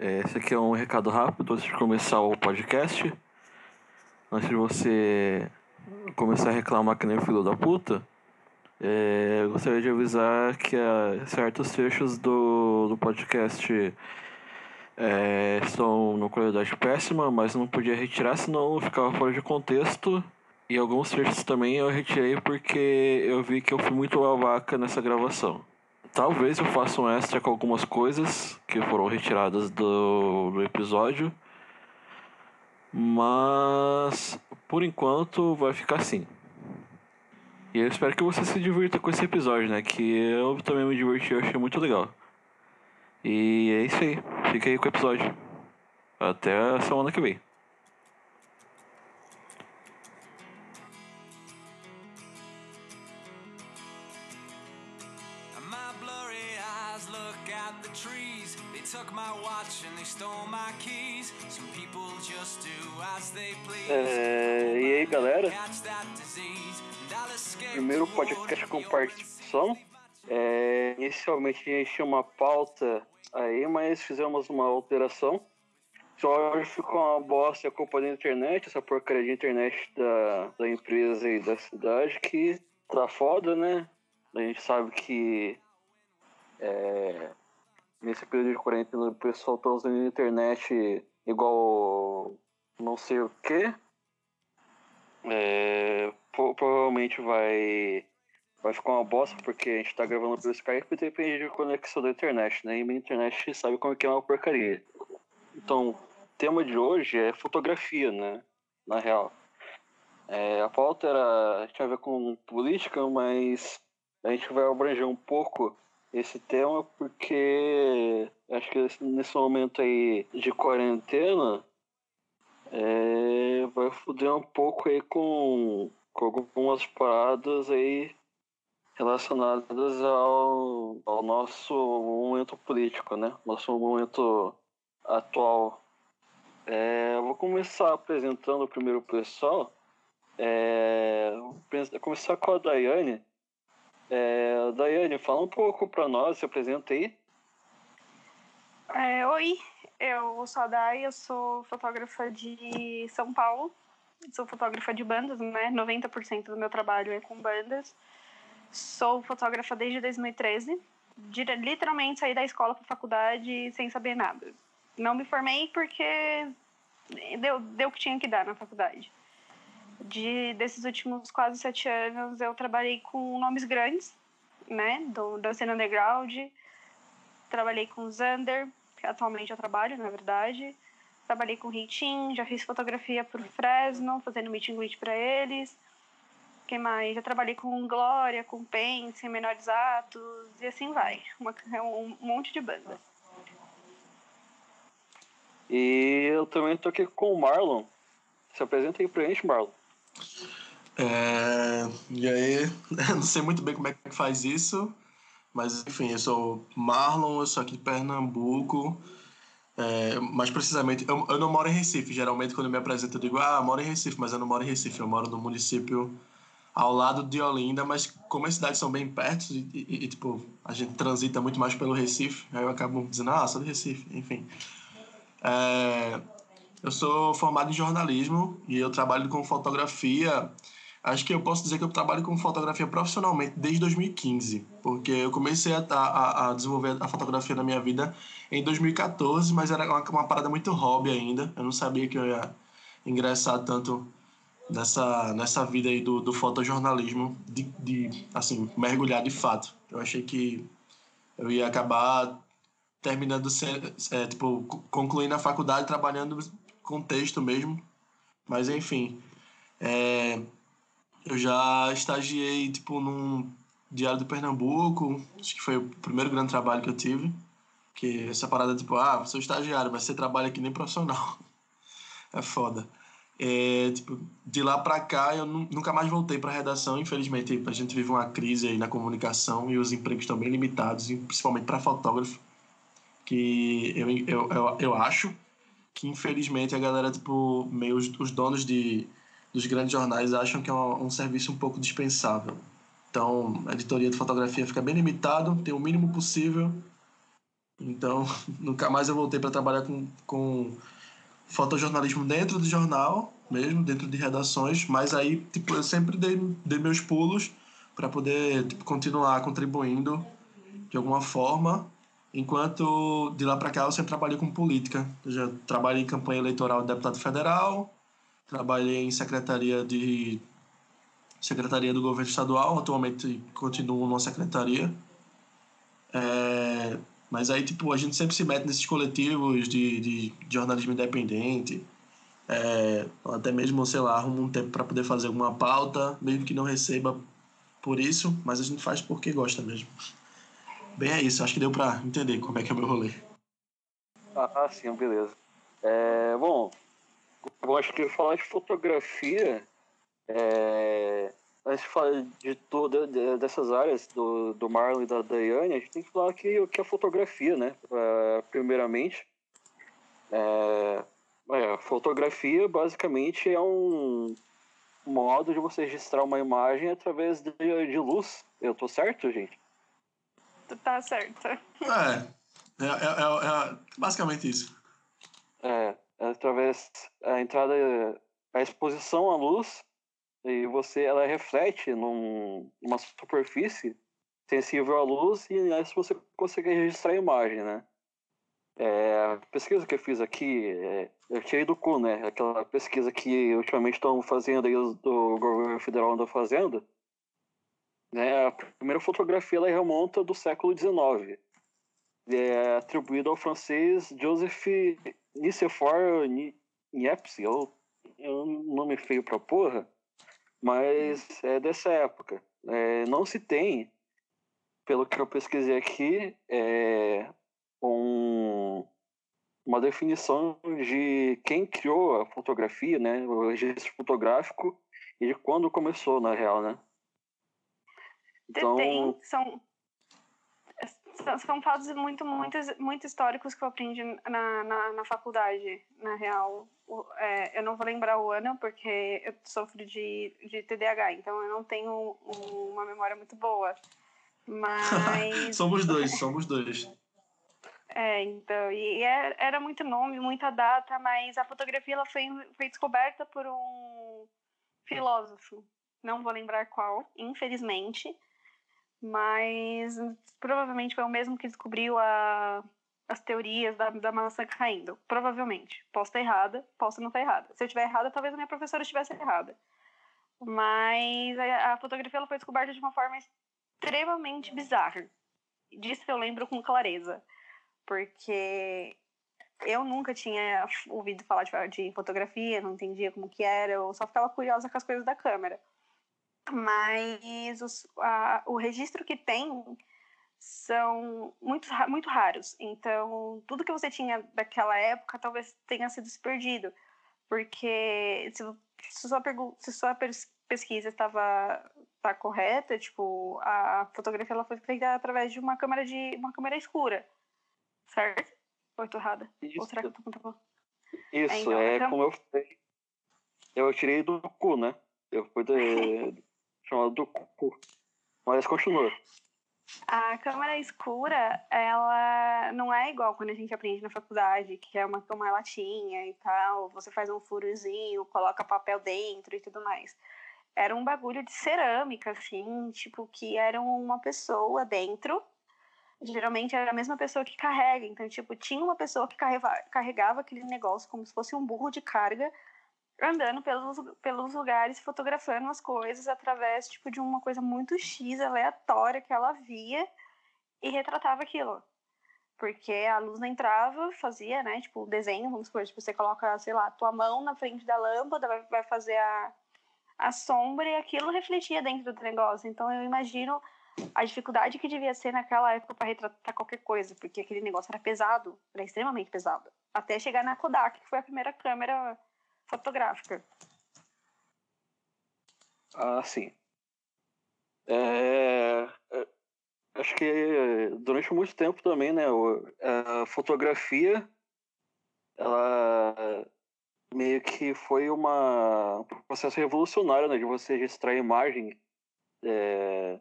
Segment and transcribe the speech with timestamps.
[0.00, 3.12] É, esse aqui é um recado rápido antes de começar o podcast.
[4.30, 5.50] Antes de você
[6.14, 8.00] começar a reclamar que nem filho da puta,
[8.80, 13.92] é, eu gostaria de avisar que há certos trechos do, do podcast
[14.96, 20.22] é, estão numa qualidade péssima, mas não podia retirar, senão ficava fora de contexto.
[20.70, 25.00] E alguns trechos também eu retirei porque eu vi que eu fui muito babaca nessa
[25.00, 25.60] gravação.
[26.18, 31.32] Talvez eu faça um extra com algumas coisas que foram retiradas do, do episódio.
[32.92, 34.36] Mas
[34.66, 36.26] por enquanto vai ficar assim.
[37.72, 39.80] E eu espero que você se divirta com esse episódio, né?
[39.80, 42.12] Que eu também me diverti, eu achei muito legal.
[43.22, 44.18] E é isso aí.
[44.50, 45.32] Fica aí com o episódio.
[46.18, 47.38] Até a semana que vem.
[63.88, 65.52] É, e aí galera,
[67.72, 69.76] primeiro podcast com participação.
[70.28, 75.40] É, inicialmente a gente tinha uma pauta aí, mas fizemos uma alteração.
[76.16, 80.68] Só hoje ficou uma bosta a culpa da internet, essa porcaria de internet da, da
[80.68, 83.88] empresa e da cidade que tá foda, né?
[84.34, 85.58] A gente sabe que
[86.58, 87.30] é,
[88.00, 92.36] nesse período de quarentena o pessoal tá usando a internet igual
[92.80, 93.74] não sei o que.
[95.24, 98.04] É, pro- provavelmente vai
[98.62, 102.02] vai ficar uma bosta porque a gente tá gravando pelo Skype e depende de conexão
[102.02, 102.78] da internet, né?
[102.78, 104.82] E minha internet sabe como é que é uma porcaria.
[105.54, 105.96] Então, o
[106.36, 108.42] tema de hoje é fotografia, né?
[108.86, 109.32] Na real.
[110.26, 113.80] É, a pauta era tinha a ver com política, mas
[114.24, 115.76] a gente vai abranger um pouco
[116.12, 121.64] esse tema porque acho que esse- nesse momento aí de quarentena
[122.70, 128.14] é, vai foder um pouco aí com, com algumas paradas aí
[128.94, 133.32] relacionadas ao, ao nosso momento político, né?
[133.46, 134.54] Nosso momento
[135.04, 135.82] atual.
[136.66, 139.72] É, vou começar apresentando primeiro o pessoal.
[140.36, 143.22] É, vou começar com a Daiane.
[144.10, 147.14] É, Daiane, fala um pouco pra nós, se apresenta aí.
[148.94, 149.58] É, oi,
[150.00, 153.72] eu sou a Dai, eu sou fotógrafa de São Paulo.
[154.32, 155.70] Sou fotógrafa de bandas, né?
[155.70, 157.94] 90% do meu trabalho é com bandas.
[158.72, 160.80] Sou fotógrafa desde 2013.
[161.16, 164.52] Dire- Literalmente saí da escola para faculdade sem saber nada.
[164.96, 166.48] Não me formei porque
[167.38, 169.12] deu, deu o que tinha que dar na faculdade.
[170.00, 174.14] De, desses últimos quase sete anos, eu trabalhei com nomes grandes,
[174.68, 175.02] né?
[175.08, 176.32] Do, da cena underground.
[177.50, 180.74] Trabalhei com Zander, que atualmente eu trabalho, na verdade.
[181.26, 185.76] Trabalhei com o Ritin, já fiz fotografia por Fresno, fazendo meet and greet para eles.
[186.66, 187.14] Quem mais?
[187.14, 191.22] Já trabalhei com Glória, com Pense, Menores Atos, e assim vai.
[191.40, 192.98] Uma, é um monte de bandas.
[195.68, 197.84] E eu também tô aqui com o Marlon.
[198.54, 199.70] Se apresenta aí pra gente, Marlon.
[200.96, 202.70] É, e aí,
[203.14, 204.92] não sei muito bem como é que faz isso,
[205.54, 209.00] mas enfim, eu sou Marlon, eu sou aqui de Pernambuco,
[209.76, 213.38] é, mais precisamente, eu, eu não moro em Recife, geralmente quando me apresento eu digo,
[213.38, 216.12] ah, eu moro em Recife, mas eu não moro em Recife, eu moro no município
[216.74, 220.44] ao lado de Olinda, mas como as cidades são bem perto e, e- e, tipo,
[220.64, 224.06] a gente transita muito mais pelo Recife, aí eu acabo dizendo, ah, sou de Recife,
[224.16, 224.46] enfim.
[225.42, 226.20] É,
[226.82, 230.50] eu sou formado em jornalismo e eu trabalho com fotografia.
[231.02, 235.30] Acho que eu posso dizer que eu trabalho com fotografia profissionalmente desde 2015, porque eu
[235.30, 238.14] comecei a, a, a desenvolver a fotografia na minha vida
[238.50, 241.52] em 2014, mas era uma, uma parada muito hobby ainda.
[241.56, 242.54] Eu não sabia que eu ia
[243.06, 244.06] ingressar tanto
[244.68, 249.74] nessa, nessa vida aí do, do fotojornalismo, de, de assim, mergulhar de fato.
[249.90, 250.64] Eu achei que
[251.38, 252.38] eu ia acabar
[253.00, 253.48] terminando,
[254.10, 256.38] é, tipo, co- concluindo a faculdade trabalhando
[256.88, 257.80] com texto mesmo.
[258.46, 259.20] Mas enfim,
[259.78, 260.40] é,
[261.26, 263.46] eu já estagiei tipo num
[263.90, 267.30] Diário do Pernambuco, acho que foi o primeiro grande trabalho que eu tive.
[267.94, 271.38] Que essa parada tipo, ah, sou estagiário, mas você trabalha que nem profissional.
[272.30, 272.86] É foda.
[273.38, 277.72] É, tipo, de lá pra cá eu nu- nunca mais voltei pra redação, infelizmente a
[277.72, 281.80] gente vive uma crise aí na comunicação e os empregos estão bem limitados, principalmente para
[281.80, 282.38] fotógrafo
[283.24, 285.34] que eu, eu, eu, eu acho
[285.98, 289.04] que infelizmente a galera, tipo, meio os, os donos de,
[289.52, 292.56] dos grandes jornais acham que é um, um serviço um pouco dispensável.
[293.10, 296.72] Então, a editoria de fotografia fica bem limitado, tem o mínimo possível
[297.80, 298.24] Então,
[298.60, 300.70] nunca mais eu voltei para trabalhar com, com
[301.48, 306.78] fotojornalismo dentro do jornal, mesmo, dentro de redações, mas aí, tipo, eu sempre dei, dei
[306.78, 307.50] meus pulos
[307.96, 310.24] para poder tipo, continuar contribuindo
[310.88, 311.90] de alguma forma,
[312.32, 315.08] enquanto de lá para cá eu sempre trabalhei com política.
[315.24, 317.92] Eu já trabalhei em campanha eleitoral de deputado federal,
[318.46, 320.40] trabalhei em secretaria de
[321.40, 324.92] secretaria do governo estadual, atualmente continuo numa secretaria.
[326.12, 326.98] É,
[327.30, 331.82] mas aí, tipo, a gente sempre se mete nesses coletivos de, de, de jornalismo independente.
[332.48, 336.54] É, até mesmo, sei lá, arruma um tempo para poder fazer alguma pauta, mesmo que
[336.54, 337.18] não receba
[337.82, 339.86] por isso, mas a gente faz porque gosta mesmo.
[340.98, 341.44] Bem, é isso.
[341.44, 343.12] Acho que deu para entender como é que é o meu rolê.
[344.34, 345.32] Ah, sim, beleza.
[345.80, 346.72] É, bom,
[347.62, 349.62] eu acho que falar de fotografia,
[350.26, 351.32] é,
[351.64, 353.08] antes de falar de todas
[353.38, 356.80] dessas áreas, do, do Marlon e da Daiane, a gente tem que falar que, que
[356.80, 357.76] a fotografia, né?
[357.92, 359.24] É, primeiramente,
[360.32, 361.04] é,
[361.52, 364.34] é, fotografia basicamente é um
[365.06, 368.44] modo de você registrar uma imagem através de, de luz.
[368.60, 369.56] Eu tô certo, gente?
[370.76, 371.46] Tá certo.
[371.46, 371.58] É,
[372.80, 374.76] é, é, é basicamente isso.
[375.62, 377.74] É, através da entrada,
[378.54, 379.82] a exposição à luz
[380.44, 383.96] e você ela reflete num, numa superfície
[384.48, 387.84] sensível à luz e aí você consegue registrar a imagem, né?
[388.76, 392.26] É, a pesquisa que eu fiz aqui, é, eu tirei do cu, né?
[392.26, 396.82] Aquela pesquisa que ultimamente estão fazendo aí do governo federal andou fazendo.
[398.12, 398.46] Né?
[398.46, 401.38] A primeira fotografia ela remonta do século XIX.
[402.30, 404.66] É atribuída ao francês Joseph
[405.36, 406.54] Nicephore
[406.92, 409.88] Niepce, é um nome feio pra porra
[410.62, 412.42] mas é dessa época.
[412.66, 413.90] É, não se tem,
[414.84, 417.28] pelo que eu pesquisei aqui, é,
[417.82, 418.84] um,
[419.64, 424.78] uma definição de quem criou a fotografia, né, o registro fotográfico
[425.20, 426.78] e de quando começou, na real, né?
[428.48, 428.76] Então...
[428.76, 429.60] Tem, são,
[431.38, 436.68] são fatos muito, muito, muito históricos que eu aprendi na, na, na faculdade, na real.
[437.18, 441.50] É, eu não vou lembrar o ano porque eu sofro de, de TDAH, então eu
[441.50, 442.16] não tenho
[442.72, 443.74] uma memória muito boa.
[444.46, 445.54] Mas.
[445.54, 446.90] somos dois, somos dois.
[447.90, 452.68] É, então, e era, era muito nome, muita data, mas a fotografia ela foi, foi
[452.68, 454.26] descoberta por um
[454.86, 455.64] filósofo,
[456.02, 458.14] não vou lembrar qual, infelizmente,
[459.02, 459.96] mas
[460.40, 462.62] provavelmente foi o mesmo que descobriu a,
[463.08, 464.98] as teorias da, da maçã caindo.
[465.08, 465.84] Provavelmente.
[465.92, 467.48] Posso estar errada, posso não estar errada.
[467.54, 469.56] Se eu estiver errada, talvez a minha professora estivesse errada.
[470.40, 475.06] Mas a, a fotografia ela foi descoberta de uma forma extremamente bizarra.
[475.72, 477.22] Disso eu lembro com clareza.
[477.86, 478.96] Porque
[479.66, 484.06] eu nunca tinha ouvido falar de, de fotografia, não entendia como que era, eu só
[484.06, 485.58] ficava curiosa com as coisas da câmera.
[486.52, 489.50] Mas os, a, o registro que tem
[490.38, 492.56] são muito, muito raros.
[492.60, 496.72] Então, tudo que você tinha daquela época talvez tenha sido perdido.
[497.28, 498.44] Porque se,
[498.88, 499.22] se, sua,
[499.58, 499.96] se sua
[500.48, 506.16] pesquisa estava tá correta, tipo, a fotografia ela foi feita através de uma câmera de
[506.16, 507.06] uma câmera escura.
[507.88, 508.32] Certo?
[508.76, 509.28] Ou tô errada?
[509.42, 509.60] Isso.
[509.60, 510.34] Ou será que eu tô
[511.12, 511.90] Isso, é, então, é então...
[511.90, 512.58] como eu falei.
[513.54, 514.74] Eu tirei do cu, né?
[515.10, 515.54] Eu fui de...
[516.68, 517.58] chamado do cu.
[518.26, 518.90] Mas continua.
[519.86, 524.86] A câmera escura, ela não é igual quando a gente aprende na faculdade, que é
[524.86, 529.96] uma, uma latinha e tal, você faz um furozinho, coloca papel dentro e tudo mais.
[530.56, 535.22] Era um bagulho de cerâmica, assim, tipo, que era uma pessoa dentro.
[536.02, 540.20] Geralmente era a mesma pessoa que carrega, então, tipo, tinha uma pessoa que carregava, carregava
[540.20, 542.32] aquele negócio como se fosse um burro de carga
[543.00, 549.00] andando pelos, pelos lugares, fotografando as coisas através tipo de uma coisa muito X, aleatória
[549.00, 549.86] que ela via
[550.62, 551.62] e retratava aquilo.
[552.36, 556.38] Porque a luz não entrava, fazia, né, tipo, o desenho, vamos supor, tipo, você coloca,
[556.38, 559.32] sei lá, tua mão na frente da lâmpada, vai, vai fazer a,
[559.98, 562.48] a sombra e aquilo refletia dentro do negócio.
[562.48, 563.40] Então eu imagino
[563.94, 567.80] a dificuldade que devia ser naquela época para retratar qualquer coisa, porque aquele negócio era
[567.80, 569.50] pesado, era extremamente pesado.
[569.72, 571.96] Até chegar na Kodak, que foi a primeira câmera
[572.48, 573.24] fotográfica.
[575.74, 576.32] Ah, sim.
[577.66, 579.08] É, é,
[579.74, 582.06] acho que durante muito tempo também, né,
[582.62, 584.08] a fotografia,
[585.16, 586.26] ela
[586.94, 591.60] meio que foi uma, um processo revolucionário, né, de você registrar a imagem
[592.24, 592.98] é,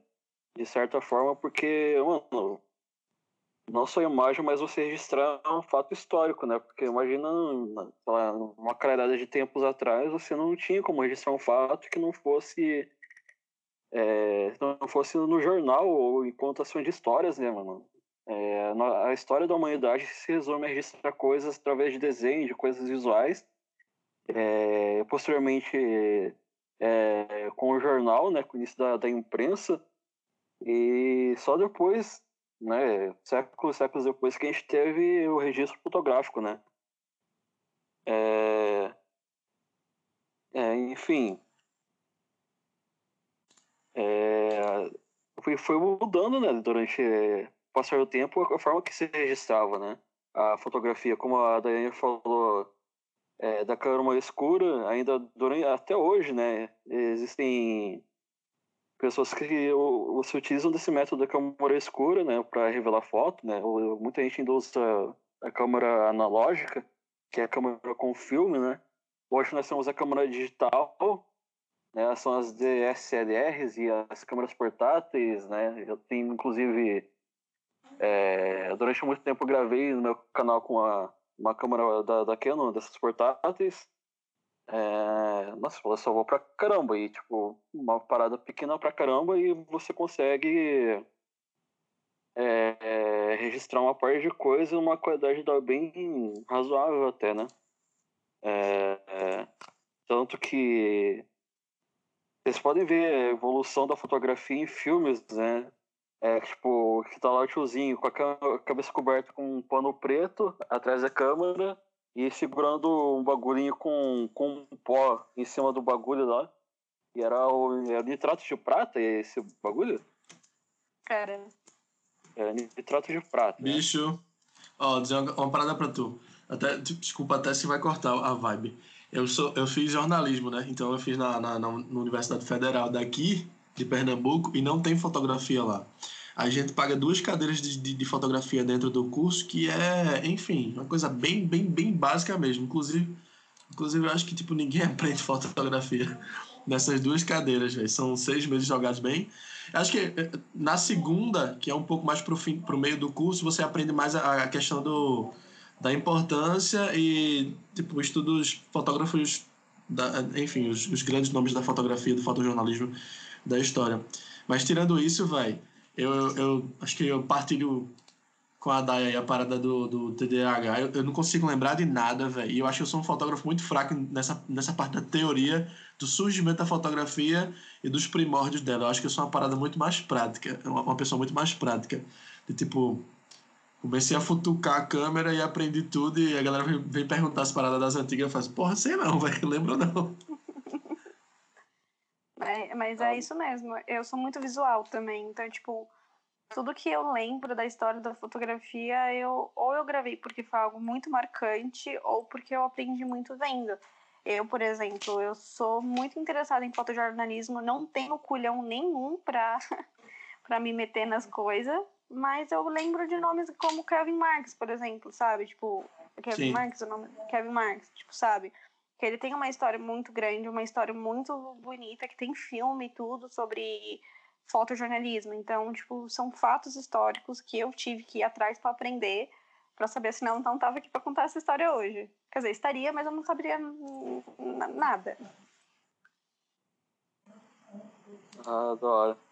[0.57, 1.95] de certa forma, porque,
[2.31, 2.61] mano,
[3.69, 6.57] não só imagem, mas você registrar um fato histórico, né?
[6.59, 7.29] Porque imagina,
[8.05, 12.89] uma claridade de tempos atrás, você não tinha como registrar um fato que não fosse
[13.91, 17.85] é, não fosse no jornal ou em contação de histórias, né, mano?
[18.25, 18.73] É,
[19.05, 23.45] a história da humanidade se resume a registrar coisas através de desenho, de coisas visuais.
[24.27, 25.77] É, posteriormente,
[26.79, 29.81] é, com o jornal, né, com o início da, da imprensa,
[30.61, 32.21] e só depois
[32.61, 36.61] né, séculos séculos depois que a gente teve o registro fotográfico, né?
[38.05, 38.93] É,
[40.53, 41.39] é, enfim,
[43.95, 44.61] é,
[45.41, 49.99] foi, foi mudando, né, durante o passar do tempo, a forma que se registrava, né?
[50.33, 52.71] A fotografia, como a Daiane falou,
[53.39, 58.03] é, da câmera escura, ainda durante, até hoje, né, existem
[58.97, 59.71] pessoas que
[60.23, 63.59] se utilizam desse método da câmera escura, né, para revelar foto, né?
[63.99, 66.85] Muita gente ainda usa a câmera analógica,
[67.31, 68.81] que é a câmera com filme, né?
[69.29, 70.95] Hoje nós temos a câmera digital,
[71.93, 72.15] né?
[72.15, 75.83] São as DSLRs e as câmeras portáteis, né?
[75.87, 77.07] Eu tenho, inclusive,
[77.99, 82.71] é, durante muito tempo gravei no meu canal com a, uma câmera da, da Canon,
[82.71, 83.87] dessas portáteis,
[84.69, 86.97] é, nossa, ela salvou pra caramba.
[86.97, 91.05] E, tipo, uma parada pequena pra caramba e você consegue
[92.35, 97.47] é, é, registrar uma parte de coisa uma qualidade bem razoável até, né?
[98.43, 99.47] É, é,
[100.07, 101.25] tanto que
[102.43, 105.71] vocês podem ver a evolução da fotografia em filmes, né?
[106.21, 110.55] É, tipo, que tá lá o tiozinho com a cabeça coberta com um pano preto
[110.69, 111.77] atrás da câmera
[112.17, 116.51] e segurando um bagulhinho com, com um pó em cima do bagulho lá.
[117.15, 120.03] E era o era nitrato de prata esse bagulho?
[121.05, 121.45] Cara.
[122.35, 123.61] Era nitrato de prata.
[123.61, 123.71] Né?
[123.71, 124.19] Bicho, né?
[124.79, 126.19] ó, dizer uma, uma parada pra tu.
[126.49, 128.75] Até, desculpa até se vai cortar a vibe.
[129.11, 130.65] Eu, sou, eu fiz jornalismo, né?
[130.67, 135.63] Então eu fiz na, na, na Universidade Federal daqui, de Pernambuco, e não tem fotografia
[135.63, 135.85] lá
[136.37, 140.71] a gente paga duas cadeiras de, de, de, fotografia dentro do curso, que é, enfim,
[140.75, 142.65] uma coisa bem, bem, bem básica mesmo.
[142.65, 143.09] Inclusive,
[143.73, 146.19] inclusive eu acho que tipo, ninguém aprende fotografia
[146.67, 147.89] nessas duas cadeiras, véio.
[147.89, 149.27] são seis meses jogados bem.
[149.73, 153.11] Acho que eh, na segunda, que é um pouco mais pro, fim, pro meio do
[153.11, 155.33] curso, você aprende mais a, a questão do,
[155.81, 159.43] da importância e tipo, estudos fotógrafos,
[159.89, 162.91] da, enfim, os, os grandes nomes da fotografia, do fotojornalismo
[163.43, 163.99] da história.
[164.47, 165.59] Mas tirando isso, vai
[165.97, 167.89] eu, eu acho que eu partilho
[168.59, 170.81] com a Daya aí a parada do, do TDAH.
[170.81, 172.51] Eu, eu não consigo lembrar de nada, velho.
[172.51, 175.71] E eu acho que eu sou um fotógrafo muito fraco nessa, nessa parte da teoria,
[175.97, 178.83] do surgimento da fotografia e dos primórdios dela.
[178.83, 181.53] Eu acho que eu sou uma parada muito mais prática, uma, uma pessoa muito mais
[181.53, 182.03] prática.
[182.47, 183.01] De tipo,
[183.81, 186.19] comecei a futucar a câmera e aprendi tudo.
[186.19, 188.25] E a galera vem, vem perguntar as paradas das antigas.
[188.25, 189.47] Eu faço, porra, sei não, velho.
[189.47, 190.15] Lembro não.
[192.57, 193.75] É, mas é isso mesmo.
[193.87, 195.27] Eu sou muito visual também.
[195.29, 195.87] Então, tipo,
[196.49, 200.79] tudo que eu lembro da história da fotografia, eu ou eu gravei porque foi algo
[200.79, 203.77] muito marcante, ou porque eu aprendi muito vendo.
[204.25, 209.57] Eu, por exemplo, eu sou muito interessada em fotojornalismo, não tenho culhão nenhum pra,
[210.43, 215.13] pra me meter nas coisas, mas eu lembro de nomes como Kevin Marks, por exemplo,
[215.13, 215.45] sabe?
[215.45, 215.85] Tipo,
[216.21, 216.51] Kevin Sim.
[216.51, 218.51] Marks, o nome Kevin Marks, tipo, sabe?
[218.97, 222.89] Que ele tem uma história muito grande, uma história muito bonita, que tem filme e
[222.89, 224.01] tudo sobre
[224.49, 225.33] fotojornalismo.
[225.33, 229.29] Então, tipo, são fatos históricos que eu tive que ir atrás para aprender,
[229.75, 232.09] para saber, senão não tava aqui para contar essa história hoje.
[232.31, 233.59] Quer dizer, estaria, mas eu não saberia
[234.75, 235.17] nada.
[238.45, 239.26] Ah, da hora.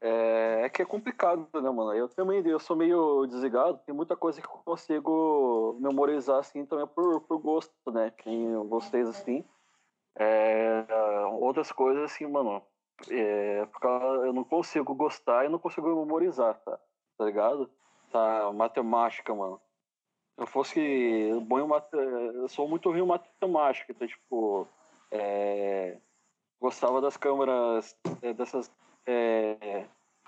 [0.00, 1.92] É, é, que é complicado, né, mano?
[1.92, 6.86] Eu também eu sou meio desligado, tem muita coisa que eu consigo memorizar assim também
[6.86, 8.12] por, por gosto, né?
[8.22, 9.44] Tem vocês assim.
[10.16, 10.84] É,
[11.40, 12.62] outras coisas assim, mano.
[13.10, 16.78] É, porque eu não consigo gostar e não consigo memorizar, tá?
[17.16, 17.70] Tá ligado?
[18.10, 19.60] Tá, matemática, mano.
[20.36, 20.80] Eu fosse
[21.46, 21.68] bom em.
[22.34, 24.68] Eu sou muito ruim em matemática, então, tipo.
[25.10, 25.98] É,
[26.60, 28.70] gostava das câmeras, é, dessas
[29.08, 29.86] é,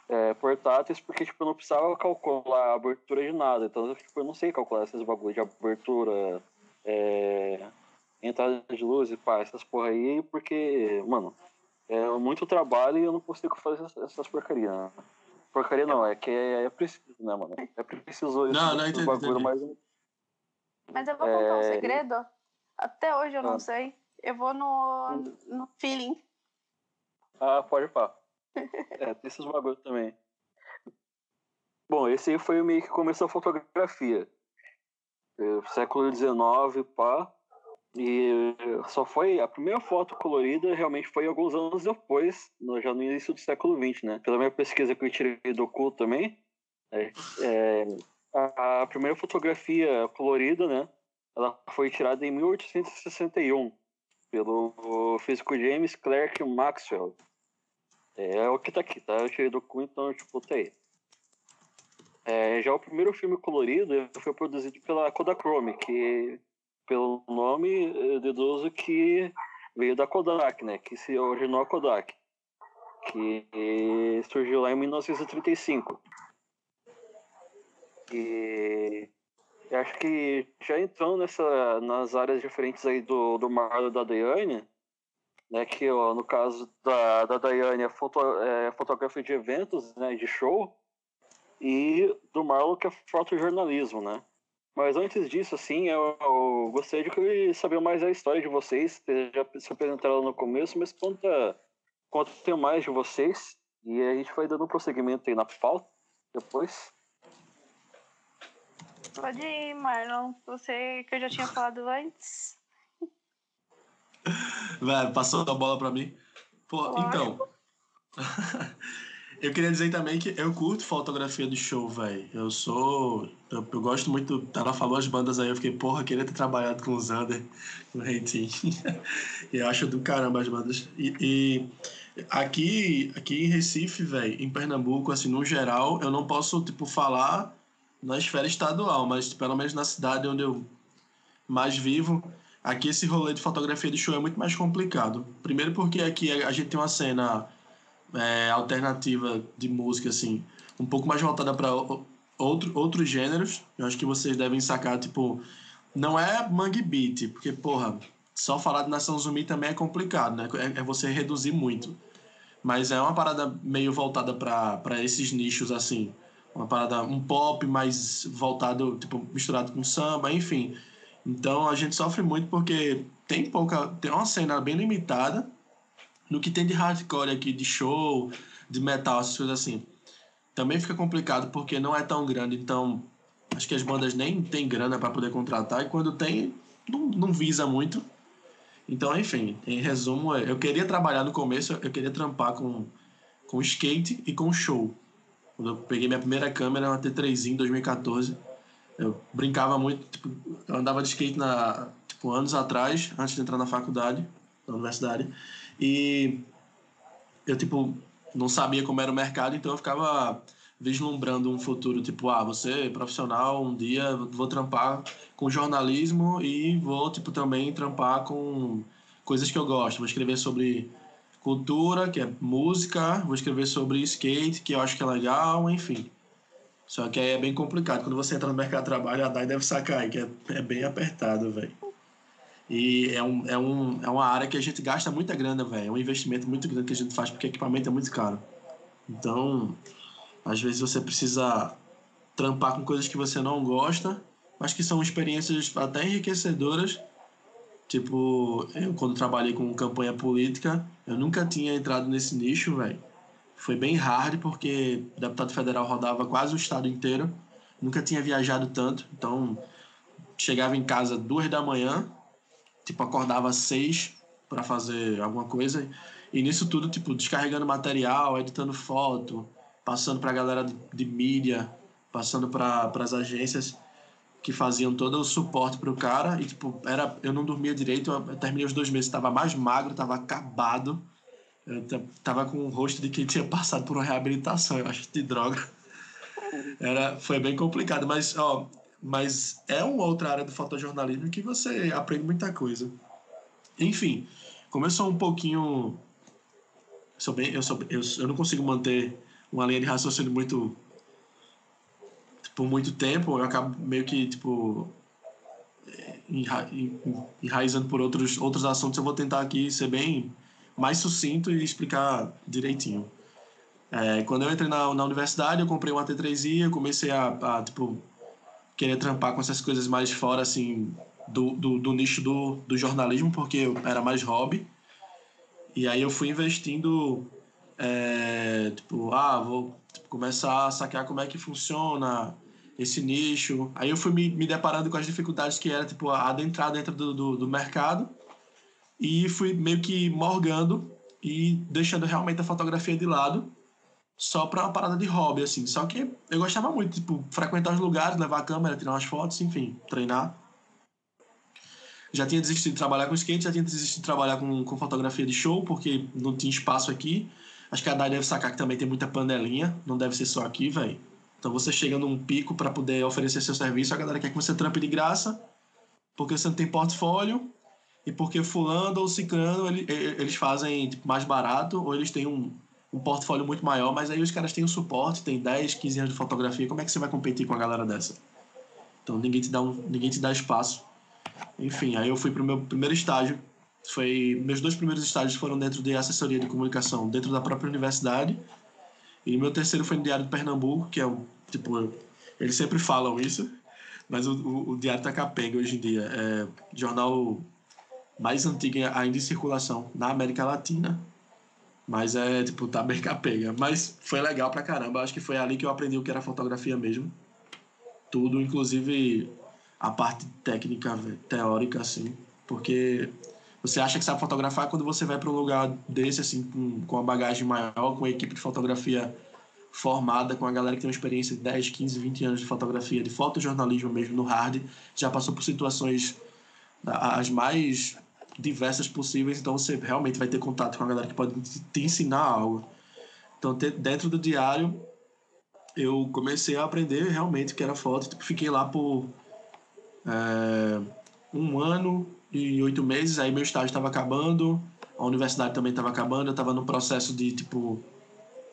[0.09, 3.67] é, portáteis porque tipo, eu não precisava calcular a abertura de nada.
[3.67, 6.43] Então tipo, eu não sei calcular esses bagulhos de abertura,
[6.85, 7.69] é,
[8.23, 11.35] entrada de luz e pá, essas porra aí, porque, mano,
[11.89, 14.71] é muito trabalho e eu não consigo fazer essas porcarias.
[14.71, 14.91] Né?
[15.53, 17.55] Porcaria não, é que é, é, preciso, né, mano?
[17.77, 19.61] É preciso esse, não, não entendi, bagulho, mas.
[20.93, 22.27] Mas eu vou contar um é, segredo.
[22.79, 23.59] Até hoje eu não ah.
[23.59, 23.95] sei.
[24.23, 25.11] Eu vou no,
[25.49, 26.23] no feeling.
[27.41, 28.15] Ah, pode pá.
[28.54, 30.14] É, tem esses bagulhos também.
[31.88, 34.28] Bom, esse aí foi o meio que começou a fotografia.
[35.38, 37.33] É, século XIX, pá.
[37.97, 38.57] E
[38.88, 39.40] só foi.
[39.40, 43.76] A primeira foto colorida realmente foi alguns anos depois, no, já no início do século
[43.76, 44.21] XX, né?
[44.21, 46.38] Pela minha pesquisa que eu tirei do cu também,
[46.92, 47.87] é, é,
[48.35, 50.88] a, a, primeira fotografia colorida, né?
[51.37, 53.73] Ela foi tirada em 1861
[54.30, 57.16] pelo físico James Clerk Maxwell.
[58.21, 59.15] É, é o que tá aqui, tá?
[59.15, 60.71] Eu tirei do cu, então eu tipo, tá aí.
[62.27, 66.39] É, já o primeiro filme colorido foi produzido pela Kodachrome, que
[66.87, 69.33] pelo nome eu deduzo que
[69.75, 70.77] veio da Kodak, né?
[70.77, 72.15] Que se originou a Kodak,
[73.11, 73.47] que
[74.31, 75.99] surgiu lá em 1935.
[78.12, 79.09] E
[79.73, 84.62] acho que já entrando nessa, nas áreas diferentes aí do, do Marlon da Daiane,
[85.50, 90.14] né, que ó, no caso da, da Daiane é, foto, é fotografia de eventos, né,
[90.14, 90.76] de show,
[91.61, 94.23] e do Marlon que é fotojornalismo, né.
[94.75, 99.02] Mas antes disso, assim, eu, eu gostaria de saber mais a história de vocês.
[99.35, 101.61] Já se apresentaram no começo, mas conta,
[102.09, 103.59] conta mais de vocês.
[103.85, 105.88] E a gente vai dando um prosseguimento aí na pauta
[106.33, 106.92] depois.
[109.14, 110.33] Pode ir, Marlon.
[110.47, 112.60] Você que eu já tinha falado antes.
[114.81, 116.13] Velho, passou a bola pra mim.
[116.69, 117.39] Pô, então.
[119.43, 122.29] eu queria dizer também que eu curto fotografia de show, velho.
[122.33, 123.29] Eu sou.
[123.51, 124.49] Eu, eu, gosto muito.
[124.55, 127.43] Ela falou as bandas aí, eu fiquei, porra, queria ter trabalhado com o Zander,
[127.93, 128.51] com o Reitinho.
[129.53, 130.89] e eu acho do caramba as bandas.
[130.97, 131.69] E, e
[132.31, 137.55] aqui, aqui em Recife, velho, em Pernambuco, assim, no geral, eu não posso, tipo, falar
[138.03, 140.65] na esfera estadual, mas pelo menos na cidade onde eu
[141.47, 142.23] mais vivo,
[142.62, 145.26] aqui esse rolê de fotografia de show é muito mais complicado.
[145.43, 147.49] Primeiro porque aqui a gente tem uma cena
[148.14, 150.45] é, alternativa de música, assim,
[150.79, 151.73] um pouco mais voltada para
[152.38, 153.62] outro, outros gêneros.
[153.79, 155.40] Eu acho que vocês devem sacar, tipo,
[155.95, 157.99] não é mangue beat, porque, porra,
[158.35, 160.49] só falar de Nação Zumbi também é complicado, né?
[160.76, 161.97] É, é você reduzir muito.
[162.63, 166.13] Mas é uma parada meio voltada para esses nichos, assim
[166.54, 170.75] uma parada, um pop mais voltado, tipo, misturado com samba, enfim.
[171.26, 175.49] Então a gente sofre muito porque tem pouca, tem uma cena bem limitada
[176.28, 178.30] no que tem de hardcore aqui, de show,
[178.69, 179.83] de metal, essas coisas assim.
[180.54, 183.02] Também fica complicado porque não é tão grande, então
[183.54, 186.54] acho que as bandas nem têm grana para poder contratar e quando tem,
[186.89, 188.02] não, não visa muito.
[188.89, 192.87] Então, enfim, em resumo, eu queria trabalhar no começo, eu queria trampar com,
[193.47, 194.95] com skate e com show.
[195.56, 198.37] Quando eu peguei minha primeira câmera, uma T3 em 2014,
[199.00, 200.30] eu brincava muito, tipo,
[200.69, 204.25] eu andava de skate na, tipo, anos atrás, antes de entrar na faculdade,
[204.69, 205.26] na universidade,
[205.80, 206.39] e
[207.47, 207.95] eu, tipo,
[208.34, 210.43] não sabia como era o mercado, então eu ficava
[210.78, 215.02] vislumbrando um futuro, tipo, ah, você profissional, um dia vou trampar
[215.34, 218.82] com jornalismo e vou, tipo, também trampar com
[219.25, 220.91] coisas que eu gosto, vou escrever sobre
[221.41, 226.10] cultura, que é música, vou escrever sobre skate, que eu acho que é legal, enfim.
[226.91, 228.03] Só que aí é bem complicado.
[228.03, 230.61] Quando você entra no mercado de trabalho, a DAI deve sacar aí, que é, é
[230.61, 231.71] bem apertado, velho.
[232.69, 235.87] E é, um, é, um, é uma área que a gente gasta muita grana, velho.
[235.87, 238.43] É um investimento muito grande que a gente faz porque equipamento é muito caro.
[239.09, 239.73] Então,
[240.45, 241.76] às vezes você precisa
[242.35, 244.21] trampar com coisas que você não gosta,
[244.59, 246.99] mas que são experiências até enriquecedoras
[247.91, 253.03] Tipo, eu quando trabalhei com campanha política, eu nunca tinha entrado nesse nicho, velho.
[253.61, 257.31] Foi bem hard porque o deputado federal rodava quase o estado inteiro.
[257.81, 259.59] Nunca tinha viajado tanto, então
[260.39, 262.11] chegava em casa duas da manhã,
[262.87, 264.15] tipo acordava às seis
[264.49, 265.87] para fazer alguma coisa.
[266.33, 269.47] E nisso tudo tipo descarregando material, editando foto,
[269.85, 271.71] passando para a galera de, mídia,
[272.11, 273.77] passando para as agências
[274.43, 276.41] que faziam todo o suporte pro cara.
[276.41, 279.91] E tipo era eu não dormia direito eu terminei os dois meses estava mais magro
[279.91, 281.03] estava acabado
[281.67, 281.85] eu
[282.23, 285.69] tava com o rosto de quem tinha passado por uma reabilitação eu acho de droga
[286.81, 288.69] era foi bem complicado mas ó
[289.03, 292.91] mas é uma outra área do fotojornalismo que você aprende muita coisa
[293.79, 294.27] enfim
[294.71, 295.99] como eu sou um pouquinho
[297.19, 299.17] sou bem eu sou eu, eu não consigo manter
[299.53, 300.77] uma linha de raciocínio muito
[302.61, 304.87] por muito tempo, eu acabo meio que, tipo,
[306.29, 306.69] enra
[307.43, 308.99] enraizando por outros, outros assuntos.
[308.99, 310.31] Eu vou tentar aqui ser bem
[310.80, 313.10] mais sucinto e explicar direitinho.
[313.93, 317.62] É, quando eu entrei na, na universidade, eu comprei uma T3i, eu comecei a, a,
[317.62, 317.99] tipo,
[318.76, 320.95] querer trampar com essas coisas mais fora, assim,
[321.28, 324.66] do, do, do nicho do, do jornalismo, porque era mais hobby.
[325.76, 327.26] E aí eu fui investindo,
[327.78, 332.34] é, tipo, ah, vou Tipo, começar a sacar como é que funciona
[332.78, 333.71] esse nicho.
[333.75, 337.12] Aí eu fui me, me deparando com as dificuldades que era, tipo, adentrar dentro do,
[337.12, 338.08] do, do mercado
[339.00, 340.91] e fui meio que morgando
[341.23, 343.50] e deixando realmente a fotografia de lado
[344.17, 345.67] só para uma parada de hobby, assim.
[345.67, 349.41] Só que eu gostava muito, tipo, frequentar os lugares, levar a câmera, tirar umas fotos,
[349.41, 350.36] enfim, treinar.
[352.13, 355.25] Já tinha desistido de trabalhar com skate, já tinha desistido de trabalhar com, com fotografia
[355.25, 357.30] de show, porque não tinha espaço aqui.
[357.71, 360.45] Acho que a Dai deve sacar que também tem muita panelinha, não deve ser só
[360.45, 361.00] aqui, velho.
[361.39, 364.54] Então você chega num pico para poder oferecer seu serviço, a galera quer que você
[364.54, 365.43] trampe de graça,
[366.15, 367.50] porque você não tem portfólio,
[368.06, 372.50] e porque fulano ou ciclano ele, eles fazem tipo, mais barato, ou eles têm um,
[372.93, 376.13] um portfólio muito maior, mas aí os caras têm um suporte, tem 10, 15 anos
[376.13, 378.17] de fotografia, como é que você vai competir com a galera dessa?
[379.02, 380.84] Então ninguém te dá, um, ninguém te dá espaço.
[381.58, 383.39] Enfim, aí eu fui pro meu primeiro estágio,
[383.89, 388.39] foi meus dois primeiros estágios foram dentro de assessoria de comunicação dentro da própria universidade
[389.25, 391.91] e meu terceiro foi no Diário de Pernambuco que é o tipo
[392.39, 393.50] eles sempre falam isso
[394.08, 397.41] mas o, o, o Diário tá capenga hoje em dia é jornal
[398.21, 401.00] mais antigo ainda em circulação na América Latina
[401.89, 405.02] mas é tipo tá bem capenga mas foi legal pra caramba.
[405.02, 407.11] Acho que foi ali que eu aprendi o que era fotografia mesmo.
[408.13, 409.28] Tudo inclusive
[409.80, 410.97] a parte técnica
[411.28, 412.17] teórica assim.
[412.47, 413.09] Porque
[413.63, 416.97] você acha que sabe fotografar quando você vai para um lugar desse, assim, com, com
[416.97, 419.15] uma bagagem maior, com uma equipe de fotografia
[419.73, 423.02] formada, com a galera que tem uma experiência de 10, 15, 20 anos de fotografia,
[423.02, 424.63] de fotojornalismo mesmo no hard,
[424.97, 426.17] já passou por situações
[426.85, 427.99] as mais
[428.41, 432.23] diversas possíveis, então você realmente vai ter contato com a galera que pode te ensinar
[432.23, 432.65] algo.
[433.39, 434.81] Então, dentro do diário,
[435.76, 438.09] eu comecei a aprender realmente que era foto.
[438.09, 439.07] Tipo, fiquei lá por
[440.07, 440.81] é,
[441.33, 444.61] um ano, e oito meses, aí meu estágio estava acabando,
[444.99, 447.83] a universidade também estava acabando, eu estava no processo de, tipo,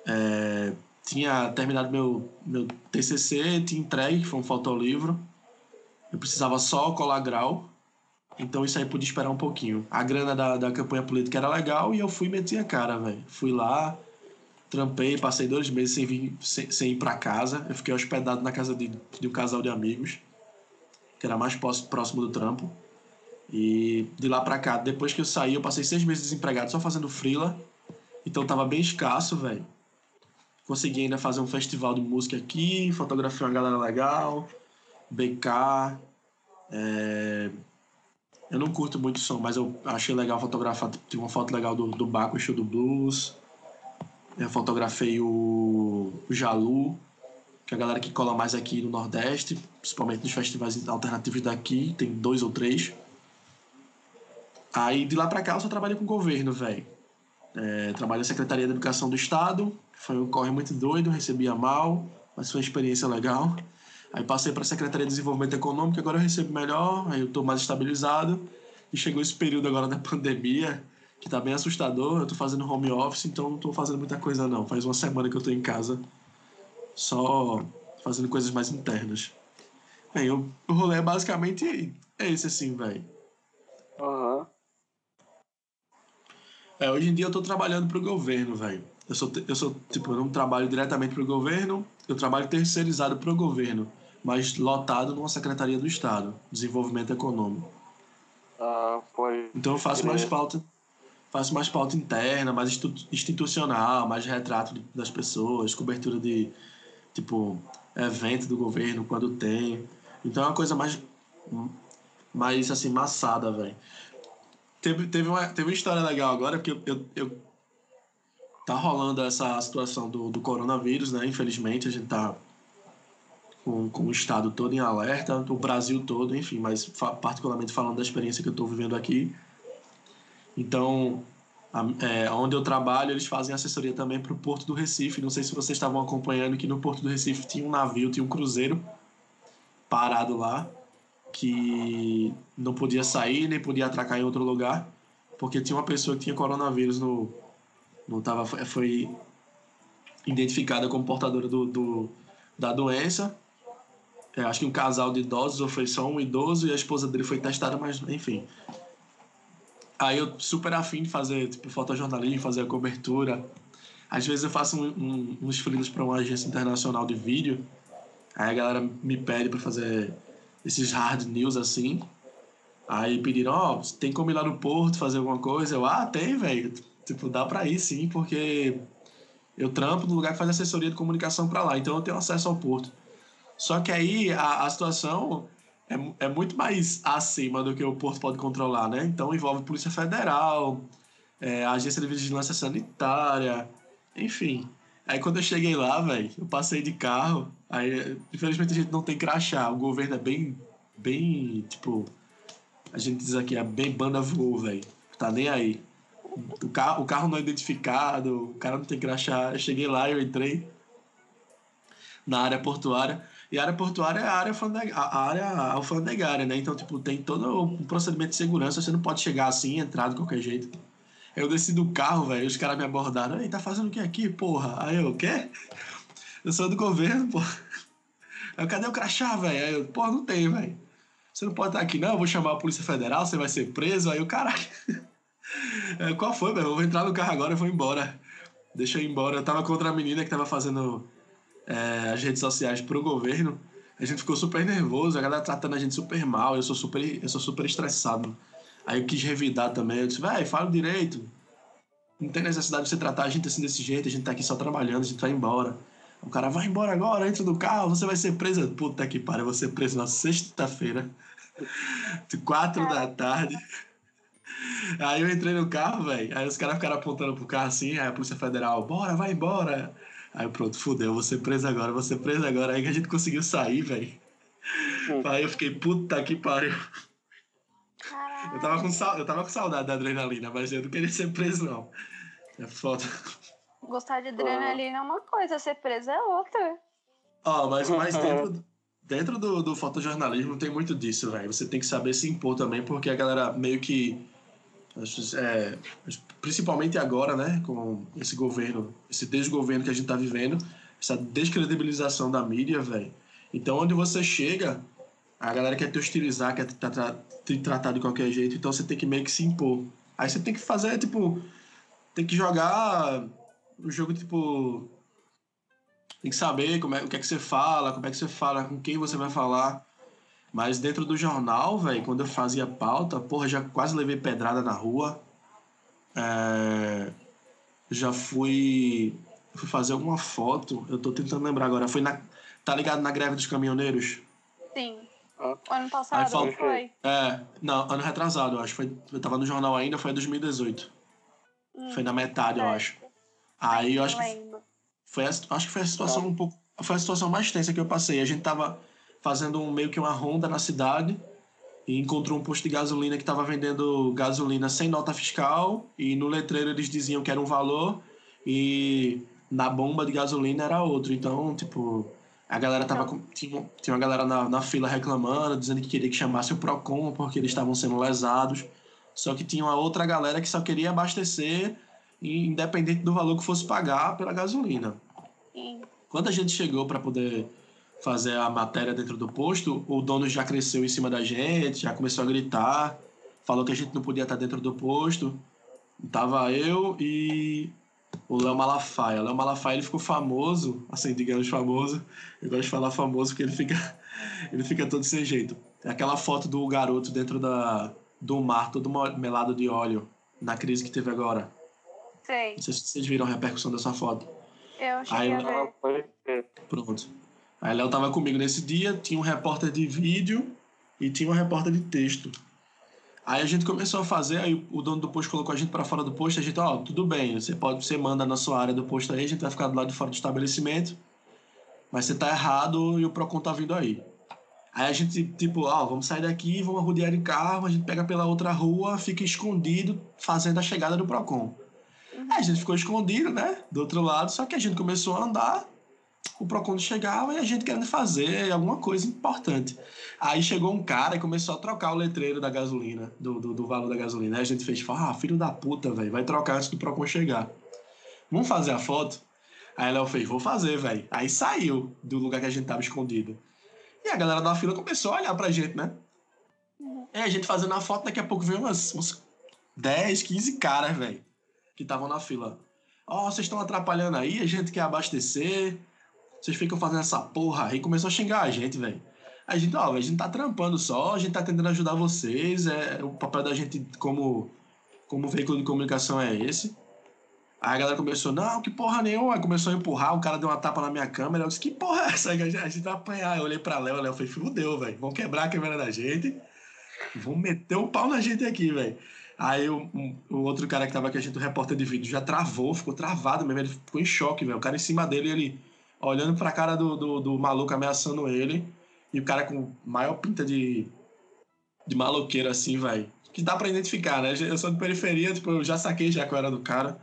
[0.05, 0.73] é,
[1.05, 5.19] tinha terminado meu, meu TCC, tinha entregue, foi um fotolivro,
[6.11, 7.69] eu precisava só colar grau,
[8.39, 9.85] então isso aí pude esperar um pouquinho.
[9.89, 12.97] A grana da, da campanha política era legal e eu fui e meti a cara,
[12.97, 13.23] velho.
[13.27, 13.97] Fui lá,
[14.69, 18.51] trampei, passei dois meses sem, vir, sem, sem ir para casa, eu fiquei hospedado na
[18.51, 20.19] casa de, de um casal de amigos,
[21.19, 22.71] que era mais próximo do trampo.
[23.51, 26.79] E de lá pra cá, depois que eu saí, eu passei seis meses desempregado só
[26.79, 27.57] fazendo freela.
[28.25, 29.65] Então tava bem escasso, velho.
[30.67, 34.49] Consegui ainda fazer um festival de música aqui, fotografar uma galera legal,
[35.09, 35.97] BK.
[36.69, 37.49] É...
[38.49, 40.89] Eu não curto muito som, mas eu achei legal fotografar.
[41.09, 43.35] Tive uma foto legal do, do Baco Show do Blues.
[44.37, 46.97] Eu fotografei o, o Jalu,
[47.65, 51.93] que é a galera que cola mais aqui no Nordeste, principalmente nos festivais alternativos daqui,
[51.97, 52.93] tem dois ou três.
[54.73, 56.85] Aí de lá para cá eu só trabalhei com o governo, velho.
[57.55, 62.05] É, trabalho na Secretaria da Educação do Estado, foi um corre muito doido, recebia mal,
[62.35, 63.55] mas foi uma experiência legal.
[64.17, 67.43] Aí passei para a Secretaria de Desenvolvimento Econômico, agora eu recebo melhor, aí eu estou
[67.43, 68.41] mais estabilizado.
[68.91, 70.83] E chegou esse período agora da pandemia,
[71.21, 72.21] que tá bem assustador.
[72.21, 74.65] Eu tô fazendo home office, então não tô fazendo muita coisa não.
[74.65, 75.99] Faz uma semana que eu tô em casa,
[76.95, 77.63] só
[78.03, 79.31] fazendo coisas mais internas.
[80.11, 83.05] Bem, o, o rolê é basicamente esse assim, velho.
[83.99, 84.37] Aham.
[84.39, 84.45] Uhum.
[86.79, 88.83] É, hoje em dia eu tô trabalhando pro governo, velho.
[89.07, 93.35] Eu sou, eu sou, tipo, eu não trabalho diretamente pro governo, eu trabalho terceirizado pro
[93.35, 93.91] governo,
[94.27, 97.71] mas lotado numa Secretaria do Estado, Desenvolvimento Econômico.
[98.59, 99.45] Ah, pode.
[99.55, 100.61] Então eu faço mais pauta,
[101.31, 102.77] faço mais pauta interna, mais
[103.09, 106.49] institucional, mais retrato das pessoas, cobertura de,
[107.13, 107.57] tipo,
[107.95, 109.87] evento do governo quando tem.
[110.25, 111.01] Então é uma coisa mais,
[112.33, 113.77] mais assim, massada, velho.
[114.81, 117.37] Teve, teve, uma, teve uma história legal agora, porque eu, eu, eu
[118.65, 121.25] tá rolando essa situação do, do coronavírus, né?
[121.25, 122.35] Infelizmente, a gente tá
[123.67, 127.97] com, com o estado todo em alerta, o Brasil todo, enfim, mas fa particularmente falando
[127.97, 129.35] da experiência que eu estou vivendo aqui.
[130.55, 131.21] Então,
[131.73, 135.19] a, é, onde eu trabalho, eles fazem assessoria também para o Porto do Recife.
[135.19, 138.23] Não sei se vocês estavam acompanhando que no Porto do Recife tinha um navio, tinha
[138.23, 138.81] um cruzeiro
[139.89, 140.65] parado lá
[141.33, 144.87] que não podia sair nem podia atracar em outro lugar
[145.37, 147.29] porque tinha uma pessoa que tinha coronavírus no
[148.07, 149.09] não tava foi
[150.25, 152.09] identificada como portadora do, do
[152.57, 153.37] da doença
[154.37, 157.07] é, acho que um casal de idosos ou foi só um idoso e a esposa
[157.07, 158.45] dele foi testada mas enfim
[159.99, 163.45] aí eu super afim de fazer tipo fotojornalismo fazer a cobertura
[164.09, 167.65] às vezes eu faço um, um, uns frilos para uma agência internacional de vídeo
[168.35, 170.13] aí a galera me pede para fazer
[170.67, 172.01] esses hard news assim.
[172.87, 175.75] Aí pediram, ó, oh, tem como ir lá no porto fazer alguma coisa?
[175.75, 176.71] Eu, ah, tem, velho.
[177.05, 178.79] Tipo, dá pra ir sim, porque
[179.57, 182.47] Eu trampo no lugar que faz assessoria de comunicação para lá, então eu tenho acesso
[182.47, 182.91] ao porto.
[183.57, 185.47] Só que aí a, a situação
[185.89, 189.05] é, é muito mais acima do que o porto pode controlar, né?
[189.05, 190.81] Então envolve Polícia Federal,
[191.41, 193.67] é, Agência de Vigilância Sanitária,
[194.15, 194.69] enfim.
[195.07, 199.01] Aí quando eu cheguei lá, velho, eu passei de carro, aí infelizmente a gente não
[199.01, 200.57] tem crachá, o governo é bem,
[200.97, 202.05] bem, tipo,
[202.91, 204.83] a gente diz aqui, é bem banda voou, velho,
[205.17, 205.81] tá nem aí.
[206.61, 209.53] O carro, o carro não é identificado, o cara não tem crachá.
[209.53, 210.69] Eu cheguei lá, eu entrei
[212.27, 213.25] na área portuária.
[213.51, 214.53] E a área portuária é a área,
[214.93, 216.57] a área alfandegária, né?
[216.57, 218.81] Então, tipo, tem todo o procedimento de segurança.
[218.81, 220.77] Você não pode chegar assim, entrar de qualquer jeito.
[221.35, 223.39] Eu desci do carro, velho, os caras me abordaram.
[223.39, 224.85] Ei, tá fazendo o que aqui, porra?
[224.85, 225.49] Aí eu, o quê?
[226.43, 227.57] Eu sou do governo, porra.
[228.57, 229.65] Aí, cadê o crachá, velho?
[229.65, 230.77] Aí eu, porra, não tem, velho.
[231.33, 232.13] Você não pode estar aqui, não.
[232.13, 234.09] Eu vou chamar a Polícia Federal, você vai ser preso.
[234.09, 234.65] Aí o caralho.
[235.97, 236.67] É, qual foi, velho?
[236.67, 238.19] Eu vou entrar no carro agora e vou embora.
[238.75, 239.37] Deixa eu ir embora.
[239.37, 241.07] Eu tava contra a menina que tava fazendo
[241.67, 243.59] é, as redes sociais pro governo.
[243.99, 246.55] A gente ficou super nervoso, a galera tratando a gente super mal.
[246.55, 248.35] Eu sou super, eu sou super estressado.
[248.85, 249.99] Aí eu quis revidar também.
[249.99, 251.27] Eu disse, vai, fala direito.
[252.19, 254.07] Não tem necessidade de você tratar a gente assim desse jeito.
[254.07, 255.77] A gente tá aqui só trabalhando, a gente vai embora.
[256.21, 258.67] O cara vai embora agora, entra no carro, você vai ser preso.
[258.69, 261.09] Puta que pariu, eu vou ser preso na sexta-feira,
[262.43, 263.55] quatro da tarde.
[264.99, 266.35] Aí eu entrei no carro, velho.
[266.37, 269.93] Aí os caras ficaram apontando pro carro assim, aí a Polícia Federal, bora, vai embora.
[270.37, 272.73] Aí pronto, fudeu, vou ser preso agora, vou ser preso agora.
[272.73, 274.13] Aí que a gente conseguiu sair, velho.
[275.09, 275.23] Hum.
[275.25, 276.75] Aí eu fiquei, puta que pariu.
[278.53, 281.65] Eu tava, com, eu tava com saudade da adrenalina, mas eu não queria ser preso,
[281.65, 281.89] não.
[282.59, 283.03] É foda.
[283.81, 286.77] Gostar de adrenalina é uma coisa, ser preso é outra.
[287.43, 288.65] Ó, oh, mas, mas dentro,
[289.01, 291.51] dentro do, do fotojornalismo tem muito disso, velho.
[291.51, 294.23] Você tem que saber se impor também, porque a galera meio que
[295.35, 295.77] é,
[296.41, 300.57] principalmente agora, né, com esse governo, esse desgoverno que a gente está vivendo,
[301.01, 303.13] essa descredibilização da mídia, velho.
[303.53, 304.81] Então, onde você chega,
[305.39, 308.83] a galera quer te hostilizar, quer te, tra te tratar de qualquer jeito, então você
[308.83, 309.83] tem que meio que se impor.
[310.17, 311.41] Aí você tem que fazer, tipo,
[312.13, 313.25] tem que jogar
[313.79, 314.89] o jogo, tipo,
[316.21, 318.27] tem que saber como é, o que é que você fala, como é que você
[318.27, 319.85] fala, com quem você vai falar.
[320.51, 324.71] Mas dentro do jornal, velho, quando eu fazia pauta, porra, já quase levei pedrada na
[324.71, 325.21] rua.
[326.15, 327.11] É...
[327.91, 329.17] Já fui...
[329.53, 330.85] fui fazer alguma foto.
[330.89, 331.87] Eu tô tentando lembrar agora.
[331.87, 332.21] Foi na.
[332.65, 334.19] Tá ligado na greve dos caminhoneiros?
[334.75, 335.07] Sim.
[335.39, 335.55] Ah.
[335.69, 336.51] Ano passado, fal...
[336.51, 336.91] foi?
[337.03, 338.73] É, não, ano retrasado, eu acho.
[338.73, 340.91] Foi, eu tava no jornal ainda, foi em 2018.
[341.75, 342.63] Hum, foi na metade, é.
[342.63, 342.97] eu acho.
[343.59, 344.51] Aí eu acho que.
[345.05, 346.27] Foi a, acho que foi a situação tá.
[346.27, 346.57] um pouco.
[346.81, 348.19] Foi a situação mais tensa que eu passei.
[348.19, 348.79] A gente tava
[349.21, 351.19] fazendo um, meio que uma ronda na cidade
[351.87, 356.27] e encontrou um posto de gasolina que estava vendendo gasolina sem nota fiscal e no
[356.27, 358.01] letreiro eles diziam que era um valor
[358.45, 361.13] e na bomba de gasolina era outro.
[361.13, 362.05] Então, tipo,
[362.49, 366.09] a galera tava com, tinha, tinha uma galera na, na fila reclamando, dizendo que queria
[366.09, 368.65] que chamasse o Procon porque eles estavam sendo lesados.
[369.15, 371.75] Só que tinha uma outra galera que só queria abastecer
[372.21, 374.95] independente do valor que fosse pagar pela gasolina.
[375.53, 375.81] Sim.
[376.09, 377.47] Quando a gente chegou para poder
[378.01, 381.93] fazer a matéria dentro do posto, o dono já cresceu em cima da gente, já
[381.93, 382.99] começou a gritar,
[383.43, 385.39] falou que a gente não podia estar dentro do posto.
[386.11, 387.69] Tava eu e
[388.29, 389.21] o Léo Malafaia.
[389.21, 392.05] O Léo Malafaia ele ficou famoso, assim, digamos famoso.
[392.41, 393.75] Eu gosto de falar famoso porque ele fica,
[394.51, 395.57] ele fica todo sem jeito.
[395.83, 400.07] É aquela foto do garoto dentro da, do mar, todo melado de óleo,
[400.41, 401.51] na crise que teve agora.
[402.23, 402.55] Sei.
[402.55, 404.27] Não sei se vocês viram a repercussão dessa foto.
[404.79, 405.71] Eu cheguei Aí, a
[406.25, 406.45] ver.
[406.69, 407.09] Pronto.
[407.61, 410.51] Aí Léo tava comigo nesse dia, tinha um repórter de vídeo
[410.99, 412.31] e tinha um repórter de texto.
[413.25, 415.83] Aí a gente começou a fazer, aí o dono do posto colocou a gente para
[415.83, 418.57] fora do posto, a gente, ó, oh, tudo bem, você pode, você manda na sua
[418.57, 420.97] área do posto aí, a gente vai ficar do lado de fora do estabelecimento,
[421.91, 424.01] mas você tá errado e o Procon tá vindo aí.
[424.73, 427.83] Aí a gente, tipo, ó, oh, vamos sair daqui, vamos rodear de carro, a gente
[427.83, 431.53] pega pela outra rua, fica escondido, fazendo a chegada do Procon.
[432.31, 435.25] Aí a gente ficou escondido, né, do outro lado, só que a gente começou a
[435.25, 435.67] andar,
[436.39, 439.77] o Procon chegava e a gente querendo fazer alguma coisa importante.
[440.19, 443.65] Aí chegou um cara e começou a trocar o letreiro da gasolina, do, do, do
[443.65, 444.37] valor da gasolina.
[444.37, 447.49] Aí a gente fez, ah, filho da puta, velho, vai trocar antes do Procon chegar.
[448.31, 449.21] Vamos fazer a foto?
[449.75, 451.07] Aí Léo fez, vou fazer, velho.
[451.09, 453.37] Aí saiu do lugar que a gente tava escondido.
[454.03, 455.91] E a galera da fila começou a olhar pra gente, né?
[456.79, 457.07] Uhum.
[457.13, 459.23] E a gente fazendo a foto, daqui a pouco veio umas, uns
[459.75, 461.23] 10, 15 caras, velho,
[461.75, 462.59] que estavam na fila.
[463.05, 465.77] Ó, oh, vocês estão atrapalhando aí, a gente quer abastecer.
[466.47, 467.81] Vocês ficam fazendo essa porra aí.
[467.81, 469.01] Começou a xingar a gente, velho.
[469.45, 472.67] A gente, ó, a gente tá trampando só, a gente tá tentando ajudar vocês.
[472.67, 474.49] É, o papel da gente como,
[475.09, 476.73] como veículo de comunicação é esse.
[477.59, 479.33] Aí a galera começou, não, que porra nenhuma.
[479.33, 481.43] Aí começou a empurrar, o cara deu uma tapa na minha câmera.
[481.43, 482.31] Eu disse, que porra é essa?
[482.31, 483.37] A gente, a gente vai apanhar.
[483.37, 484.97] Eu olhei pra Léo, Léo falei, fudeu, velho.
[484.99, 486.33] Vão quebrar a câmera da gente.
[487.13, 488.95] Vão meter o pau na gente aqui, velho.
[489.37, 492.09] Aí o, um, o outro cara que tava aqui, a gente, o repórter de vídeo,
[492.09, 493.59] já travou, ficou travado mesmo.
[493.59, 494.57] Ele ficou em choque, velho.
[494.57, 495.66] O cara em cima dele, ele
[496.01, 498.67] olhando pra cara do, do, do maluco ameaçando ele.
[499.13, 500.87] E o cara com maior pinta de,
[501.87, 503.11] de maloqueiro assim, velho.
[503.31, 504.33] Que dá pra identificar, né?
[504.39, 506.99] Eu sou de periferia, tipo, eu já saquei já qual era do cara.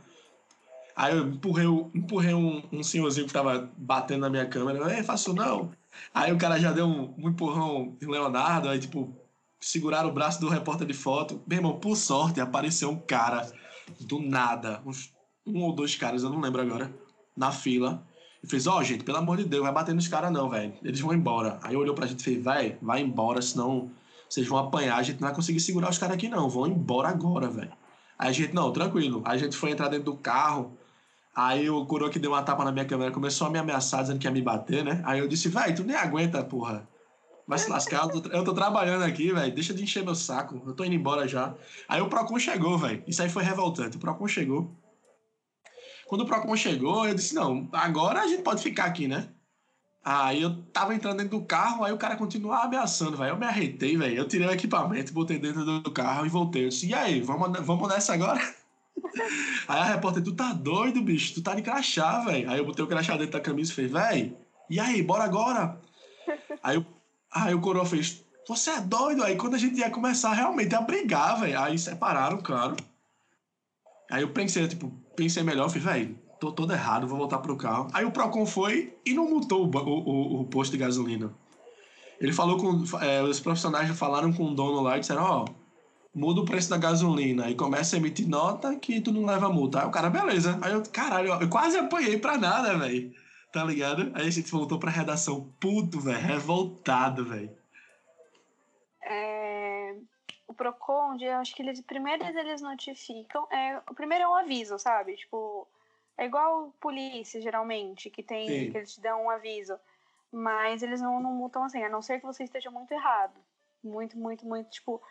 [0.95, 4.79] Aí eu empurrei, empurrei um, um senhorzinho que tava batendo na minha câmera.
[4.97, 5.71] Eu, faço não.
[6.13, 9.13] Aí o cara já deu um, um empurrão em Leonardo, aí tipo,
[9.59, 11.41] seguraram o braço do repórter de foto.
[11.47, 13.51] Meu irmão, por sorte, apareceu um cara
[13.99, 15.13] do nada, uns,
[15.45, 16.93] um ou dois caras, eu não lembro agora,
[17.35, 18.05] na fila.
[18.45, 20.71] E fez, ó, oh, gente, pelo amor de Deus, vai bater nos caras não, velho.
[20.83, 21.59] Eles vão embora.
[21.63, 23.89] Aí olhou pra gente e fez, vai, vai embora, senão
[24.29, 27.09] vocês vão apanhar, a gente não vai conseguir segurar os caras aqui não, vão embora
[27.09, 27.71] agora, velho.
[28.19, 29.23] Aí a gente, não, tranquilo.
[29.25, 30.77] Aí a gente foi entrar dentro do carro,
[31.35, 34.19] aí o coroa que deu uma tapa na minha câmera começou a me ameaçar, dizendo
[34.19, 35.01] que ia me bater, né?
[35.05, 36.87] Aí eu disse, vai, tu nem aguenta, porra.
[37.47, 39.53] Vai se lascar, eu tô, eu tô trabalhando aqui, velho.
[39.53, 40.61] Deixa de encher meu saco.
[40.65, 41.53] Eu tô indo embora já.
[41.87, 43.03] Aí o Procon chegou, velho.
[43.07, 43.97] Isso aí foi revoltante.
[43.97, 44.71] O Procon chegou.
[46.07, 49.29] Quando o Procon chegou, eu disse: não, agora a gente pode ficar aqui, né?
[50.03, 53.31] Aí eu tava entrando dentro do carro, aí o cara continuava ameaçando, velho.
[53.31, 54.15] Eu me arretei, velho.
[54.15, 56.65] Eu tirei o equipamento, botei dentro do carro e voltei.
[56.65, 58.39] Eu disse: e aí, vamos, vamos nessa agora?
[59.67, 61.33] aí a repórter, tu tá doido, bicho?
[61.33, 62.49] Tu tá de crachá, velho.
[62.49, 64.37] Aí eu botei o crachá dentro da camisa e falei: velho,
[64.69, 65.79] e aí, bora agora?
[66.63, 66.85] Aí o
[67.35, 69.21] Aí o coroa fez, você é doido?
[69.21, 72.77] Aí quando a gente ia começar realmente a brigar, velho, aí separaram, claro.
[74.09, 77.87] Aí eu pensei, tipo, pensei melhor, falei, velho, tô todo errado, vou voltar pro carro.
[77.93, 81.33] Aí o Procon foi e não multou o, o, o posto de gasolina.
[82.19, 82.83] Ele falou com.
[83.01, 85.65] É, os profissionais falaram com o dono lá e disseram, ó, oh,
[86.13, 89.81] muda o preço da gasolina e começa a emitir nota que tu não leva multa.
[89.81, 90.57] Aí o cara, beleza.
[90.61, 93.11] Aí eu, caralho, eu quase apanhei pra nada, velho.
[93.51, 94.11] Tá ligado?
[94.13, 97.51] Aí a gente voltou pra redação puto, velho, revoltado, velho.
[100.55, 103.47] Procon, eu acho que eles primeiro eles notificam.
[103.51, 105.15] É, o primeiro é um aviso, sabe?
[105.15, 105.67] Tipo,
[106.17, 108.71] é igual polícia, geralmente, que tem Sim.
[108.71, 109.77] que eles te dão um aviso.
[110.31, 113.39] Mas eles não, não multam assim, a não ser que você esteja muito errado.
[113.83, 115.01] Muito, muito, muito, tipo,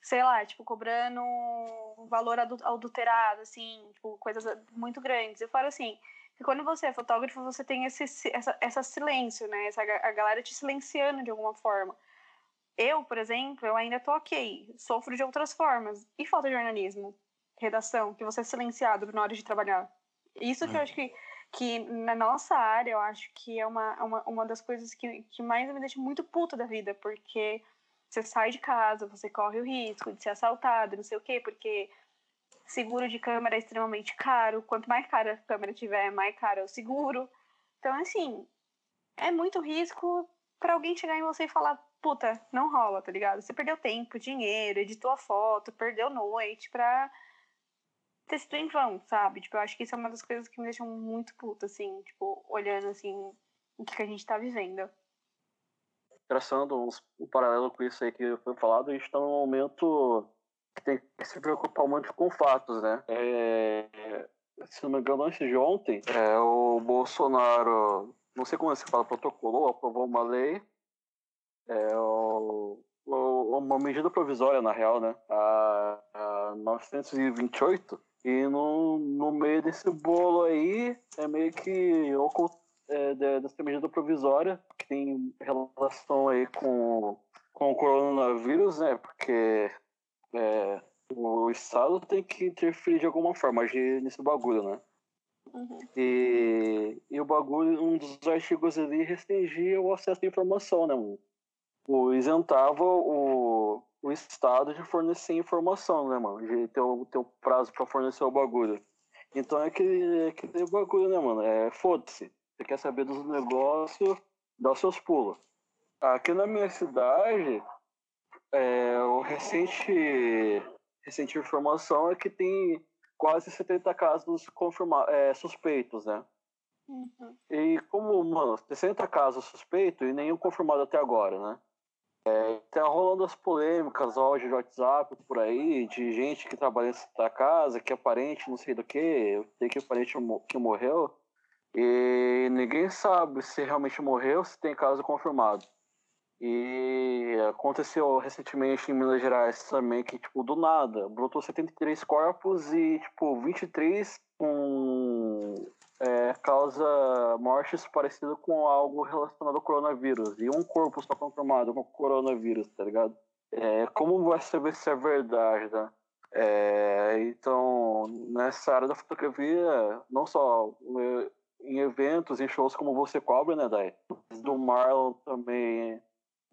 [0.00, 1.20] sei lá, tipo, cobrando
[2.08, 5.40] valor adulterado, assim, tipo, coisas muito grandes.
[5.40, 5.98] Eu falo assim,
[6.36, 9.66] que quando você é fotógrafo, você tem esse essa, essa silêncio, né?
[9.66, 11.96] Essa, a galera te silenciando de alguma forma.
[12.76, 16.06] Eu, por exemplo, eu ainda tô ok, sofro de outras formas.
[16.18, 17.16] E falta de jornalismo,
[17.60, 19.90] redação, que você é silenciado na hora de trabalhar.
[20.40, 20.78] Isso que é.
[20.78, 21.14] eu acho que,
[21.52, 25.42] que na nossa área, eu acho que é uma, uma, uma das coisas que, que
[25.42, 27.62] mais me deixa muito puta da vida, porque
[28.10, 31.40] você sai de casa, você corre o risco de ser assaltado, não sei o quê,
[31.40, 31.88] porque
[32.66, 34.62] Seguro de câmera é extremamente caro.
[34.62, 37.28] Quanto mais cara a câmera tiver, mais caro é o seguro.
[37.78, 38.46] Então, assim,
[39.16, 43.40] é muito risco para alguém chegar em você e falar: puta, não rola, tá ligado?
[43.40, 47.10] Você perdeu tempo, dinheiro, editou a foto, perdeu noite pra
[48.28, 49.40] ter sido em vão, sabe?
[49.40, 52.02] Tipo, eu acho que isso é uma das coisas que me deixam muito puta, assim,
[52.02, 53.14] tipo, olhando, assim,
[53.78, 54.86] o que, que a gente tá vivendo.
[56.28, 60.28] Traçando uns, um paralelo com isso aí que foi falado, a gente tá num momento
[60.84, 63.02] tem que se preocupar muito com fatos, né?
[63.08, 64.28] É,
[64.66, 69.04] se não me engano, antes de ontem, é, o Bolsonaro, não sei como se fala,
[69.06, 70.60] protocolou, aprovou uma lei,
[71.68, 75.14] é, o, o, uma medida provisória, na real, né?
[75.28, 82.56] A, a 928, e no, no meio desse bolo aí, é meio que oculto,
[82.88, 87.18] é, dessa medida provisória, que tem relação aí com,
[87.52, 88.96] com o coronavírus, né?
[88.96, 89.70] Porque
[90.34, 90.80] é,
[91.14, 94.80] o Estado tem que interferir de alguma forma, agir nesse bagulho, né?
[95.52, 95.78] Uhum.
[95.96, 100.94] E, e o bagulho, um dos artigos ali restringia o acesso à informação, né?
[100.94, 101.18] Mano?
[101.86, 106.46] O, isentava o, o Estado de fornecer informação, né, mano?
[106.46, 108.82] De ter o, ter o prazo para fornecer o bagulho.
[109.34, 111.42] Então é aquele, é aquele bagulho, né, mano?
[111.42, 112.32] É foda-se.
[112.56, 114.16] Você quer saber dos negócios,
[114.58, 115.36] dá os seus pulos.
[116.00, 117.62] Aqui na minha cidade,
[118.52, 120.62] é, o recente,
[121.04, 122.84] recente informação é que tem
[123.16, 126.24] quase 70 casos confirmados, é, suspeitos, né?
[126.86, 127.36] Uhum.
[127.50, 131.58] E como, mano, 60 casos suspeitos e nenhum confirmado até agora, né?
[132.26, 137.28] É, tá rolando as polêmicas, áudio de WhatsApp por aí, de gente que trabalha nessa
[137.28, 140.16] casa, que é parente, não sei do que, tem que parente
[140.48, 141.10] que morreu,
[141.74, 145.66] e ninguém sabe se realmente morreu, se tem caso confirmado.
[146.40, 152.98] E aconteceu recentemente em Minas Gerais também que, tipo, do nada, brotou 73 corpos e,
[153.00, 155.13] tipo, 23 com
[156.00, 156.84] é, causa
[157.38, 160.38] mortes parecidas com algo relacionado ao coronavírus.
[160.38, 163.16] E um corpo só confirmado com coronavírus, tá ligado?
[163.52, 165.90] É, como vai saber se é verdade, né?
[166.32, 170.74] É, então, nessa área da fotografia, não só
[171.60, 173.94] em eventos, em shows como você cobra, né, Dai?
[174.42, 176.02] Do Marlon também,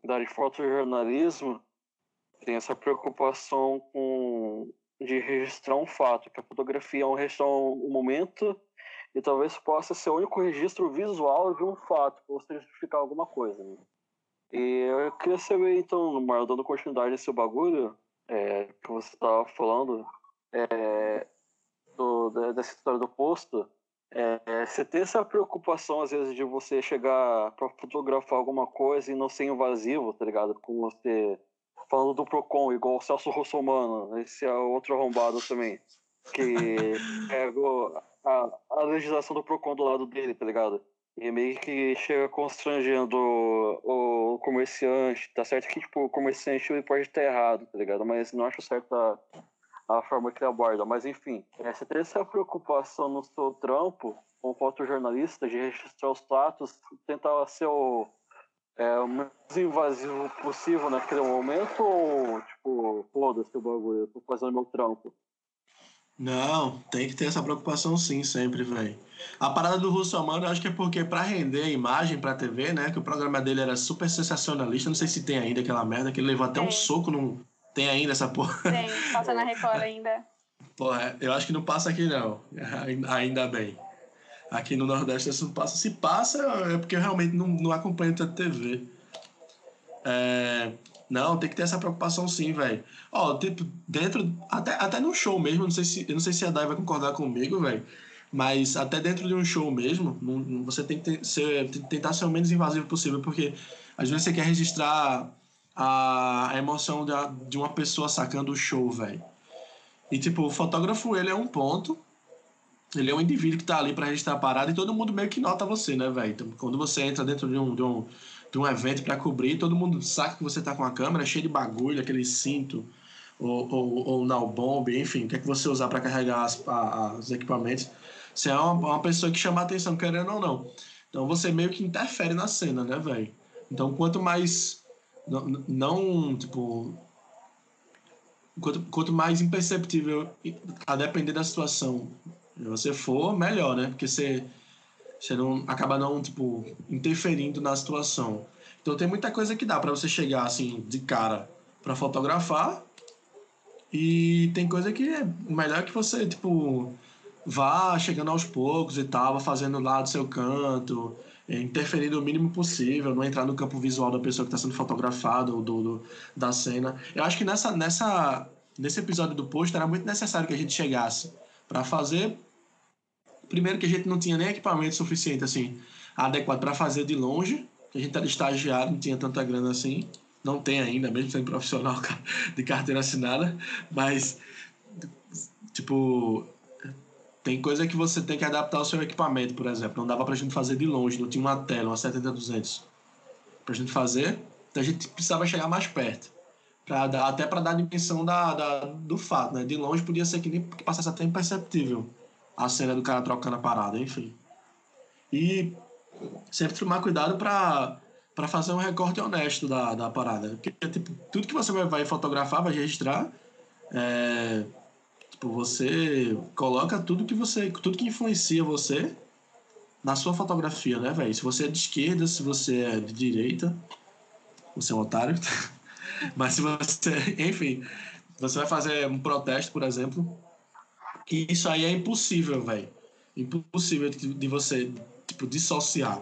[0.06, 1.60] da área de fotojornalismo,
[2.46, 8.56] tem essa preocupação com de registrar um fato, que a fotografia é um um momento
[9.14, 13.62] e talvez possa ser o único registro visual de um fato, você justificar alguma coisa.
[13.64, 13.78] Né?
[14.54, 17.96] E eu queria saber, então, Marlon, dando continuidade nesse bagulho,
[18.28, 20.06] é, que você estava falando,
[20.54, 21.28] é,
[21.96, 23.70] do, dessa história do posto,
[24.14, 29.16] é, você tem essa preocupação, às vezes, de você chegar para fotografar alguma coisa e
[29.16, 30.54] não ser invasivo, tá ligado?
[30.56, 31.40] Com você
[31.90, 35.80] falando do Procon, igual o Celso Russomano, esse é outro arrombado também,
[36.34, 36.56] que
[37.30, 40.82] pegou a, a legislação do Procon do lado dele, tá ligado?
[41.18, 45.32] E meio que chega constrangendo o, o, comerciante.
[45.34, 48.06] Tá certo que tipo, o comerciante ele pode estar errado, tá ligado?
[48.06, 49.20] Mas não acho certo a,
[49.90, 50.86] a forma que ele aborda.
[50.86, 56.20] Mas enfim, é, você tem essa preocupação no seu trampo, como fotojornalista, de registrar os
[56.22, 58.08] fatos, tentar ser o,
[58.78, 64.54] é, o mais invasivo possível naquele momento ou, tipo, foda-se o bagulho, eu tô fazendo
[64.54, 65.14] meu trampo?
[66.22, 68.96] Não, tem que ter essa preocupação sim, sempre, velho.
[69.40, 72.74] A parada do Russomano, eu acho que é porque para render a imagem pra TV,
[72.74, 76.12] né, que o programa dele era super sensacionalista, não sei se tem ainda aquela merda,
[76.12, 76.70] que ele levou até tem.
[76.70, 77.40] um soco num...
[77.74, 78.72] Tem ainda essa porra?
[78.72, 80.24] Tem, passa na Record ainda.
[80.78, 82.40] Porra, eu acho que não passa aqui não,
[83.08, 83.76] ainda bem.
[84.52, 85.76] Aqui no Nordeste isso não passa.
[85.76, 86.38] Se passa,
[86.72, 88.84] é porque eu realmente não, não acompanho tanta TV.
[90.06, 90.72] É...
[91.12, 92.82] Não, tem que ter essa preocupação sim, velho.
[93.12, 94.34] Ó, tipo, dentro.
[94.50, 96.78] Até, até no show mesmo, não sei se, eu não sei se a Dai vai
[96.78, 97.86] concordar comigo, velho.
[98.32, 102.24] Mas até dentro de um show mesmo, não, você tem que ter, ser, tentar ser
[102.24, 103.54] o menos invasivo possível, porque
[103.98, 105.30] às vezes você quer registrar
[105.76, 107.12] a, a emoção de,
[107.50, 109.22] de uma pessoa sacando o show, velho.
[110.10, 112.00] E tipo, o fotógrafo, ele é um ponto,
[112.96, 115.28] ele é um indivíduo que tá ali para registrar a parada e todo mundo meio
[115.28, 116.32] que nota você, né, velho?
[116.32, 118.06] Então, quando você entra dentro de um, de um,
[118.52, 121.44] de um evento para cobrir, todo mundo sabe que você tá com a câmera cheia
[121.44, 122.86] de bagulho, aquele cinto,
[123.40, 126.62] ou, ou, ou now bomb, enfim, o que é que você usar para carregar as,
[126.68, 127.90] a, os equipamentos.
[128.36, 130.72] Você é uma, uma pessoa que chama a atenção, querendo ou não.
[131.10, 133.32] Então você meio que interfere na cena, né, velho?
[133.72, 134.84] Então quanto mais.
[135.28, 136.94] Não, não tipo.
[138.60, 140.30] Quanto, quanto mais imperceptível,
[140.86, 142.12] a depender da situação
[142.58, 143.88] você for, melhor, né?
[143.88, 144.44] Porque você
[145.22, 148.48] você não acaba não, tipo, interferindo na situação.
[148.82, 151.48] Então tem muita coisa que dá para você chegar assim de cara
[151.84, 152.84] para fotografar
[153.94, 156.92] e tem coisa que é melhor que você, tipo,
[157.46, 161.16] vá chegando aos poucos e tal, fazendo lá do seu canto,
[161.48, 164.74] é, interferindo o mínimo possível, não entrar no campo visual da pessoa que está sendo
[164.74, 166.04] fotografada ou do, do,
[166.36, 166.96] da cena.
[167.14, 170.74] Eu acho que nessa, nessa, nesse episódio do post era muito necessário que a gente
[170.74, 171.32] chegasse
[171.68, 172.40] para fazer
[173.52, 175.78] Primeiro que a gente não tinha nem equipamento suficiente assim
[176.16, 180.08] adequado para fazer de longe, a gente era estagiário, não tinha tanta grana assim,
[180.42, 182.02] não tem ainda, mesmo sendo profissional
[182.56, 183.58] de carteira assinada,
[183.92, 184.40] mas
[185.74, 186.48] tipo
[187.44, 189.98] tem coisa que você tem que adaptar ao seu equipamento, por exemplo.
[189.98, 192.84] Não dava para a gente fazer de longe, não tinha uma tela, uma 70-200
[193.66, 194.40] para a gente fazer,
[194.70, 196.32] então a gente precisava chegar mais perto.
[196.88, 199.66] Dar, até para dar a dimensão da, da, do fato, né?
[199.66, 202.10] De longe podia ser que nem que passasse até imperceptível
[202.56, 204.34] a cena do cara trocando a parada, enfim.
[205.32, 205.74] E
[206.52, 208.00] sempre tomar cuidado para
[208.34, 210.50] para fazer um recorte honesto da, da parada.
[210.50, 213.30] Porque, tipo, tudo que você vai fotografar, vai registrar,
[213.94, 214.64] é,
[215.30, 219.16] tipo, você coloca tudo que você, tudo que influencia você
[220.04, 221.34] na sua fotografia, né, velho?
[221.34, 223.76] Se você é de esquerda, se você é de direita,
[224.76, 225.36] você é um otário.
[226.36, 227.86] Mas se você, enfim,
[228.40, 230.38] você vai fazer um protesto, por exemplo,
[231.30, 232.90] isso aí é impossível, velho.
[233.36, 234.92] Impossível de você,
[235.28, 236.22] tipo, dissociar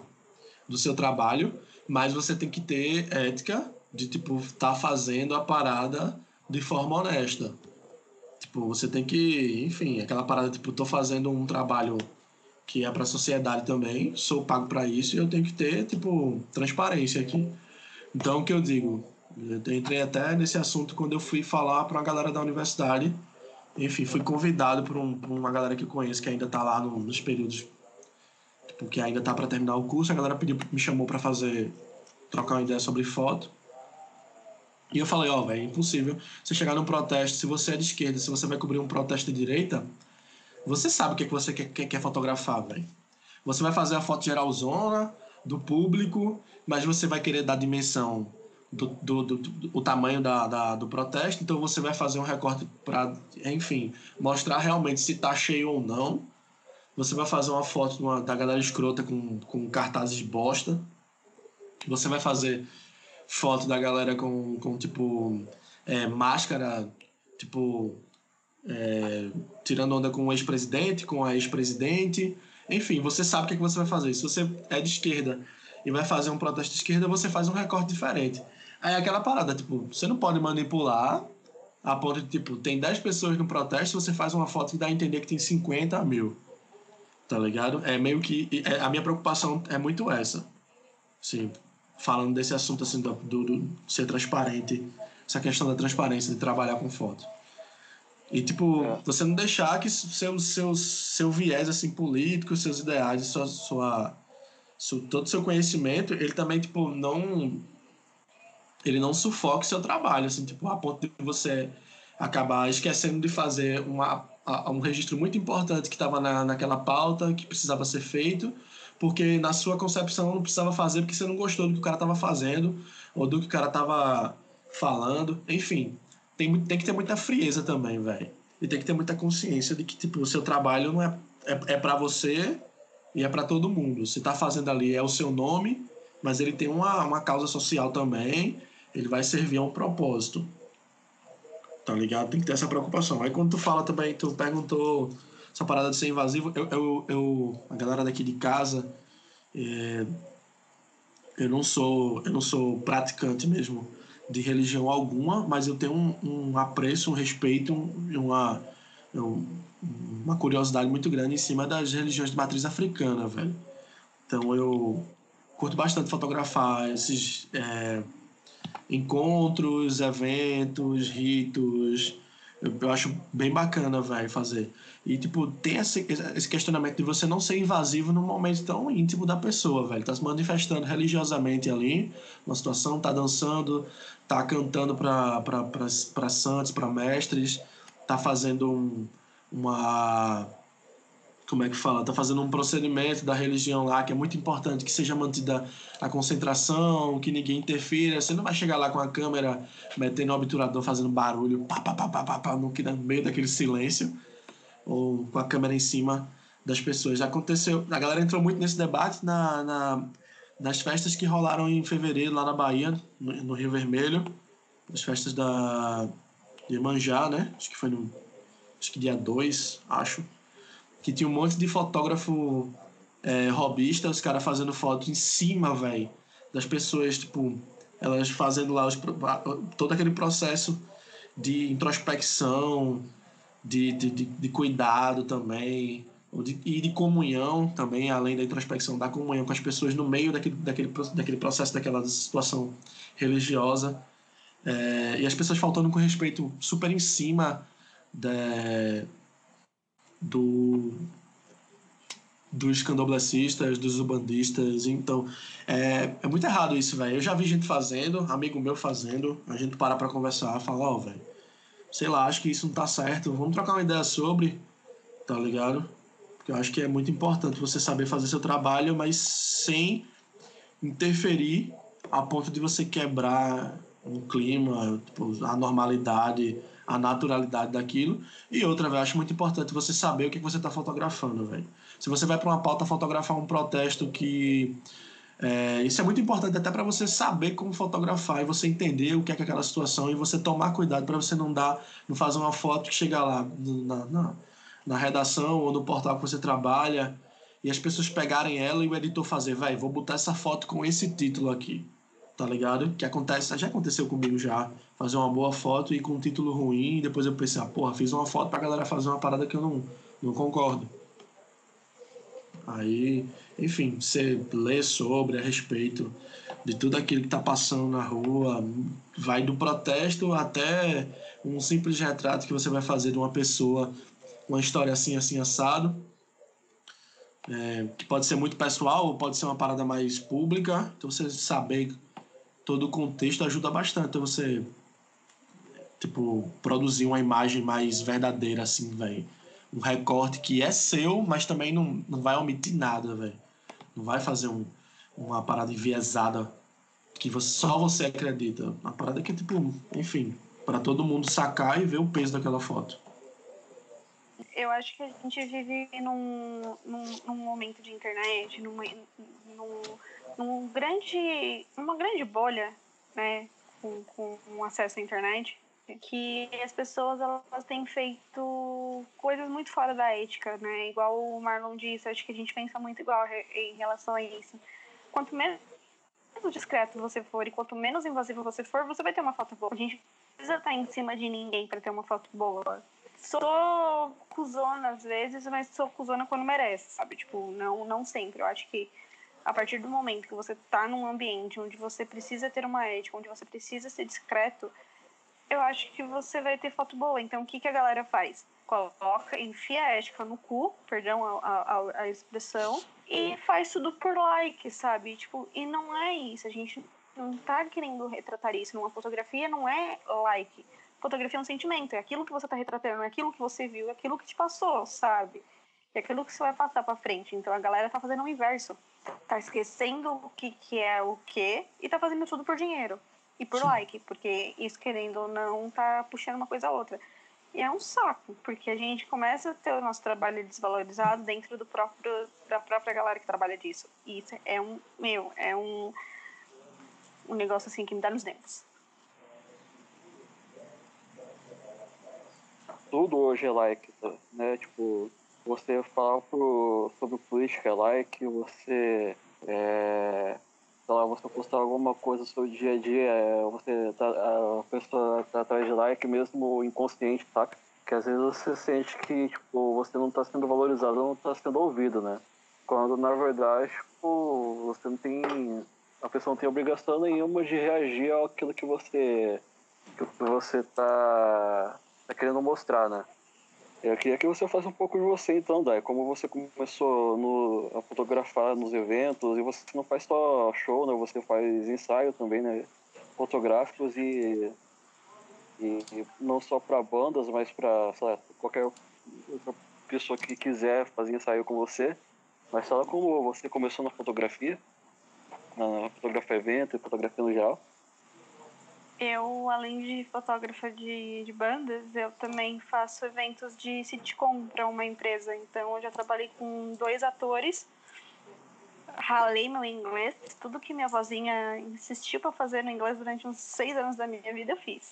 [0.68, 1.54] do seu trabalho,
[1.88, 6.20] mas você tem que ter ética de, tipo, estar tá fazendo a parada
[6.50, 7.54] de forma honesta.
[8.40, 11.98] Tipo, você tem que, enfim, aquela parada, tipo, tô fazendo um trabalho
[12.66, 15.86] que é para a sociedade também, sou pago para isso e eu tenho que ter,
[15.86, 17.52] tipo, transparência aqui.
[18.16, 19.04] Então, o que eu digo?
[19.38, 23.14] Eu entrei até nesse assunto quando eu fui falar para a galera da universidade
[23.80, 26.80] enfim, fui convidado por, um, por uma galera que eu conheço que ainda está lá
[26.80, 27.66] no, nos períodos
[28.68, 30.12] tipo, que ainda está para terminar o curso.
[30.12, 31.72] A galera pediu, me chamou para fazer
[32.30, 33.50] trocar uma ideia sobre foto.
[34.92, 37.78] E eu falei, ó, oh, velho, é impossível você chegar num protesto, se você é
[37.78, 39.86] de esquerda, se você vai cobrir um protesto de direita,
[40.66, 42.86] você sabe o que, é que você quer, quer, quer fotografar, velho.
[43.46, 45.14] Você vai fazer a foto geralzona
[45.46, 48.28] do público, mas você vai querer dar dimensão
[48.72, 52.24] do, do, do, do o tamanho da, da, do protesto, então você vai fazer um
[52.24, 53.14] recorte para,
[53.46, 56.28] enfim, mostrar realmente se tá cheio ou não.
[56.96, 60.80] Você vai fazer uma foto uma, da galera escrota com, com cartazes de bosta.
[61.88, 62.68] Você vai fazer
[63.28, 65.48] foto da galera com, com tipo,
[65.86, 66.92] é, máscara,
[67.38, 67.96] tipo,
[68.68, 69.30] é,
[69.64, 72.38] tirando onda com o ex-presidente, com a ex-presidente.
[72.70, 74.14] Enfim, você sabe o que, é que você vai fazer.
[74.14, 75.40] Se você é de esquerda
[75.86, 78.44] e vai fazer um protesto de esquerda, você faz um recorte diferente.
[78.82, 81.26] Aí é aquela parada, tipo, você não pode manipular
[81.84, 84.88] a ponto de, tipo, tem 10 pessoas no protesto, você faz uma foto que dá
[84.88, 86.38] a entender que tem 50 mil.
[87.28, 87.86] Tá ligado?
[87.86, 88.50] É meio que.
[88.66, 90.46] É, a minha preocupação é muito essa.
[91.22, 91.52] Sim,
[91.98, 94.84] falando desse assunto assim do, do, do, ser transparente,
[95.28, 97.24] essa questão da transparência de trabalhar com foto.
[98.32, 99.00] E tipo, é.
[99.06, 104.18] você não deixar que seu, seu, seu viés assim político, seus ideais, sua, sua,
[104.78, 107.62] sua todo seu conhecimento, ele também tipo não
[108.86, 111.70] ele não sufoque seu trabalho, assim, tipo, a ponto de você
[112.18, 114.28] acabar esquecendo de fazer uma,
[114.68, 118.54] um registro muito importante que estava na, naquela pauta, que precisava ser feito,
[119.00, 121.96] porque na sua concepção não precisava fazer porque você não gostou do que o cara
[121.96, 122.78] estava fazendo
[123.16, 124.36] ou do que o cara estava
[124.70, 125.42] falando.
[125.48, 125.98] Enfim,
[126.36, 128.30] tem, tem que ter muita frieza também, velho.
[128.62, 131.74] E tem que ter muita consciência de que tipo, o seu trabalho não é, é,
[131.74, 132.60] é para você
[133.16, 134.06] e é para todo mundo.
[134.06, 135.86] Você está fazendo ali é o seu nome,
[136.22, 138.62] mas ele tem uma, uma causa social também.
[138.94, 140.46] Ele vai servir a um propósito.
[141.86, 142.30] Tá ligado?
[142.30, 143.22] Tem que ter essa preocupação.
[143.24, 145.10] Aí quando tu fala também, tu perguntou
[145.54, 148.88] essa parada de ser invasivo, eu, eu, eu a galera daqui de casa,
[149.56, 150.06] é,
[151.38, 153.88] eu não sou eu não sou praticante mesmo
[154.30, 158.62] de religião alguma, mas eu tenho um, um apreço, um respeito, uma
[159.82, 163.56] uma curiosidade muito grande em cima das religiões de matriz africana, velho.
[164.28, 165.04] Então eu
[165.58, 168.04] curto bastante fotografar esses é,
[168.90, 172.20] encontros, eventos, ritos,
[172.62, 174.74] eu, acho bem bacana, velho, fazer.
[175.06, 179.26] E, tipo, tem esse, esse questionamento de você não ser invasivo num momento tão íntimo
[179.26, 180.04] da pessoa, velho.
[180.04, 182.12] Tá se manifestando religiosamente ali,
[182.46, 183.86] uma situação, tá dançando,
[184.28, 187.62] tá cantando para santos, para mestres,
[188.06, 189.08] tá fazendo um,
[189.52, 190.48] uma
[191.50, 194.86] como é que fala, tá fazendo um procedimento da religião lá que é muito importante
[194.86, 195.66] que seja mantida
[196.00, 198.22] a concentração, que ninguém interfira.
[198.22, 201.96] Você não vai chegar lá com a câmera metendo o obturador fazendo barulho, pá, pá,
[201.96, 204.16] pá, pá, pá, pá, no, meio daquele silêncio,
[204.86, 206.30] ou com a câmera em cima
[206.64, 207.18] das pessoas.
[207.18, 210.10] Já aconteceu, a galera entrou muito nesse debate na, na
[210.60, 214.26] nas festas que rolaram em fevereiro lá na Bahia, no, no Rio Vermelho,
[214.94, 216.08] as festas da
[216.70, 217.52] de Manjá, né?
[217.58, 218.12] Acho que foi no
[218.80, 220.24] acho que dia 2, acho
[221.02, 222.72] que tinha um monte de fotógrafo
[223.24, 226.10] é, robista, os caras fazendo foto em cima, velho,
[226.54, 227.58] das pessoas, tipo,
[228.00, 229.00] elas fazendo lá os,
[229.78, 230.82] todo aquele processo
[231.36, 233.02] de introspecção,
[233.64, 236.06] de, de, de, de cuidado também,
[236.64, 240.56] e de comunhão também, além da introspecção, da comunhão com as pessoas no meio daquele,
[240.56, 242.74] daquele, daquele processo, daquela situação
[243.16, 244.00] religiosa.
[244.64, 247.68] É, e as pessoas faltando com respeito super em cima
[248.14, 249.06] de,
[250.22, 250.94] do
[252.52, 254.88] dos candoblecistas, dos ubandistas.
[254.88, 255.28] Então,
[255.68, 257.18] é, é muito errado isso, velho.
[257.18, 260.96] Eu já vi gente fazendo, amigo meu fazendo, a gente para pra conversar, fala, ó,
[260.96, 261.22] oh, velho,
[261.92, 264.60] sei lá, acho que isso não tá certo, vamos trocar uma ideia sobre,
[265.28, 265.88] tá ligado?
[266.38, 270.06] Porque eu acho que é muito importante você saber fazer seu trabalho, mas sem
[270.82, 271.74] interferir
[272.12, 276.58] a ponto de você quebrar um clima, tipo, a normalidade
[276.90, 278.22] a naturalidade daquilo.
[278.52, 281.68] E outra, velho, acho muito importante você saber o que você está fotografando, velho.
[282.00, 284.76] Se você vai para uma pauta fotografar um protesto que.
[285.42, 289.24] É, isso é muito importante até para você saber como fotografar e você entender o
[289.24, 292.16] que é, que é aquela situação e você tomar cuidado para você não dar, não
[292.16, 294.36] fazer uma foto que chega lá na, na,
[294.86, 297.18] na redação ou no portal que você trabalha
[297.64, 300.84] e as pessoas pegarem ela e o editor fazer, vai, vou botar essa foto com
[300.84, 301.86] esse título aqui
[302.40, 302.96] tá ligado?
[302.98, 307.00] Que acontece, já aconteceu comigo já, fazer uma boa foto e com um título ruim,
[307.00, 309.58] e depois eu pensei, ah, porra, fiz uma foto pra galera fazer uma parada que
[309.58, 309.84] eu não,
[310.24, 310.88] não concordo.
[312.66, 313.26] Aí,
[313.58, 316.10] enfim, você lê sobre a respeito
[316.64, 318.64] de tudo aquilo que tá passando na rua,
[319.18, 321.10] vai do protesto até
[321.44, 323.92] um simples retrato que você vai fazer de uma pessoa,
[324.48, 325.94] uma história assim, assim, assado.
[327.50, 330.94] É, que pode ser muito pessoal ou pode ser uma parada mais pública.
[330.98, 331.94] Então você saber
[332.66, 334.64] todo o contexto ajuda bastante você,
[336.00, 339.26] tipo, produzir uma imagem mais verdadeira, assim, velho.
[339.74, 343.36] Um recorte que é seu, mas também não, não vai omitir nada, velho.
[343.96, 344.66] Não vai fazer um,
[345.18, 346.52] uma parada enviesada
[347.20, 348.74] que você, só você acredita.
[348.82, 350.36] Uma parada que tipo, enfim,
[350.66, 352.98] para todo mundo sacar e ver o peso daquela foto.
[354.60, 358.84] Eu acho que a gente vive num, num, num momento de internet, numa,
[359.46, 359.82] num,
[360.38, 362.74] num grande, numa grande bolha,
[363.16, 363.48] né,
[363.82, 364.04] com,
[364.38, 365.58] com acesso à internet,
[366.02, 370.90] que as pessoas elas têm feito coisas muito fora da ética, né?
[370.90, 374.60] Igual o Marlon disse, acho que a gente pensa muito igual em relação a isso.
[375.10, 375.58] Quanto menos
[376.52, 379.74] discreto você for e quanto menos invasivo você for, você vai ter uma foto boa.
[379.74, 380.02] A gente
[380.36, 382.84] precisa estar em cima de ninguém para ter uma foto boa.
[383.22, 387.16] Sou cuzona às vezes, mas sou cuzona quando merece, sabe?
[387.16, 388.42] Tipo, não, não sempre.
[388.42, 388.90] Eu acho que
[389.44, 393.18] a partir do momento que você está num ambiente onde você precisa ter uma ética,
[393.18, 394.72] onde você precisa ser discreto,
[395.50, 397.22] eu acho que você vai ter foto boa.
[397.22, 398.46] Então, o que, que a galera faz?
[398.68, 404.16] Coloca, enfia a ética no cu, perdão a, a, a expressão, e faz tudo por
[404.16, 405.16] like, sabe?
[405.16, 406.48] Tipo, e não é isso.
[406.48, 406.84] A gente
[407.18, 410.66] não tá querendo retratar isso numa fotografia, não é like.
[411.02, 413.88] Fotografia é um sentimento, é aquilo que você tá retratando, é aquilo que você viu,
[413.90, 415.42] é aquilo que te passou, sabe?
[415.94, 417.36] É aquilo que você vai passar para frente.
[417.36, 418.78] Então a galera tá fazendo o inverso.
[419.28, 423.00] Tá esquecendo o que, que é o que e tá fazendo tudo por dinheiro
[423.40, 423.66] e por Sim.
[423.66, 427.00] like, porque isso querendo ou não tá puxando uma coisa a outra.
[427.54, 431.58] E é um saco, porque a gente começa a ter o nosso trabalho desvalorizado dentro
[431.58, 433.90] do próprio da própria galera que trabalha disso.
[434.06, 435.92] E isso é um, meu, é um
[437.28, 438.66] um negócio assim que me dá nos dentes.
[442.90, 443.94] Tudo hoje é like,
[444.34, 444.58] né?
[444.58, 445.12] Tipo,
[445.46, 449.16] você falar pro, sobre política é like, você
[449.48, 450.38] é,
[450.86, 454.64] sei lá, você postar alguma coisa sobre o dia a dia, é, você tá, a
[454.70, 457.58] pessoa tá atrás de like mesmo inconsciente, saca?
[457.86, 461.60] Que às vezes você sente que tipo, você não está sendo valorizado, não está sendo
[461.60, 462.20] ouvido, né?
[462.66, 465.66] Quando na verdade, tipo, você não tem.
[466.02, 469.40] A pessoa não tem obrigação nenhuma de reagir àquilo que você.
[469.98, 471.80] que você tá,
[472.10, 473.06] tá querendo mostrar, né?
[473.84, 475.82] Eu queria que você faça um pouco de você então, Dai.
[475.82, 480.94] Como você começou no, a fotografar nos eventos e você não faz só show, né?
[480.96, 482.66] Você faz ensaio também, né?
[483.16, 484.52] Fotográficos e,
[485.60, 487.94] e, e não só para bandas, mas para
[488.40, 489.54] qualquer outra
[489.88, 491.96] pessoa que quiser fazer ensaio com você.
[492.52, 494.58] Mas fala como você começou na fotografia,
[495.56, 497.62] na fotografia evento e fotografia no geral.
[499.00, 504.84] Eu, além de fotógrafa de, de bandas, eu também faço eventos de sitcom para uma
[504.84, 505.34] empresa.
[505.36, 507.66] Então, eu já trabalhei com dois atores,
[508.98, 513.78] ralei meu inglês, tudo que minha vozinha insistiu para fazer no inglês durante uns seis
[513.78, 514.92] anos da minha vida, eu fiz.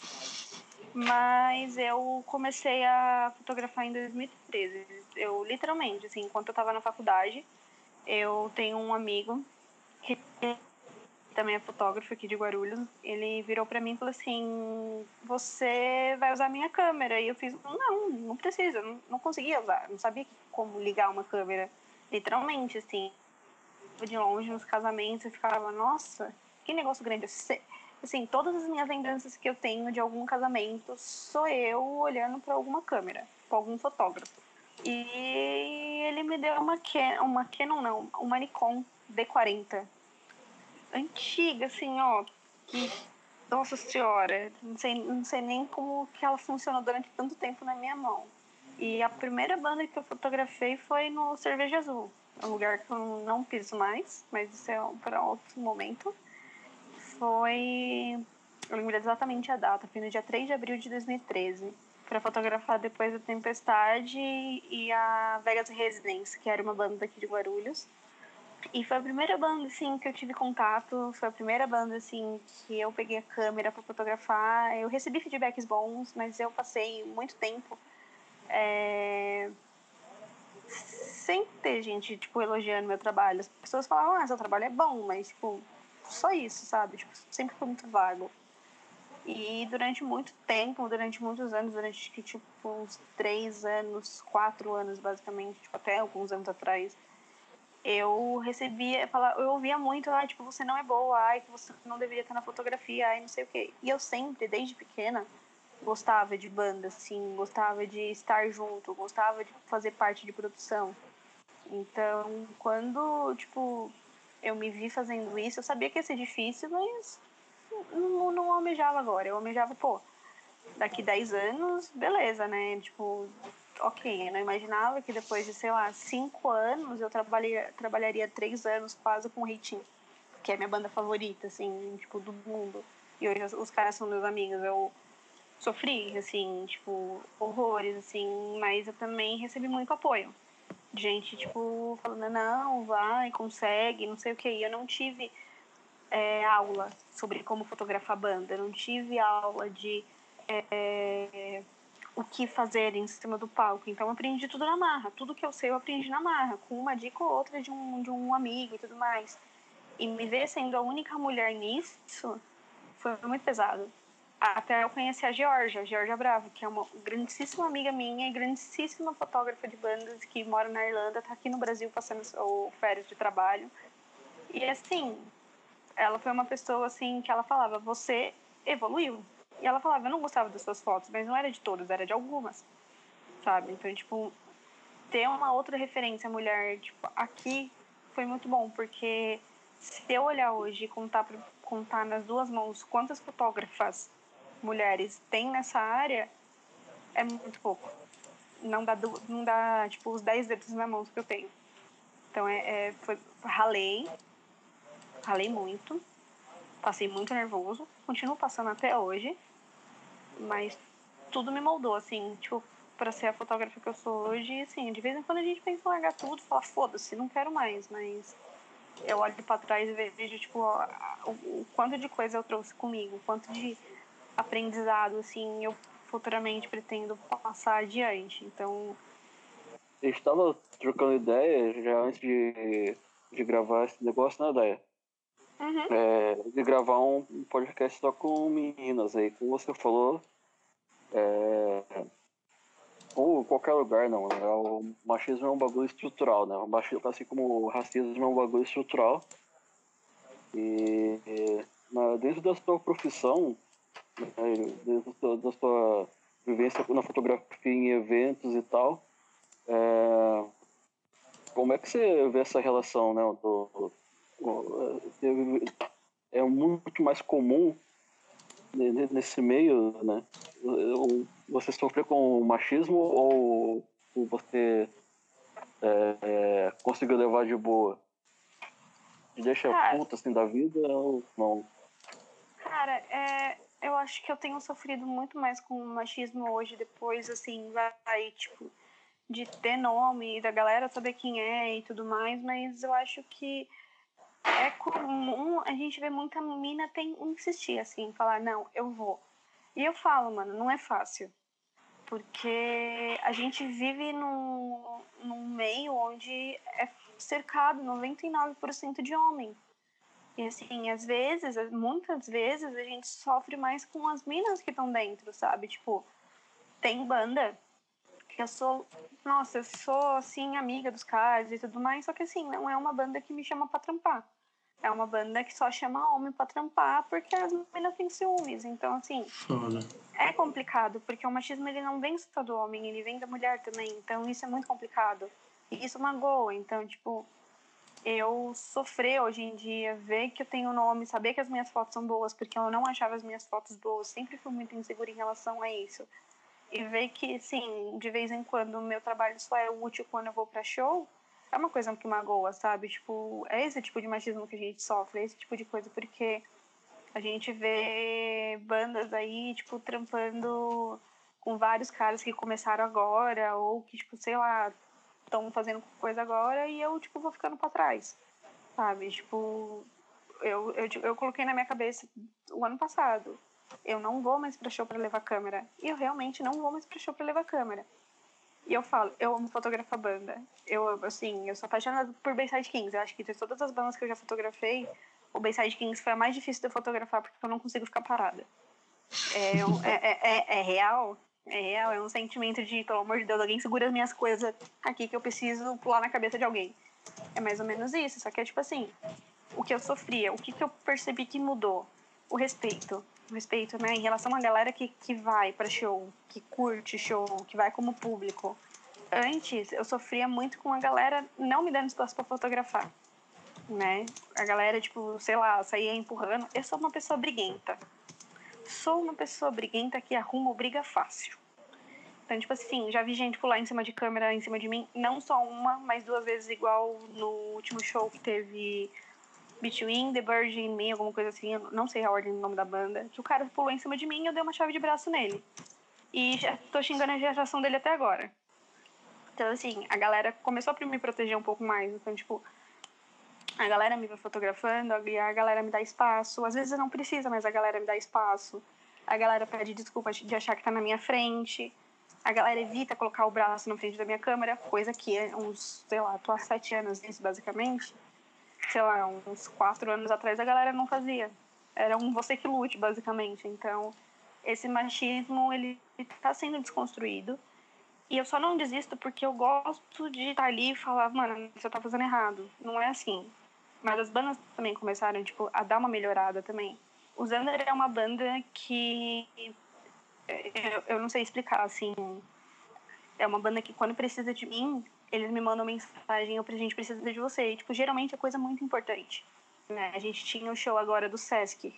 [0.93, 4.85] Mas eu comecei a fotografar em 2013.
[5.17, 7.45] Eu, literalmente, assim, enquanto eu estava na faculdade,
[8.05, 9.43] eu tenho um amigo
[10.01, 10.17] que
[11.37, 16.33] também é fotógrafo aqui de Guarulhos, ele virou para mim e falou assim: Você vai
[16.33, 17.21] usar minha câmera?
[17.21, 21.23] E eu fiz: Não, não precisa, não, não conseguia usar, não sabia como ligar uma
[21.23, 21.69] câmera.
[22.11, 23.11] Literalmente, assim,
[24.03, 26.33] de longe nos casamentos, eu ficava: Nossa,
[26.65, 27.27] que negócio grande.
[28.01, 32.55] Assim, todas as minhas lembranças que eu tenho de algum casamento sou eu olhando para
[32.55, 34.41] alguma câmera, para algum fotógrafo.
[34.83, 39.85] E ele me deu uma Canon, uma Canon não, uma Nikon D40
[40.97, 42.25] antiga, assim, ó.
[42.67, 42.91] Que,
[43.49, 47.75] nossa senhora, não sei, não sei nem como que ela funcionou durante tanto tempo na
[47.75, 48.25] minha mão.
[48.77, 52.11] E a primeira banda que eu fotografei foi no Cerveja Azul.
[52.43, 56.13] Um lugar que eu não piso mais, mas isso é para outro momento.
[57.17, 58.19] Foi.
[58.69, 61.73] Eu lembro exatamente a data, foi no dia 3 de abril de 2013
[62.07, 67.25] para fotografar depois da Tempestade e a Vegas Residence, que era uma banda daqui de
[67.25, 67.87] Guarulhos.
[68.73, 72.39] E foi a primeira banda, assim, que eu tive contato, foi a primeira banda, assim,
[72.45, 74.77] que eu peguei a câmera para fotografar.
[74.77, 77.77] Eu recebi feedbacks bons, mas eu passei muito tempo
[78.49, 79.49] é...
[80.67, 83.39] sem ter gente, tipo, elogiando meu trabalho.
[83.39, 85.61] As pessoas falavam, ah, seu trabalho é bom, mas, tipo,
[86.03, 86.97] só isso, sabe?
[86.97, 88.29] Tipo, sempre foi muito vago.
[89.25, 95.59] E durante muito tempo, durante muitos anos, durante, tipo, uns três anos, quatro anos, basicamente,
[95.61, 96.95] tipo, até alguns anos atrás
[97.83, 101.97] eu recebia, eu ouvia muito, ah, tipo, você não é boa, ai, que você não
[101.97, 103.73] deveria estar na fotografia, ai, não sei o quê.
[103.81, 105.25] E eu sempre, desde pequena,
[105.81, 110.95] gostava de banda, assim, gostava de estar junto, gostava de fazer parte de produção.
[111.69, 113.91] Então, quando, tipo,
[114.41, 117.19] eu me vi fazendo isso, eu sabia que ia ser difícil, mas
[117.91, 119.27] não, não almejava agora.
[119.27, 119.99] Eu almejava, pô,
[120.77, 122.79] daqui 10 anos, beleza, né?
[122.79, 123.27] Tipo,
[123.81, 128.65] ok, eu não imaginava que depois de, sei lá, 5 anos eu trabalharia, trabalharia 3
[128.65, 129.83] anos quase com o Reitinho,
[130.43, 132.83] que é minha banda favorita, assim, tipo, do mundo.
[133.19, 134.63] E hoje os caras são meus amigos.
[134.63, 134.91] Eu
[135.59, 140.33] sofri, assim, tipo, horrores, assim, mas eu também recebi muito apoio.
[140.93, 144.49] Gente, tipo, falando, não, vai, consegue, não sei o que.
[144.49, 145.31] E eu não tive
[146.09, 150.03] é, aula sobre como fotografar banda, eu não tive aula de
[150.47, 151.61] é,
[152.17, 153.87] o que fazer em cima do palco.
[153.87, 155.11] Então eu aprendi tudo na marra.
[155.11, 158.01] Tudo que eu sei eu aprendi na marra, com uma dica ou outra de um,
[158.01, 159.37] de um amigo e tudo mais.
[159.99, 162.41] E me ver sendo a única mulher nisso
[162.97, 163.87] foi muito pesado.
[164.41, 168.33] Até eu conheci a Georgia, a Georgia Bravo, que é uma grandíssima amiga minha e
[168.33, 173.07] grandíssima fotógrafa de bandas que mora na Irlanda, tá aqui no Brasil passando o férias
[173.07, 173.69] de trabalho.
[174.51, 175.15] E assim,
[175.95, 178.33] ela foi uma pessoa assim que ela falava: "Você
[178.65, 179.23] evoluiu".
[179.61, 182.05] E ela falava: "Eu não gostava das suas fotos, mas não era de todas, era
[182.05, 182.63] de algumas".
[183.43, 183.71] Sabe?
[183.71, 184.31] Então, tipo,
[185.11, 187.71] ter uma outra referência mulher, tipo, aqui
[188.13, 189.39] foi muito bom, porque
[189.79, 191.25] se eu olhar hoje e contar,
[191.61, 194.09] contar nas duas mãos quantas fotógrafas
[194.61, 196.29] mulheres tem nessa área,
[197.13, 197.91] é muito pouco.
[198.61, 198.97] Não dá,
[199.29, 201.49] não dá tipo, os 10 dedos na mão que eu tenho.
[202.31, 204.09] Então, é, é, foi, ralei,
[205.23, 206.01] ralei muito,
[206.81, 209.37] passei muito nervoso, continuo passando até hoje,
[210.39, 210.77] mas
[211.31, 212.63] tudo me moldou, assim, tipo,
[212.97, 215.61] para ser a fotógrafa que eu sou hoje, assim, de vez em quando a gente
[215.61, 218.35] pensa em largar tudo, falar, foda-se, não quero mais, mas
[219.05, 223.17] eu olho para trás e vejo, tipo, o, o, quanto de coisa eu trouxe comigo,
[223.17, 223.77] o quanto de
[224.35, 225.75] aprendizado, assim, eu
[226.07, 228.45] futuramente pretendo passar adiante.
[228.45, 228.95] Então.
[230.01, 232.95] Gente estava trocando ideia já antes de,
[233.31, 234.81] de gravar esse negócio, né, Daia?
[235.59, 235.87] Uhum.
[235.89, 239.31] É, de gravar um podcast só com meninas aí.
[239.31, 240.21] Como você falou,
[241.13, 241.83] é,
[243.15, 244.27] ou qualquer lugar, não.
[244.27, 244.45] Né?
[244.45, 246.55] O machismo é um bagulho estrutural, né?
[246.55, 249.23] O machismo, assim como o racismo é um bagulho estrutural.
[250.53, 251.65] E, e
[252.19, 253.57] dentro da sua profissão,
[254.19, 256.07] né, da sua
[256.45, 259.03] vivência na fotografia em eventos e tal,
[259.67, 260.43] é,
[261.53, 263.21] como é que você vê essa relação, né?
[263.41, 263.91] Do,
[266.31, 267.77] é muito mais comum
[268.73, 270.23] nesse meio, né?
[271.49, 273.83] Você sofrer com machismo ou
[274.15, 274.89] você
[275.81, 277.99] é, é, conseguiu levar de boa?
[279.35, 281.67] Deixa Cara, puta assim da vida ou não?
[282.57, 287.71] Cara, é, eu acho que eu tenho sofrido muito mais com machismo hoje, depois, assim,
[287.71, 288.71] vai, tipo,
[289.29, 293.67] de ter nome, da galera saber quem é e tudo mais, mas eu acho que
[294.47, 299.21] é comum a gente ver muita mina tem insistir, assim, falar, não, eu vou.
[299.75, 301.31] E eu falo, mano, não é fácil.
[302.05, 309.55] Porque a gente vive num, num meio onde é cercado 99% de homem.
[310.37, 314.91] E assim, às vezes, muitas vezes, a gente sofre mais com as minas que estão
[314.91, 315.67] dentro, sabe?
[315.67, 316.05] Tipo,
[316.79, 317.57] tem banda
[318.29, 318.87] que eu sou,
[319.25, 322.77] nossa, eu sou assim, amiga dos caras e tudo mais, só que assim, não é
[322.77, 324.23] uma banda que me chama pra trampar.
[324.81, 328.63] É uma banda que só chama homem pra trampar porque as meninas têm ciúmes.
[328.63, 329.79] Então, assim, Foda.
[330.13, 333.61] é complicado, porque o machismo ele não vem só do homem, ele vem da mulher
[333.63, 333.89] também.
[333.97, 335.29] Então, isso é muito complicado.
[335.71, 336.53] E isso magoa.
[336.53, 337.25] Então, tipo,
[338.05, 341.93] eu sofrer hoje em dia, ver que eu tenho nome, saber que as minhas fotos
[341.93, 345.15] são boas, porque eu não achava as minhas fotos boas, sempre fui muito insegura em
[345.15, 346.07] relação a isso.
[346.71, 350.27] E ver que, sim, de vez em quando o meu trabalho só é útil quando
[350.27, 351.07] eu vou para show,
[351.51, 352.89] é uma coisa que magoa, sabe?
[352.89, 355.89] Tipo, é esse tipo de machismo que a gente sofre, é esse tipo de coisa,
[355.89, 356.43] porque
[357.13, 360.99] a gente vê bandas aí, tipo, trampando
[361.39, 364.71] com vários caras que começaram agora, ou que, tipo, sei lá,
[365.23, 368.17] estão fazendo coisa agora e eu, tipo, vou ficando para trás,
[368.75, 369.09] sabe?
[369.09, 369.85] Tipo,
[370.41, 372.07] eu, eu, eu coloquei na minha cabeça
[372.51, 373.39] o ano passado,
[373.83, 375.65] eu não vou mais para show para levar câmera.
[375.81, 377.85] E eu realmente não vou mais para show para levar câmera.
[378.67, 380.41] E eu falo, eu amo fotografar banda.
[380.65, 382.93] Eu, assim, eu sou apaixonada por Bayside Kings.
[382.93, 384.87] Eu acho que de todas as bandas que eu já fotografei,
[385.33, 388.01] o Bayside Kings foi a mais difícil de eu fotografar porque eu não consigo ficar
[388.01, 388.45] parada.
[389.33, 389.51] É,
[389.87, 393.39] é, é, é, é real, é real, é um sentimento de, pelo amor de Deus,
[393.39, 394.53] alguém segura as minhas coisas
[394.83, 396.75] aqui que eu preciso pular na cabeça de alguém.
[397.35, 398.89] É mais ou menos isso, só que é tipo assim,
[399.55, 401.85] o que eu sofria, o que, que eu percebi que mudou?
[402.29, 403.03] O respeito.
[403.31, 407.57] Respeito, né, em relação à galera que, que vai para show, que curte show, que
[407.57, 408.57] vai como público.
[409.11, 412.89] Antes, eu sofria muito com a galera não me dando espaço para fotografar.
[413.69, 414.05] né?
[414.37, 416.47] A galera, tipo, sei lá, saía empurrando.
[416.53, 417.77] Eu sou uma pessoa briguenta.
[418.65, 421.37] Sou uma pessoa briguenta que arruma briga fácil.
[422.25, 424.85] Então, tipo assim, já vi gente pular em cima de câmera, em cima de mim.
[424.93, 428.91] Não só uma, mas duas vezes igual no último show que teve
[429.61, 431.53] Between the Bird and Me, alguma coisa assim.
[431.53, 433.07] Eu não sei a ordem do nome da banda.
[433.11, 435.09] Que o cara pulou em cima de mim e eu dei uma chave de braço
[435.09, 435.43] nele.
[436.13, 438.31] E já tô xingando a geração dele até agora.
[439.33, 441.93] Então, assim, a galera começou a me proteger um pouco mais.
[441.93, 442.41] Então, tipo,
[443.57, 446.45] a galera me vai fotografando, a galera me dá espaço.
[446.45, 448.61] Às vezes não precisa, mas a galera me dá espaço.
[449.05, 451.73] A galera pede desculpa de achar que tá na minha frente
[452.27, 455.85] a galera evita colocar o braço na frente da minha câmera, coisa que é uns,
[455.87, 457.95] sei lá, tô há sete anos nisso, basicamente.
[458.69, 461.31] Sei lá, uns quatro anos atrás a galera não fazia.
[461.75, 463.47] Era um você que lute, basicamente.
[463.47, 463.93] Então,
[464.43, 465.79] esse machismo, ele
[466.21, 467.39] tá sendo desconstruído.
[468.09, 471.69] E eu só não desisto porque eu gosto de estar ali e falar, mano, você
[471.69, 472.49] tá fazendo errado.
[472.59, 473.29] Não é assim.
[473.83, 476.77] Mas as bandas também começaram, tipo, a dar uma melhorada também.
[477.15, 479.27] O Zander é uma banda que
[480.27, 481.93] eu, eu não sei explicar, assim.
[483.19, 487.01] É uma banda que quando precisa de mim, eles me mandam mensagem, a gente precisa
[487.01, 487.53] de você.
[487.53, 489.25] E, tipo, geralmente é coisa muito importante.
[489.69, 489.91] Né?
[489.93, 491.73] A gente tinha o um show agora do Sesc,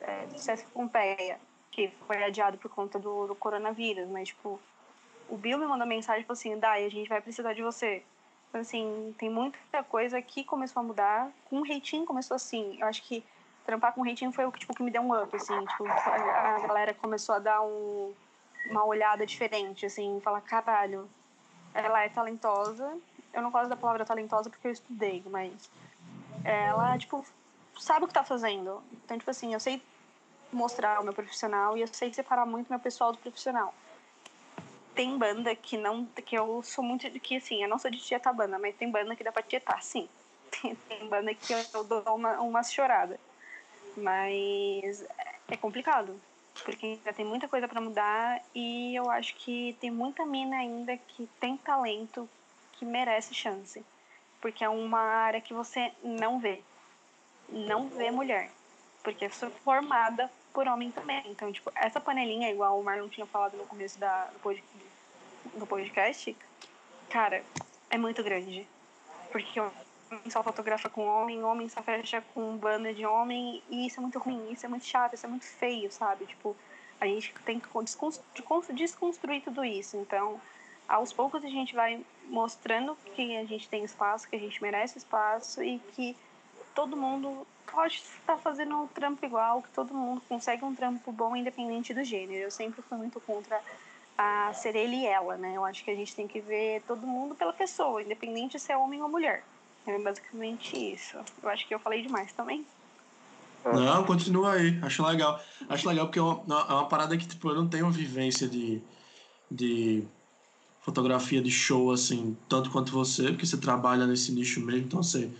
[0.00, 1.38] é, do Sesc Pompeia,
[1.70, 4.60] que foi adiado por conta do, do coronavírus, mas, tipo,
[5.28, 8.02] o Bill me mandou mensagem, tipo assim, Dai, a gente vai precisar de você.
[8.48, 11.30] Então, assim, tem muita coisa que começou a mudar.
[11.44, 13.22] Com o Reitinho começou assim, eu acho que
[13.66, 15.86] trampar com o Reitinho foi o que, tipo, que me deu um up, assim, tipo,
[15.86, 18.14] a galera começou a dar um,
[18.70, 21.08] uma olhada diferente, assim, falar, caralho,
[21.78, 22.98] ela é talentosa,
[23.32, 25.70] eu não gosto da palavra talentosa porque eu estudei, mas
[26.44, 27.24] ela, tipo,
[27.78, 28.82] sabe o que tá fazendo.
[29.04, 29.82] Então, tipo assim, eu sei
[30.52, 33.72] mostrar o meu profissional e eu sei separar muito meu pessoal do profissional.
[34.94, 38.34] Tem banda que não, que eu sou muito, que assim, eu não sou de tietar
[38.34, 40.08] banda, mas tem banda que dá pra tietar, sim.
[40.88, 43.20] Tem, banda que eu dou uma, uma chorada.
[43.96, 45.04] Mas
[45.48, 46.20] é complicado,
[46.62, 50.96] porque ainda tem muita coisa para mudar e eu acho que tem muita mina ainda
[50.96, 52.28] que tem talento
[52.72, 53.84] que merece chance.
[54.40, 56.62] Porque é uma área que você não vê.
[57.48, 58.50] Não vê mulher.
[59.02, 61.22] Porque é formada por homem também.
[61.26, 64.30] Então, tipo, essa panelinha, igual o Marlon tinha falado no começo da,
[65.54, 66.36] do podcast,
[67.10, 67.42] cara,
[67.90, 68.66] é muito grande.
[69.32, 69.87] Porque homem
[70.28, 74.18] só fotografa com homem, homem só fecha com banda de homem, e isso é muito
[74.18, 76.26] ruim, isso é muito chato, isso é muito feio, sabe?
[76.26, 76.56] Tipo,
[77.00, 77.68] a gente tem que
[78.74, 79.96] desconstruir tudo isso.
[79.96, 80.40] Então,
[80.88, 84.98] aos poucos a gente vai mostrando que a gente tem espaço, que a gente merece
[84.98, 86.16] espaço e que
[86.74, 91.36] todo mundo pode estar fazendo um trampo igual, que todo mundo consegue um trampo bom
[91.36, 92.40] independente do gênero.
[92.40, 93.60] Eu sempre fui muito contra
[94.16, 95.52] a ser ele e ela, né?
[95.54, 98.76] Eu acho que a gente tem que ver todo mundo pela pessoa, independente se é
[98.76, 99.44] homem ou mulher.
[99.88, 101.16] É basicamente isso.
[101.42, 102.64] Eu acho que eu falei demais também.
[103.64, 104.78] Não, continua aí.
[104.82, 105.42] Acho legal.
[105.66, 108.82] Acho legal porque é uma, é uma parada que tipo, eu não tenho vivência de,
[109.50, 110.04] de
[110.82, 115.30] fotografia de show, assim, tanto quanto você, porque você trabalha nesse nicho mesmo, então você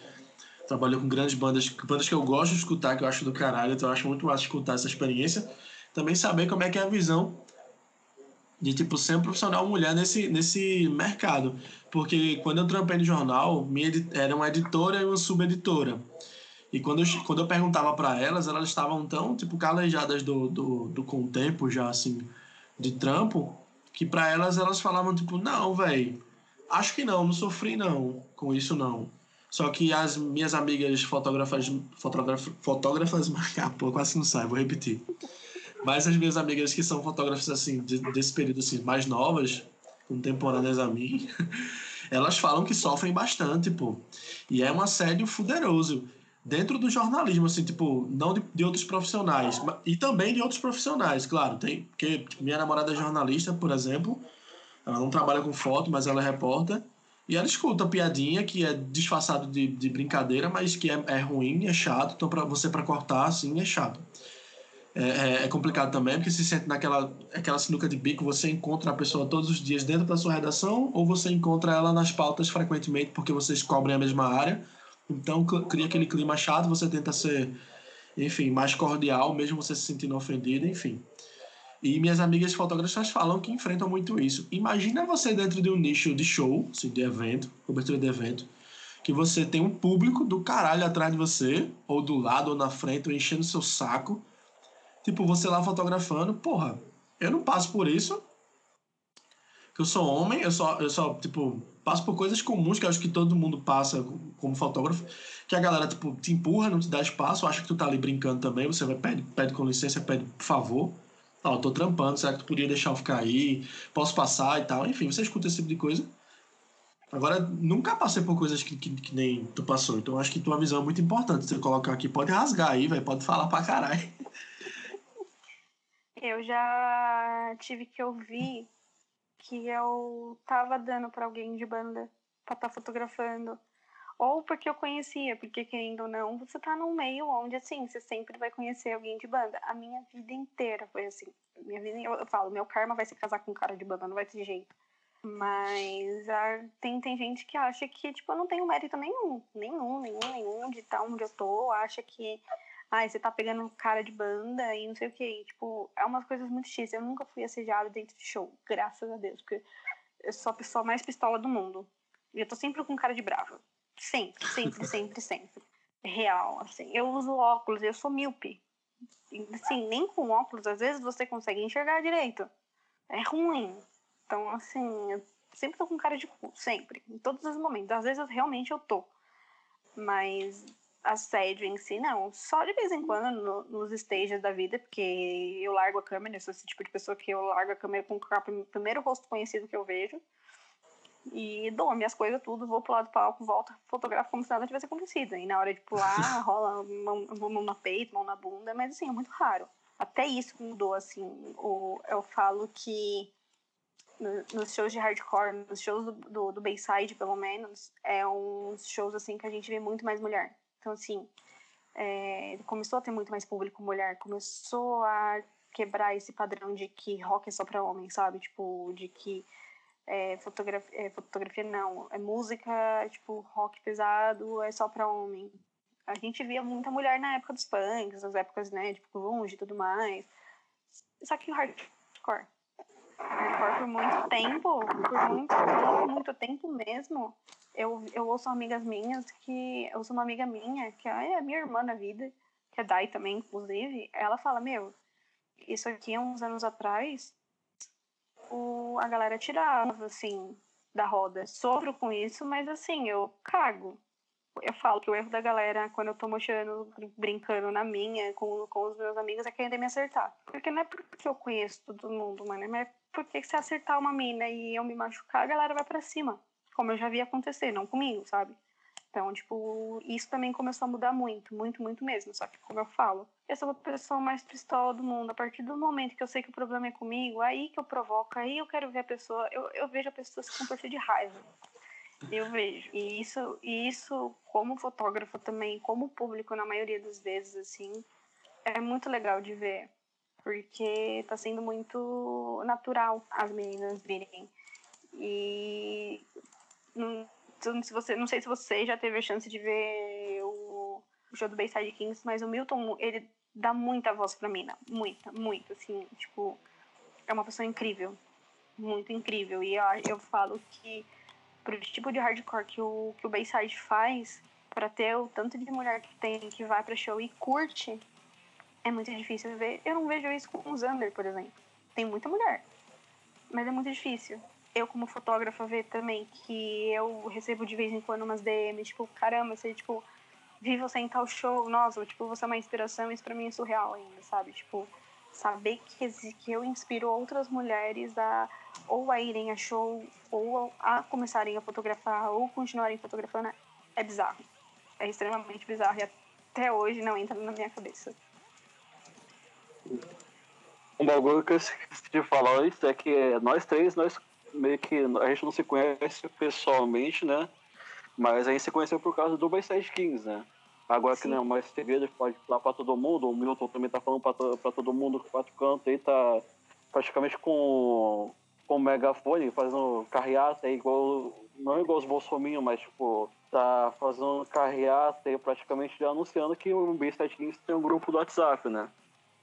[0.66, 3.74] trabalhou com grandes bandas, bandas que eu gosto de escutar, que eu acho do caralho,
[3.74, 5.50] então eu acho muito massa escutar essa experiência.
[5.92, 7.38] Também saber como é que é a visão
[8.60, 11.54] de tipo ser um profissional mulher nesse, nesse mercado.
[11.90, 16.00] Porque quando eu trampei no jornal, minha era uma editora e uma subeditora.
[16.72, 20.88] E quando eu, quando eu perguntava para elas, elas estavam tão tipo calejadas do, do,
[20.88, 22.20] do contempo já assim
[22.78, 23.56] de trampo,
[23.92, 26.22] que para elas elas falavam tipo, não, velho,
[26.70, 29.08] acho que não, não sofri não com isso não.
[29.50, 33.30] Só que as minhas amigas fotógrafas, fotógrafas, fotógrafas,
[33.78, 35.02] pô, quase não sai, vou repetir.
[35.84, 39.62] Mas as minhas amigas que são fotógrafas assim, de, desse período assim, mais novas,
[40.08, 41.28] contemporâneas a mim,
[42.10, 43.96] elas falam que sofrem bastante, pô.
[44.50, 46.08] E é um assédio fuderoso.
[46.44, 51.26] Dentro do jornalismo, assim, tipo, não de, de outros profissionais, e também de outros profissionais,
[51.26, 51.58] claro.
[51.58, 54.18] Tem, porque tipo, minha namorada é jornalista, por exemplo,
[54.86, 56.82] ela não trabalha com foto, mas ela é repórter.
[57.28, 61.66] E ela escuta piadinha que é disfarçado de, de brincadeira, mas que é, é ruim,
[61.66, 62.14] é chato.
[62.14, 64.00] Então, para você para cortar, assim, é chato.
[64.98, 68.90] É, é, é, complicado também, porque se sente naquela aquela sinuca de bico, você encontra
[68.90, 72.48] a pessoa todos os dias dentro da sua redação ou você encontra ela nas pautas
[72.48, 74.60] frequentemente porque vocês cobrem a mesma área.
[75.08, 77.48] Então cria aquele clima chato, você tenta ser,
[78.16, 81.00] enfim, mais cordial, mesmo você se sentindo ofendido, enfim.
[81.80, 84.48] E minhas amigas fotógrafas falam que enfrentam muito isso.
[84.50, 88.48] Imagina você dentro de um nicho de show, assim, de evento, cobertura de evento,
[89.04, 92.68] que você tem um público do caralho atrás de você, ou do lado, ou na
[92.68, 94.20] frente, ou enchendo seu saco,
[95.08, 96.78] Tipo, você lá fotografando, porra,
[97.18, 98.22] eu não passo por isso.
[99.78, 103.00] eu sou homem, eu só, eu só, tipo, passo por coisas comuns que eu acho
[103.00, 104.04] que todo mundo passa
[104.36, 105.06] como fotógrafo,
[105.46, 107.96] que a galera, tipo, te empurra, não te dá espaço, acha que tu tá ali
[107.96, 110.92] brincando também, você vai, pede, pede com licença, pede por favor.
[111.42, 113.66] Ó, eu tô trampando, será que tu podia deixar eu ficar aí?
[113.94, 114.86] Posso passar e tal?
[114.86, 116.04] Enfim, você escuta esse tipo de coisa.
[117.10, 120.58] Agora, nunca passei por coisas que, que, que nem tu passou, então acho que tua
[120.58, 121.46] visão é muito importante.
[121.46, 124.17] Você colocar aqui, pode rasgar aí, velho, pode falar pra caralho.
[126.20, 128.68] Eu já tive que ouvir
[129.38, 132.10] que eu tava dando para alguém de banda
[132.44, 133.58] para estar tá fotografando.
[134.18, 138.00] Ou porque eu conhecia, porque querendo ou não, você tá num meio onde assim, você
[138.00, 139.60] sempre vai conhecer alguém de banda.
[139.62, 141.32] A minha vida inteira foi assim.
[141.58, 144.08] Minha vida, eu, eu falo, meu karma vai se casar com um cara de banda,
[144.08, 144.74] não vai ter jeito.
[145.22, 149.42] Mas a, tem, tem gente que acha que, tipo, eu não tenho mérito nenhum.
[149.54, 151.70] Nenhum, nenhum, nenhum de estar onde eu tô.
[151.70, 152.40] Acha que
[152.90, 155.44] ai, você tá pegando um cara de banda e não sei o que.
[155.44, 156.92] Tipo, é umas coisas muito X.
[156.92, 159.62] Eu nunca fui assediada dentro de show, graças a Deus, porque
[160.22, 161.88] eu sou a pessoa mais pistola do mundo.
[162.34, 163.60] E eu tô sempre com cara de brava.
[163.98, 165.62] Sempre, sempre, sempre, sempre.
[166.04, 166.90] Real, assim.
[166.96, 168.62] Eu uso óculos, eu sou míope.
[169.52, 172.48] Assim, nem com óculos, às vezes você consegue enxergar direito.
[173.08, 173.78] É ruim.
[174.24, 177.02] Então, assim, eu sempre tô com cara de cu, sempre.
[177.08, 177.90] Em todos os momentos.
[177.90, 179.04] Às vezes, realmente, eu tô.
[179.96, 180.64] Mas
[181.02, 182.32] assédio em si, não.
[182.32, 186.36] Só de vez em quando no, nos stages da vida, porque eu largo a câmera,
[186.36, 189.28] eu sou esse tipo de pessoa que eu largo a câmera com o primeiro rosto
[189.28, 190.20] conhecido que eu vejo.
[191.32, 194.66] E dou minhas coisas tudo, vou pro lado do palco, volto, fotografo como se nada
[194.66, 195.36] tivesse acontecido.
[195.36, 199.08] E na hora de pular, rola mão, mão na peito, mão na bunda, mas assim,
[199.08, 199.68] é muito raro.
[199.98, 201.24] Até isso mudou, assim.
[201.58, 203.32] O, eu falo que
[204.20, 209.14] nos shows de hardcore, nos shows do, do, do Bayside, pelo menos, é uns shows
[209.14, 210.56] assim que a gente vê muito mais mulher.
[210.78, 211.28] Então, assim,
[211.94, 217.20] é, começou a ter muito mais público mulher, começou a quebrar esse padrão de que
[217.20, 218.38] rock é só para homem, sabe?
[218.38, 219.44] Tipo, de que
[220.06, 225.52] é, fotografia, é, fotografia não, é música, tipo, rock pesado é só para homem.
[226.06, 229.58] A gente via muita mulher na época dos punks, nas épocas, né, tipo, grunge e
[229.58, 230.24] tudo mais.
[231.22, 232.46] Só que o hardcore,
[233.18, 235.54] hardcore por muito tempo, por muito,
[236.08, 237.36] muito tempo mesmo,
[237.74, 239.88] eu, eu ouço amigas minhas que.
[239.92, 242.30] Eu ouço uma amiga minha, que é minha irmã na vida,
[242.72, 244.94] que é Dai também, inclusive, ela fala, meu,
[245.66, 247.34] isso aqui há uns anos atrás,
[248.50, 250.56] o, a galera tirava, assim,
[250.94, 251.46] da roda.
[251.46, 253.98] Sofro com isso, mas assim, eu cago.
[254.60, 258.66] Eu falo que o erro da galera, quando eu tô mostrando, brincando na minha, com,
[258.66, 260.36] com os meus amigos, é querer me acertar.
[260.46, 264.12] Porque não é porque eu conheço todo mundo, mano, mas é porque se acertar uma
[264.12, 266.40] mina e eu me machucar, a galera vai para cima
[266.78, 268.54] como eu já vi acontecer, não comigo, sabe?
[269.10, 272.32] Então, tipo, isso também começou a mudar muito, muito, muito mesmo.
[272.32, 275.30] Só que, como eu falo, eu sou a pessoa mais pistola do mundo.
[275.30, 277.82] A partir do momento que eu sei que o problema é comigo, aí que eu
[277.82, 280.96] provoco, aí eu quero ver a pessoa, eu, eu vejo a pessoa se comportar de
[280.96, 281.40] raiva.
[282.30, 282.88] Eu vejo.
[282.92, 288.04] E isso, e isso, como fotógrafo também, como público, na maioria das vezes, assim,
[288.64, 289.90] é muito legal de ver.
[290.44, 294.48] Porque tá sendo muito natural as meninas virem.
[295.14, 296.24] E
[296.98, 297.28] não,
[297.82, 301.48] se você, não sei se você já teve a chance de ver o, o show
[301.48, 304.76] do Bayside Kings, mas o Milton, ele dá muita voz pra mina.
[304.90, 306.58] Muita, muito, assim, tipo,
[307.26, 308.16] é uma pessoa incrível.
[308.76, 309.62] Muito incrível.
[309.62, 311.06] E eu, eu falo que
[311.64, 315.70] pro tipo de hardcore que o, que o Bayside faz, para ter o tanto de
[315.70, 317.98] mulher que tem que vai pra show e curte,
[318.84, 319.80] é muito difícil ver.
[319.84, 321.52] Eu não vejo isso com o Zander, por exemplo.
[321.94, 322.64] Tem muita mulher,
[323.50, 324.40] mas é muito difícil
[324.78, 329.08] eu como fotógrafa ver também que eu recebo de vez em quando umas DMs, tipo,
[329.14, 330.02] caramba, você, tipo,
[330.60, 333.50] vi você em tal show, nossa, tipo, você é uma inspiração, isso pra mim é
[333.50, 334.52] surreal ainda, sabe?
[334.52, 334.86] Tipo,
[335.32, 338.48] saber que, que eu inspiro outras mulheres a
[338.88, 343.50] ou a irem a show, ou a começarem a fotografar, ou continuarem fotografando,
[343.94, 344.42] é bizarro.
[344.98, 346.08] É extremamente bizarro e
[346.52, 348.14] até hoje não entra na minha cabeça.
[350.98, 354.18] Um bagulho que eu esqueci de falar isso é que nós três, nós
[354.52, 357.48] meio que a gente não se conhece pessoalmente, né?
[358.16, 360.44] Mas a gente se conheceu por causa do Bayside Kings, né?
[360.88, 361.22] Agora Sim.
[361.22, 363.28] que não é mais segredo, pode falar pra todo mundo.
[363.28, 366.40] O Milton também tá falando pra, pra todo mundo que quatro cantos aí, tá
[366.90, 368.32] praticamente com,
[368.66, 371.32] com o megafone, fazendo carreata aí, igual.
[371.58, 376.94] Não igual os bolsominhos, mas tipo, tá fazendo carreata aí, praticamente já anunciando que o
[376.94, 378.88] Bayside Kings tem um grupo do WhatsApp, né?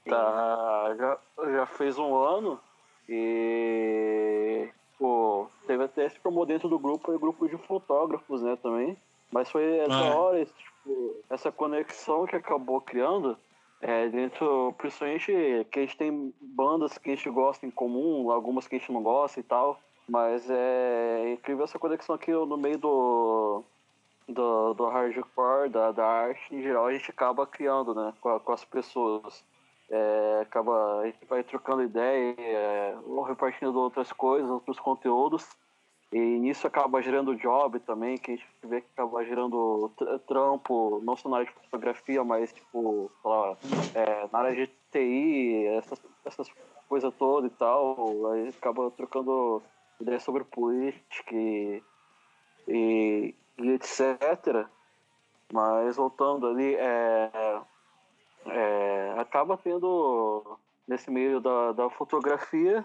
[0.08, 1.18] Tá, já,
[1.52, 2.60] já fez um ano
[3.08, 8.96] e Tipo, teve até se formou dentro do grupo, o grupo de fotógrafos, né, também.
[9.30, 10.16] Mas foi essa ah.
[10.16, 13.36] hora, esse, tipo, essa conexão que acabou criando,
[13.82, 18.66] é, dentro, principalmente que a gente tem bandas que a gente gosta em comum, algumas
[18.66, 19.78] que a gente não gosta e tal.
[20.08, 23.64] Mas é incrível essa conexão aqui no meio do,
[24.26, 28.52] do, do hardcore, da, da arte em geral, a gente acaba criando né, com, com
[28.52, 29.44] as pessoas.
[29.88, 35.46] É, acaba, a gente vai trocando ideia, é, repartindo outras coisas, outros conteúdos.
[36.12, 39.90] E nisso acaba gerando job também, que a gente vê que acaba gerando
[40.26, 43.56] trampo, não só na área de fotografia, mas tipo, lá,
[43.94, 46.48] é, na área de TI, essas, essas
[46.88, 48.32] coisas todas e tal.
[48.32, 49.62] Aí acaba trocando
[50.00, 51.82] ideias sobre política e,
[52.68, 54.66] e, e etc.
[55.52, 57.60] Mas voltando ali, é,
[58.48, 62.84] é, acaba tendo nesse meio da, da fotografia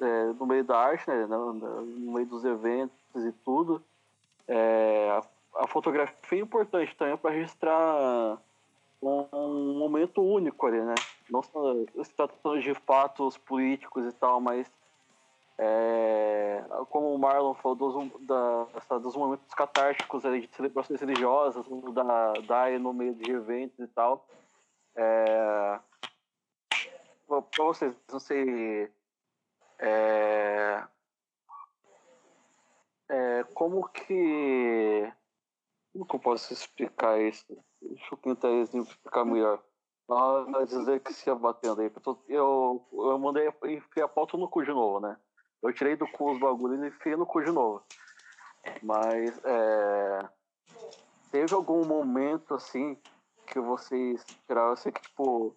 [0.00, 3.82] é, no meio da arte, né, no, no, meio dos eventos e tudo,
[4.46, 8.38] é, a, a, fotografia é importante também para registrar
[9.02, 10.94] um, um, momento único ali, né?
[11.30, 14.70] Não só se tratando de fatos políticos e tal, mas
[15.58, 22.32] é, como o Marlon falou dos, da, dos momentos catárticos ali, de celebrações religiosas, da
[22.46, 24.26] DAE no meio de eventos e tal.
[24.96, 25.80] É,
[27.26, 28.90] para vocês, não sei
[29.78, 30.82] é,
[33.08, 35.12] é, como que.
[35.92, 37.46] Como que eu posso explicar isso?
[37.80, 39.62] Deixa eu tentar exemplificar melhor.
[40.08, 41.90] Na dizer que se abatendo aí.
[42.28, 45.16] Eu, eu mandei enfiar a pauta no cu de novo, né?
[45.62, 47.82] Eu tirei do cu os bagulhos e enfiei no cu de novo.
[48.82, 50.28] Mas é,
[51.32, 53.00] teve algum momento assim
[53.46, 55.56] que vocês tiraram assim que tipo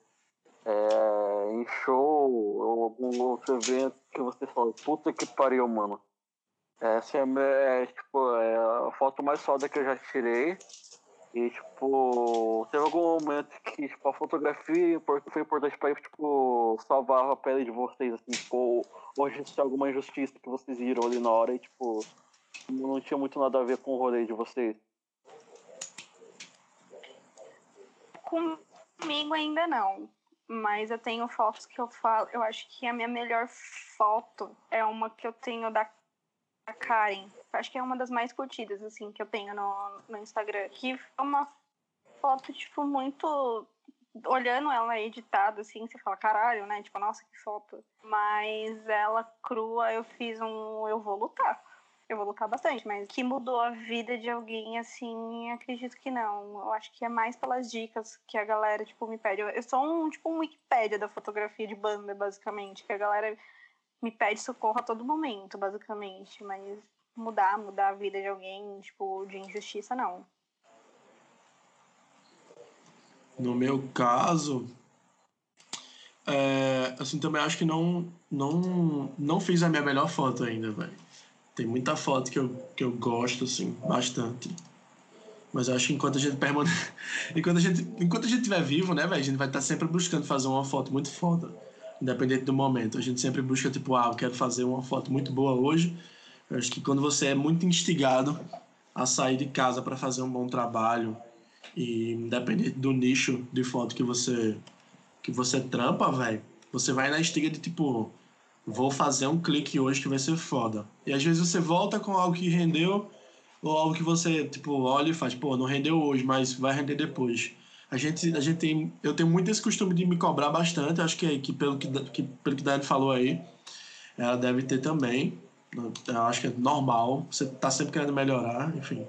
[0.65, 5.99] é, em show ou algum outro evento que você fala, puta que pariu, mano.
[6.81, 8.55] Essa é, é, tipo, é
[8.87, 10.57] a foto mais foda que eu já tirei.
[11.33, 17.35] E, tipo, teve algum momento que, tipo, a fotografia foi importante pra, tipo, salvar a
[17.35, 18.83] pele de vocês, assim, tipo,
[19.17, 22.03] ou se alguma injustiça que vocês viram ali na hora e, tipo,
[22.71, 24.75] não tinha muito nada a ver com o rolê de vocês.
[28.29, 30.09] Comigo ainda não.
[30.47, 32.27] Mas eu tenho fotos que eu falo.
[32.31, 33.47] Eu acho que a minha melhor
[33.97, 35.89] foto é uma que eu tenho da
[36.79, 37.27] Karen.
[37.53, 40.69] Acho que é uma das mais curtidas, assim, que eu tenho no, no Instagram.
[40.69, 41.47] Que é uma
[42.19, 43.67] foto, tipo, muito.
[44.25, 46.81] Olhando ela editada, assim, você fala, caralho, né?
[46.81, 47.83] Tipo, nossa, que foto.
[48.03, 51.63] Mas ela crua, eu fiz um Eu Vou Lutar
[52.09, 56.59] eu vou lutar bastante, mas que mudou a vida de alguém, assim, acredito que não.
[56.59, 59.43] Eu acho que é mais pelas dicas que a galera, tipo, me pede.
[59.43, 63.37] Eu sou um, tipo, um Wikipédia da fotografia de banda, basicamente, que a galera
[64.01, 66.79] me pede socorro a todo momento, basicamente, mas
[67.15, 70.25] mudar, mudar a vida de alguém, tipo, de injustiça, não.
[73.37, 74.67] No meu caso,
[76.25, 81.08] é, assim, também acho que não, não, não fiz a minha melhor foto ainda, velho.
[81.55, 84.49] Tem muita foto que eu, que eu gosto, assim, bastante.
[85.51, 86.91] Mas eu acho que enquanto a gente permanece.
[87.35, 89.21] enquanto a gente enquanto a gente estiver vivo, né, velho?
[89.21, 91.51] A gente vai estar tá sempre buscando fazer uma foto muito foda.
[92.01, 92.97] Independente do momento.
[92.97, 95.97] A gente sempre busca, tipo, ah, eu quero fazer uma foto muito boa hoje.
[96.49, 98.39] Eu acho que quando você é muito instigado
[98.93, 101.17] a sair de casa para fazer um bom trabalho,
[101.75, 104.57] e independente do nicho de foto que você
[105.21, 106.41] que você trampa, velho,
[106.71, 108.11] você vai na estiga de tipo,
[108.69, 110.85] vou fazer um clique hoje que vai ser foda.
[111.05, 113.09] E às vezes você volta com algo que rendeu,
[113.61, 116.95] ou algo que você, tipo, olha e faz, pô, não rendeu hoje, mas vai render
[116.95, 117.51] depois.
[117.91, 121.17] A gente, a gente tem, eu tenho muito esse costume de me cobrar bastante, acho
[121.17, 123.41] que, que pelo que, que pelo que Dani falou aí,
[124.17, 125.37] ela deve ter também.
[126.07, 129.05] Eu acho que é normal, você tá sempre querendo melhorar, enfim.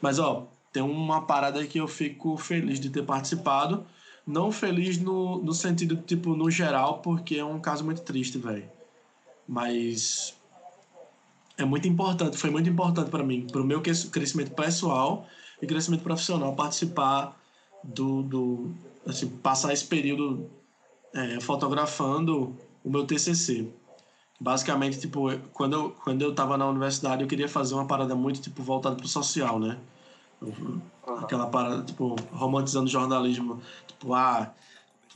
[0.00, 3.86] Mas, ó, tem uma parada que eu fico feliz de ter participado.
[4.26, 8.64] Não feliz no, no sentido, tipo, no geral, porque é um caso muito triste, velho
[9.52, 10.34] mas
[11.58, 15.26] é muito importante, foi muito importante para mim, para o meu crescimento pessoal
[15.60, 17.38] e crescimento profissional, participar
[17.84, 18.74] do, do
[19.06, 20.48] assim, passar esse período
[21.12, 23.68] é, fotografando o meu TCC.
[24.40, 28.40] Basicamente, tipo, quando eu, quando eu estava na universidade, eu queria fazer uma parada muito,
[28.40, 29.78] tipo, voltada para o social, né?
[31.18, 33.60] Aquela parada, tipo, romantizando jornalismo.
[33.86, 34.50] Tipo, ah,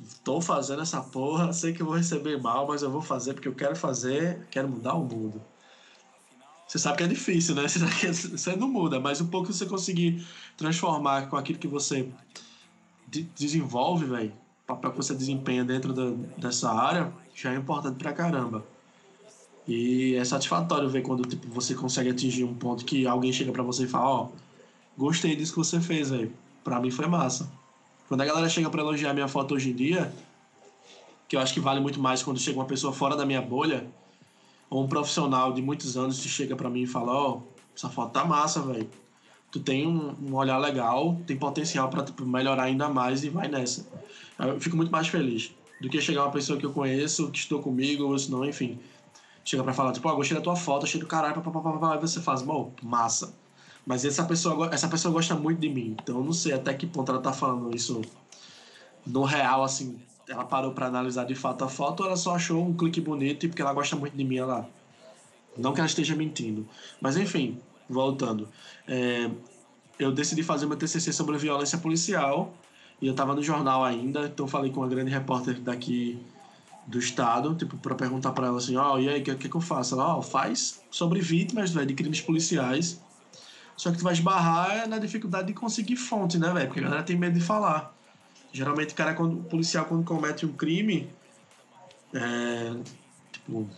[0.00, 3.54] Estou fazendo essa porra, sei que vou receber mal, mas eu vou fazer porque eu
[3.54, 5.40] quero fazer, quero mudar o mundo.
[6.66, 7.62] Você sabe que é difícil, né?
[7.68, 12.08] Você não muda, mas o pouco que você conseguir transformar com aquilo que você
[13.36, 14.32] desenvolve, velho,
[14.66, 18.64] papel que você desempenha dentro da, dessa área, já é importante pra caramba.
[19.66, 23.62] E é satisfatório ver quando tipo, você consegue atingir um ponto que alguém chega para
[23.62, 24.28] você e fala: Ó, oh,
[24.96, 26.32] gostei disso que você fez, velho.
[26.62, 27.50] Pra mim foi massa.
[28.08, 30.12] Quando a galera chega para elogiar minha foto hoje em dia,
[31.28, 33.86] que eu acho que vale muito mais quando chega uma pessoa fora da minha bolha,
[34.70, 37.42] ou um profissional de muitos anos que chega para mim e fala: Ó, oh,
[37.74, 38.88] essa foto tá massa, velho.
[39.50, 43.48] Tu tem um, um, olhar legal, tem potencial para tipo, melhorar ainda mais e vai
[43.48, 43.86] nessa.
[44.38, 47.60] Eu fico muito mais feliz do que chegar uma pessoa que eu conheço, que estou
[47.60, 48.78] comigo, ou senão, enfim.
[49.44, 51.98] Chega para falar, tipo, ó, oh, gostei da tua foto, achei do caralho, papapá, e
[52.00, 53.34] você faz, bom, massa.
[53.86, 56.88] Mas essa pessoa, essa pessoa gosta muito de mim, então eu não sei até que
[56.88, 58.02] ponto ela tá falando isso
[59.06, 59.96] no real, assim,
[60.28, 63.46] ela parou para analisar de fato a foto ou ela só achou um clique bonito
[63.46, 64.68] e porque ela gosta muito de mim, ela.
[65.56, 66.68] Não que ela esteja mentindo.
[67.00, 67.58] Mas enfim,
[67.88, 68.48] voltando.
[68.88, 69.30] É,
[69.98, 72.52] eu decidi fazer meu TCC sobre violência policial
[73.00, 76.18] e eu estava no jornal ainda, então falei com uma grande repórter daqui
[76.86, 79.48] do estado, tipo, para perguntar para ela assim: ó, oh, e aí, o que, que,
[79.48, 79.94] que eu faço?
[79.94, 83.00] Ela, ó, oh, faz sobre vítimas, velho, de crimes policiais.
[83.76, 86.66] Só que tu vai esbarrar na dificuldade de conseguir fonte, né, velho?
[86.66, 87.94] Porque a galera tem medo de falar.
[88.52, 91.10] Geralmente, o cara, quando, o policial, quando comete um crime,
[92.14, 92.74] é,
[93.30, 93.68] tipo,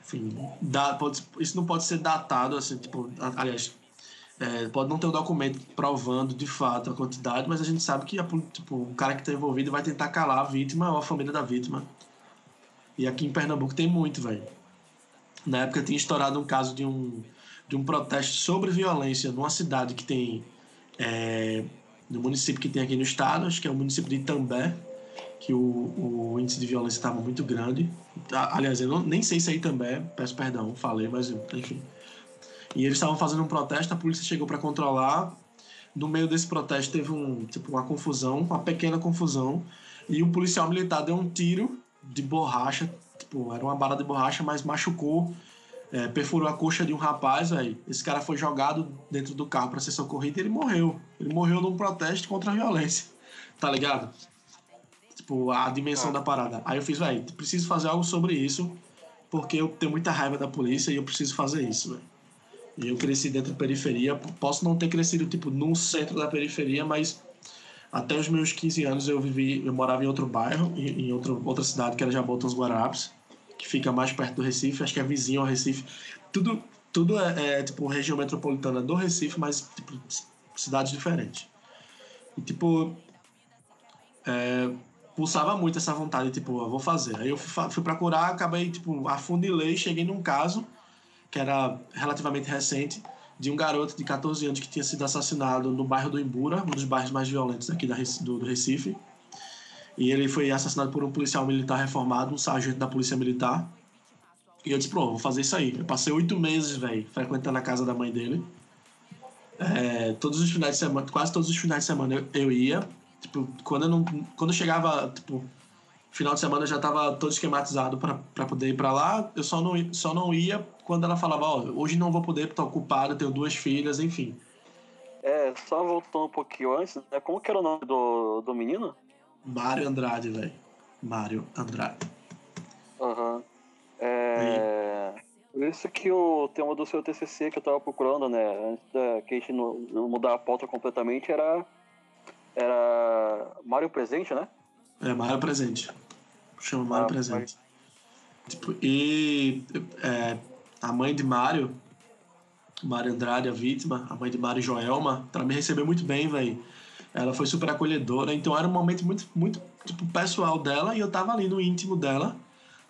[0.00, 3.74] enfim, dá, pode, isso não pode ser datado, assim, tipo, aliás,
[4.40, 8.06] é, pode não ter um documento provando de fato a quantidade, mas a gente sabe
[8.06, 11.02] que a, tipo, o cara que está envolvido vai tentar calar a vítima ou a
[11.02, 11.84] família da vítima.
[12.96, 14.42] E aqui em Pernambuco tem muito, velho.
[15.44, 17.22] Na época tinha estourado um caso de um,
[17.70, 20.42] de um protesto sobre violência numa cidade que tem
[20.98, 21.62] é,
[22.10, 24.74] no município que tem aqui no estado, acho que é o município de Itambé,
[25.38, 27.88] que o, o índice de violência estava muito grande.
[28.32, 31.80] Aliás, eu não, nem sei se é Itambé, peço perdão, falei, mas enfim.
[32.74, 35.32] E eles estavam fazendo um protesto, a polícia chegou para controlar.
[35.94, 39.62] No meio desse protesto teve um, tipo, uma confusão, uma pequena confusão,
[40.08, 44.42] e o policial militar deu um tiro de borracha, tipo, era uma bala de borracha,
[44.42, 45.32] mas machucou
[45.92, 47.76] é, perfurou a coxa de um rapaz, velho.
[47.88, 51.00] Esse cara foi jogado dentro do carro para ser socorrido e ele morreu.
[51.18, 53.06] Ele morreu num protesto contra a violência.
[53.58, 54.14] Tá ligado?
[55.14, 56.62] Tipo, a dimensão da parada.
[56.64, 58.70] Aí eu fiz, velho, preciso fazer algo sobre isso,
[59.30, 62.10] porque eu tenho muita raiva da polícia e eu preciso fazer isso, velho.
[62.78, 64.14] E eu cresci dentro da periferia.
[64.14, 67.20] Posso não ter crescido, tipo, no centro da periferia, mas
[67.92, 71.42] até os meus 15 anos eu vivi, eu morava em outro bairro, em, em outro,
[71.44, 73.12] outra cidade que era Jabotão dos Guararapes
[73.60, 75.84] que fica mais perto do Recife, acho que é vizinho ao Recife.
[76.32, 80.00] Tudo, tudo é, é tipo região metropolitana do Recife, mas tipo,
[80.56, 81.46] cidades diferentes.
[82.38, 82.96] E tipo,
[84.26, 84.70] é,
[85.14, 87.16] pulsava muito essa vontade, tipo, eu vou fazer.
[87.16, 90.66] Aí eu fui, fui procurar, acabei, tipo, afundilei, cheguei num caso
[91.30, 93.02] que era relativamente recente,
[93.38, 96.70] de um garoto de 14 anos que tinha sido assassinado no bairro do Imbura, um
[96.70, 98.96] dos bairros mais violentos aqui da, do, do Recife.
[99.96, 103.70] E ele foi assassinado por um policial militar reformado, um sargento da polícia militar.
[104.64, 105.76] E eu disse, pô, vou fazer isso aí.
[105.78, 108.44] Eu passei oito meses, velho, frequentando a casa da mãe dele.
[109.58, 112.86] É, todos os finais de semana, quase todos os finais de semana eu, eu ia.
[113.20, 114.04] Tipo, quando eu, não,
[114.36, 115.44] quando eu chegava, tipo,
[116.10, 119.30] final de semana eu já estava todo esquematizado para poder ir para lá.
[119.36, 122.48] Eu só não, só não ia quando ela falava, ó, oh, hoje não vou poder,
[122.48, 124.34] porque tô ocupado, tenho duas filhas, enfim.
[125.22, 127.20] É, só voltando um pouquinho antes, né?
[127.20, 128.94] Como que era o nome do, do menino?
[129.44, 130.52] Mário Andrade, velho.
[131.02, 132.10] Mário Andrade.
[133.00, 133.36] Aham.
[133.36, 133.42] Uhum.
[133.98, 135.14] É.
[135.52, 138.72] Por isso que o tema do seu TCC que eu tava procurando, né?
[138.72, 141.64] Antes da que a gente mudar a pauta completamente, era.
[142.54, 143.50] Era.
[143.64, 144.46] Mário Presente, né?
[145.02, 145.90] É, Mário Presente.
[146.60, 147.58] Chama Mário ah, Presente.
[148.48, 149.64] Tipo, e.
[150.02, 150.38] É,
[150.80, 151.74] a mãe de Mário,
[152.82, 156.62] Mário Andrade, a vítima, a mãe de Mário Joelma, ela me recebeu muito bem, velho
[157.12, 161.10] ela foi super acolhedora, então era um momento muito, muito tipo, pessoal dela e eu
[161.10, 162.36] tava ali no íntimo dela,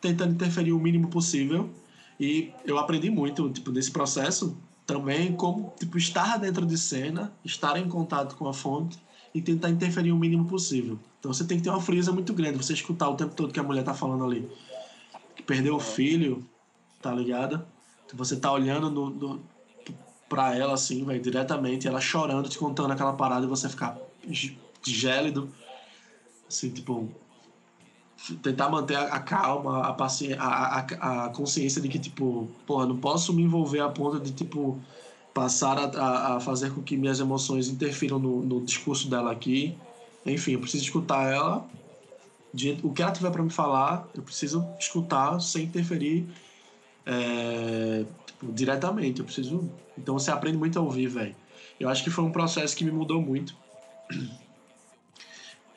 [0.01, 1.71] tentando interferir o mínimo possível.
[2.19, 4.57] E eu aprendi muito, tipo, desse processo
[4.87, 8.99] também como, tipo, estar dentro de cena, estar em contato com a fonte
[9.35, 10.99] e tentar interferir o mínimo possível.
[11.19, 13.61] Então você tem que ter uma frieza muito grande, você escutar o tempo todo que
[13.61, 14.51] a mulher tá falando ali.
[15.35, 16.45] Que perdeu o filho,
[17.01, 17.65] tá ligado?
[18.15, 19.41] Você tá olhando no, no,
[20.29, 23.99] pra ela assim, vai diretamente, ela chorando, te contando aquela parada e você ficar,
[24.83, 25.51] gélido,
[26.49, 27.09] assim, tipo,
[28.43, 29.97] tentar manter a, calma, a,
[30.39, 34.79] a, a, consciência de que, tipo, porra, não posso me envolver a ponto de, tipo,
[35.33, 39.77] passar a, a fazer com que minhas emoções interfiram no, no discurso dela aqui.
[40.25, 41.67] Enfim, eu preciso escutar ela.
[42.83, 46.27] O que ela tiver para me falar, eu preciso escutar sem interferir
[47.07, 49.21] é, tipo, diretamente.
[49.21, 49.71] Eu preciso.
[49.97, 51.35] Então você aprende muito a ouvir, velho.
[51.79, 53.57] Eu acho que foi um processo que me mudou muito.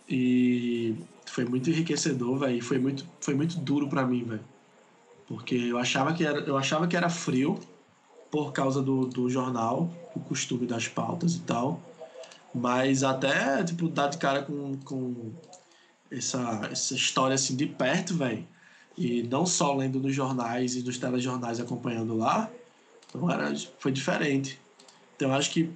[0.07, 0.95] E
[1.25, 2.63] foi muito enriquecedor, velho.
[2.63, 4.43] Foi muito, foi muito duro para mim, velho.
[5.27, 7.59] Porque eu achava que era, eu achava que era frio
[8.29, 11.79] por causa do, do jornal, o costume das pautas e tal.
[12.53, 15.31] Mas até, tipo, dar de cara com, com
[16.11, 18.45] essa, essa história assim de perto, velho.
[18.95, 22.49] E não só lendo nos jornais e nos telejornais acompanhando lá,
[23.09, 24.59] então era, foi diferente.
[25.15, 25.71] Então acho que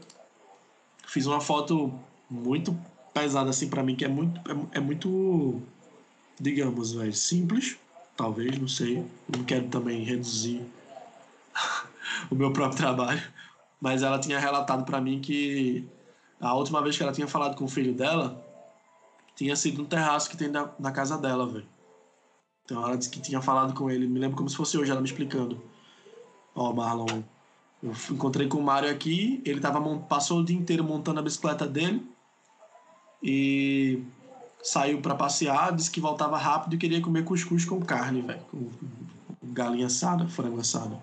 [1.08, 1.92] fiz uma foto
[2.30, 2.78] muito
[3.14, 5.62] pesada assim para mim, que é muito, é, é muito,
[6.40, 7.78] digamos, véio, simples,
[8.16, 9.06] talvez, não sei.
[9.36, 10.62] Não quero também reduzir
[12.30, 13.22] o meu próprio trabalho,
[13.82, 15.88] mas ela tinha relatado para mim que
[16.40, 18.44] a última vez que ela tinha falado com o filho dela
[19.36, 21.68] tinha sido no terraço que tem na, na casa dela, velho.
[22.66, 25.00] Então ela disse que tinha falado com ele, me lembro como se fosse hoje ela
[25.00, 25.62] me explicando.
[26.54, 27.24] Ó, oh, Marlon,
[27.82, 31.66] eu encontrei com o Mário aqui, ele tava, passou o dia inteiro montando a bicicleta
[31.66, 32.06] dele
[33.22, 34.04] e
[34.62, 38.70] saiu para passear, disse que voltava rápido e queria comer cuscuz com carne, velho, com
[39.44, 41.02] galinha assada, frango assado.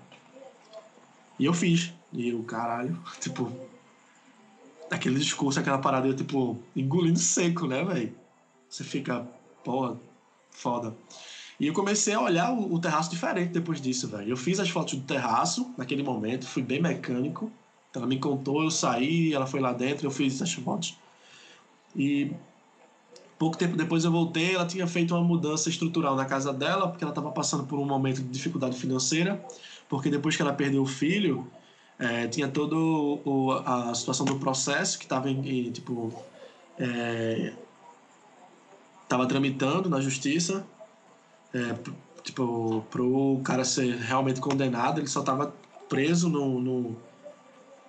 [1.38, 1.92] E eu fiz.
[2.12, 3.50] E o caralho, tipo,
[4.90, 8.14] aquele discurso, aquela parada, eu, tipo, engolindo seco, né, velho?
[8.68, 9.26] Você fica,
[9.64, 9.96] pô,
[10.50, 10.94] foda.
[11.58, 14.28] E eu comecei a olhar o, o terraço diferente depois disso, velho.
[14.28, 17.50] Eu fiz as fotos do terraço naquele momento, fui bem mecânico.
[17.94, 20.96] Ela me contou, eu saí, ela foi lá dentro, eu fiz as fotos.
[21.94, 22.32] E
[23.38, 27.04] pouco tempo depois eu voltei, ela tinha feito uma mudança estrutural na casa dela, porque
[27.04, 29.44] ela estava passando por um momento de dificuldade financeira,
[29.88, 31.46] porque depois que ela perdeu o filho,
[31.98, 32.76] é, tinha toda
[33.64, 36.12] a situação do processo que estava em, tipo,
[39.04, 40.66] estava é, tramitando na justiça
[41.54, 41.76] é,
[42.24, 45.54] tipo, pro cara ser realmente condenado, ele só tava
[45.88, 46.60] preso no.
[46.60, 46.96] no,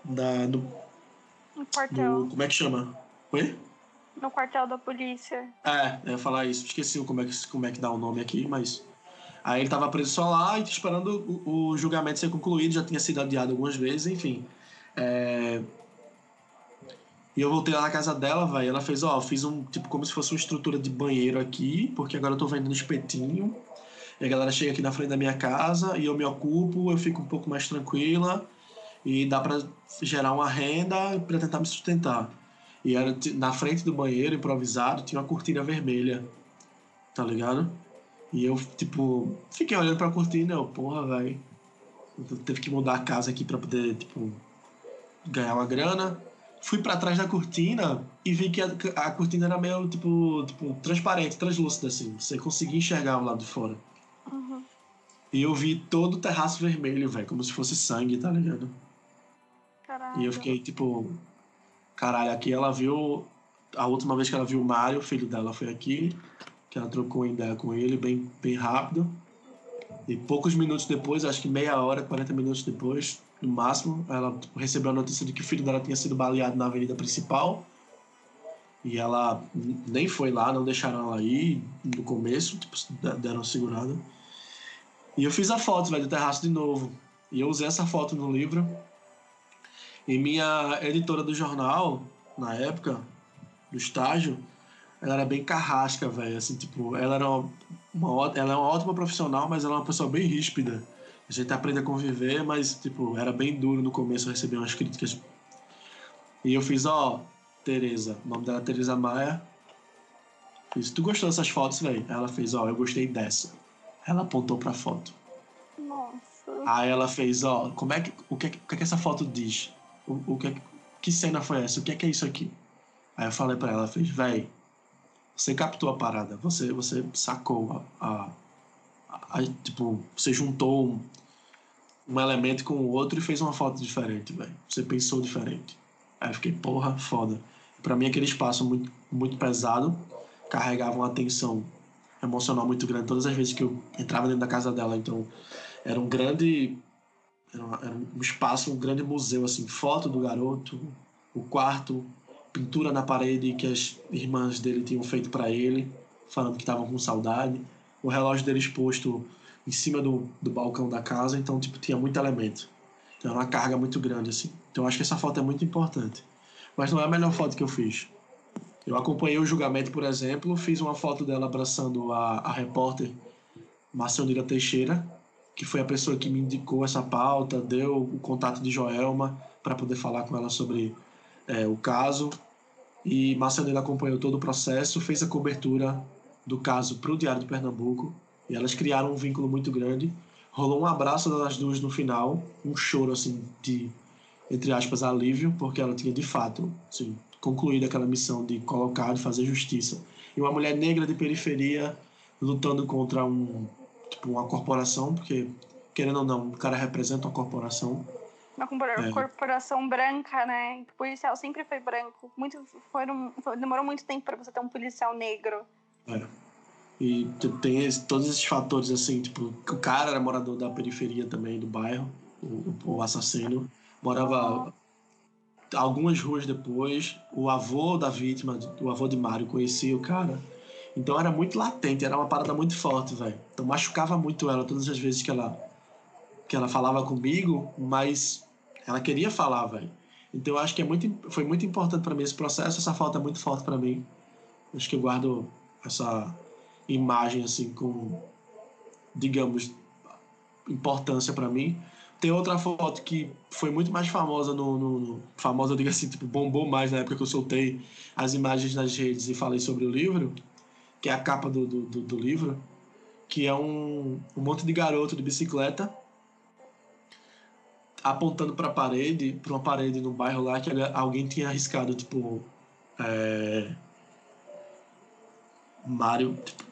[0.06, 0.72] na, no,
[1.56, 1.68] no.
[2.20, 2.96] No, como é que chama?
[3.32, 3.58] Oi?
[4.22, 5.48] No quartel da polícia.
[5.64, 6.66] É, eu ia falar isso.
[6.66, 8.84] Esqueci como é que, como é que dá o nome aqui, mas.
[9.44, 13.00] Aí ele tava preso só lá e esperando o, o julgamento ser concluído, já tinha
[13.00, 14.44] sido adiado algumas vezes, enfim.
[14.96, 15.62] É...
[17.38, 18.70] E eu voltei lá na casa dela, velho.
[18.70, 22.16] Ela fez, ó, fiz um, tipo, como se fosse uma estrutura de banheiro aqui, porque
[22.16, 23.56] agora eu tô vendendo espetinho.
[24.20, 26.98] E a galera chega aqui na frente da minha casa e eu me ocupo, eu
[26.98, 28.48] fico um pouco mais tranquila
[29.06, 29.62] e dá para
[30.02, 32.30] gerar uma renda para tentar me sustentar.
[32.86, 36.24] E era na frente do banheiro, improvisado, tinha uma cortina vermelha,
[37.14, 37.70] tá ligado?
[38.32, 41.38] E eu, tipo, fiquei olhando pra cortina e eu, porra, velho.
[42.46, 44.32] Teve que mudar a casa aqui para poder, tipo,
[45.26, 46.18] ganhar uma grana
[46.66, 50.76] fui para trás da cortina e vi que a, a, cortina era meio tipo, tipo
[50.82, 52.16] transparente, translúcida assim.
[52.18, 53.78] Você conseguia enxergar o lado de fora.
[54.32, 54.64] Uhum.
[55.32, 58.68] E eu vi todo o terraço vermelho, velho, como se fosse sangue, tá ligado?
[59.86, 60.20] Caralho.
[60.20, 61.12] E eu fiquei tipo,
[61.96, 63.26] caralho, aqui ela viu
[63.76, 66.16] a última vez que ela viu o Mário, o filho dela foi aqui,
[66.70, 69.10] que ela trocou ideia com ele bem bem rápido.
[70.08, 74.06] E poucos minutos depois, acho que meia hora, 40 minutos depois, no máximo.
[74.10, 76.94] Ela tipo, recebeu a notícia de que o filho dela tinha sido baleado na avenida
[76.94, 77.66] principal.
[78.84, 79.44] E ela
[79.88, 82.76] nem foi lá, não deixaram ela ir no começo, tipo,
[83.18, 83.96] deram segurada.
[85.18, 86.92] E eu fiz a foto, velho, do terraço de novo.
[87.32, 88.68] E eu usei essa foto no livro.
[90.08, 92.04] E minha editora do jornal,
[92.38, 93.00] na época,
[93.72, 94.38] do estágio,
[95.02, 96.38] ela era bem carrasca, velho.
[96.38, 97.50] Assim, tipo, ela era uma,
[97.94, 100.84] uma, ela é uma ótima profissional, mas ela é uma pessoa bem ríspida
[101.28, 105.20] a gente aprende a conviver, mas, tipo, era bem duro no começo receber umas críticas.
[106.44, 107.22] E eu fiz, ó,
[107.64, 109.42] Tereza, o nome dela é Tereza Maia.
[110.72, 112.06] Fiz, tu gostou dessas fotos, velho?
[112.08, 113.54] Ela fez, ó, eu gostei dessa.
[114.06, 115.12] Ela apontou pra foto.
[115.80, 116.22] Nossa.
[116.68, 119.26] Aí ela fez, ó, como é que, o que, o que, é que essa foto
[119.26, 119.74] diz?
[120.08, 120.56] O, o que,
[121.02, 121.80] que cena foi essa?
[121.80, 122.52] O que é que é isso aqui?
[123.18, 124.48] Aí eu falei pra ela, fez, velho,
[125.36, 128.30] você captou a parada, você, você sacou a,
[129.10, 131.00] a, a tipo, você juntou
[132.08, 134.54] um elemento com o outro e fez uma foto diferente, velho.
[134.70, 135.78] Você pensou diferente.
[136.20, 137.40] Aí eu fiquei, porra, foda.
[137.82, 139.98] Para mim, aquele espaço muito, muito pesado
[140.50, 141.64] carregava uma tensão
[142.22, 144.96] emocional muito grande todas as vezes que eu entrava dentro da casa dela.
[144.96, 145.26] Então,
[145.84, 146.78] era um grande.
[147.56, 149.68] Era, um espaço, um grande museu, assim.
[149.68, 150.80] Foto do garoto,
[151.34, 152.06] o quarto,
[152.52, 155.92] pintura na parede que as irmãs dele tinham feito para ele,
[156.30, 157.60] falando que estavam com saudade.
[158.04, 159.26] O relógio dele exposto
[159.68, 162.70] em cima do, do balcão da casa, então tipo tinha muito elemento.
[163.18, 164.52] Então era uma carga muito grande assim.
[164.72, 166.24] Então acho que essa foto é muito importante.
[166.78, 168.08] Mas não é a melhor foto que eu fiz.
[168.86, 173.12] Eu acompanhei o julgamento, por exemplo, fiz uma foto dela abraçando a, a repórter
[173.92, 175.06] Marcionira Teixeira,
[175.56, 179.74] que foi a pessoa que me indicou essa pauta, deu o contato de Joelma para
[179.74, 180.94] poder falar com ela sobre
[181.48, 182.30] é, o caso.
[183.06, 186.04] E Marcionira acompanhou todo o processo, fez a cobertura
[186.46, 188.14] do caso para o Diário de Pernambuco
[188.50, 190.12] e elas criaram um vínculo muito grande.
[190.52, 193.90] Rolou um abraço das duas no final, um choro assim de
[194.50, 199.22] entre aspas alívio, porque ela tinha de fato assim, concluído aquela missão de colocar, de
[199.22, 200.02] fazer justiça.
[200.36, 201.98] E uma mulher negra de periferia
[202.42, 203.66] lutando contra um,
[204.26, 205.48] tipo, uma corporação, porque,
[205.94, 208.06] querendo ou não, o cara representa uma corporação.
[208.58, 209.12] Uma É.
[209.12, 210.86] corporação branca, né?
[210.94, 212.32] O policial sempre foi branco.
[212.38, 212.58] Muito,
[212.92, 215.62] foram, foi- demorou muito tempo pra você ter um policial negro.
[216.08, 216.22] É.
[217.00, 217.28] E
[217.62, 221.68] tem esse- todos esses fatores, assim, tipo, o cara era morador da periferia também, do
[221.68, 222.10] bairro,
[222.42, 223.70] o, o assassino.
[224.02, 224.74] Morava
[225.76, 227.18] algumas ruas depois.
[227.34, 230.40] O avô da vítima, o avô de Mário, conhecia o cara.
[230.96, 233.40] Então era muito latente, era uma parada muito forte, velho.
[233.54, 235.60] Então machucava muito ela todas as vezes que ela,
[236.48, 238.48] que ela falava comigo, mas
[238.88, 239.92] ela queria falar, velho.
[240.34, 243.18] Então eu acho que é muito, foi muito importante para mim esse processo, essa falta
[243.18, 244.06] é muito forte para mim.
[244.76, 245.48] Acho que eu guardo
[245.86, 246.36] essa
[246.88, 248.22] imagem assim com,
[249.16, 249.72] digamos,
[250.70, 251.78] importância para mim.
[252.20, 256.10] Tem outra foto que foi muito mais famosa no, no, no- famosa, eu digo assim,
[256.10, 257.82] tipo, bombou mais na época que eu soltei
[258.16, 260.34] as imagens nas redes e falei sobre o livro,
[261.02, 262.62] que é a capa do, do, do, do livro,
[263.28, 265.94] que é um, um monte de garoto de bicicleta
[268.04, 272.40] apontando para a parede, para uma parede no bairro lá que alguém tinha arriscado, tipo,
[273.00, 273.72] é,
[275.86, 276.64] Mario, tipo,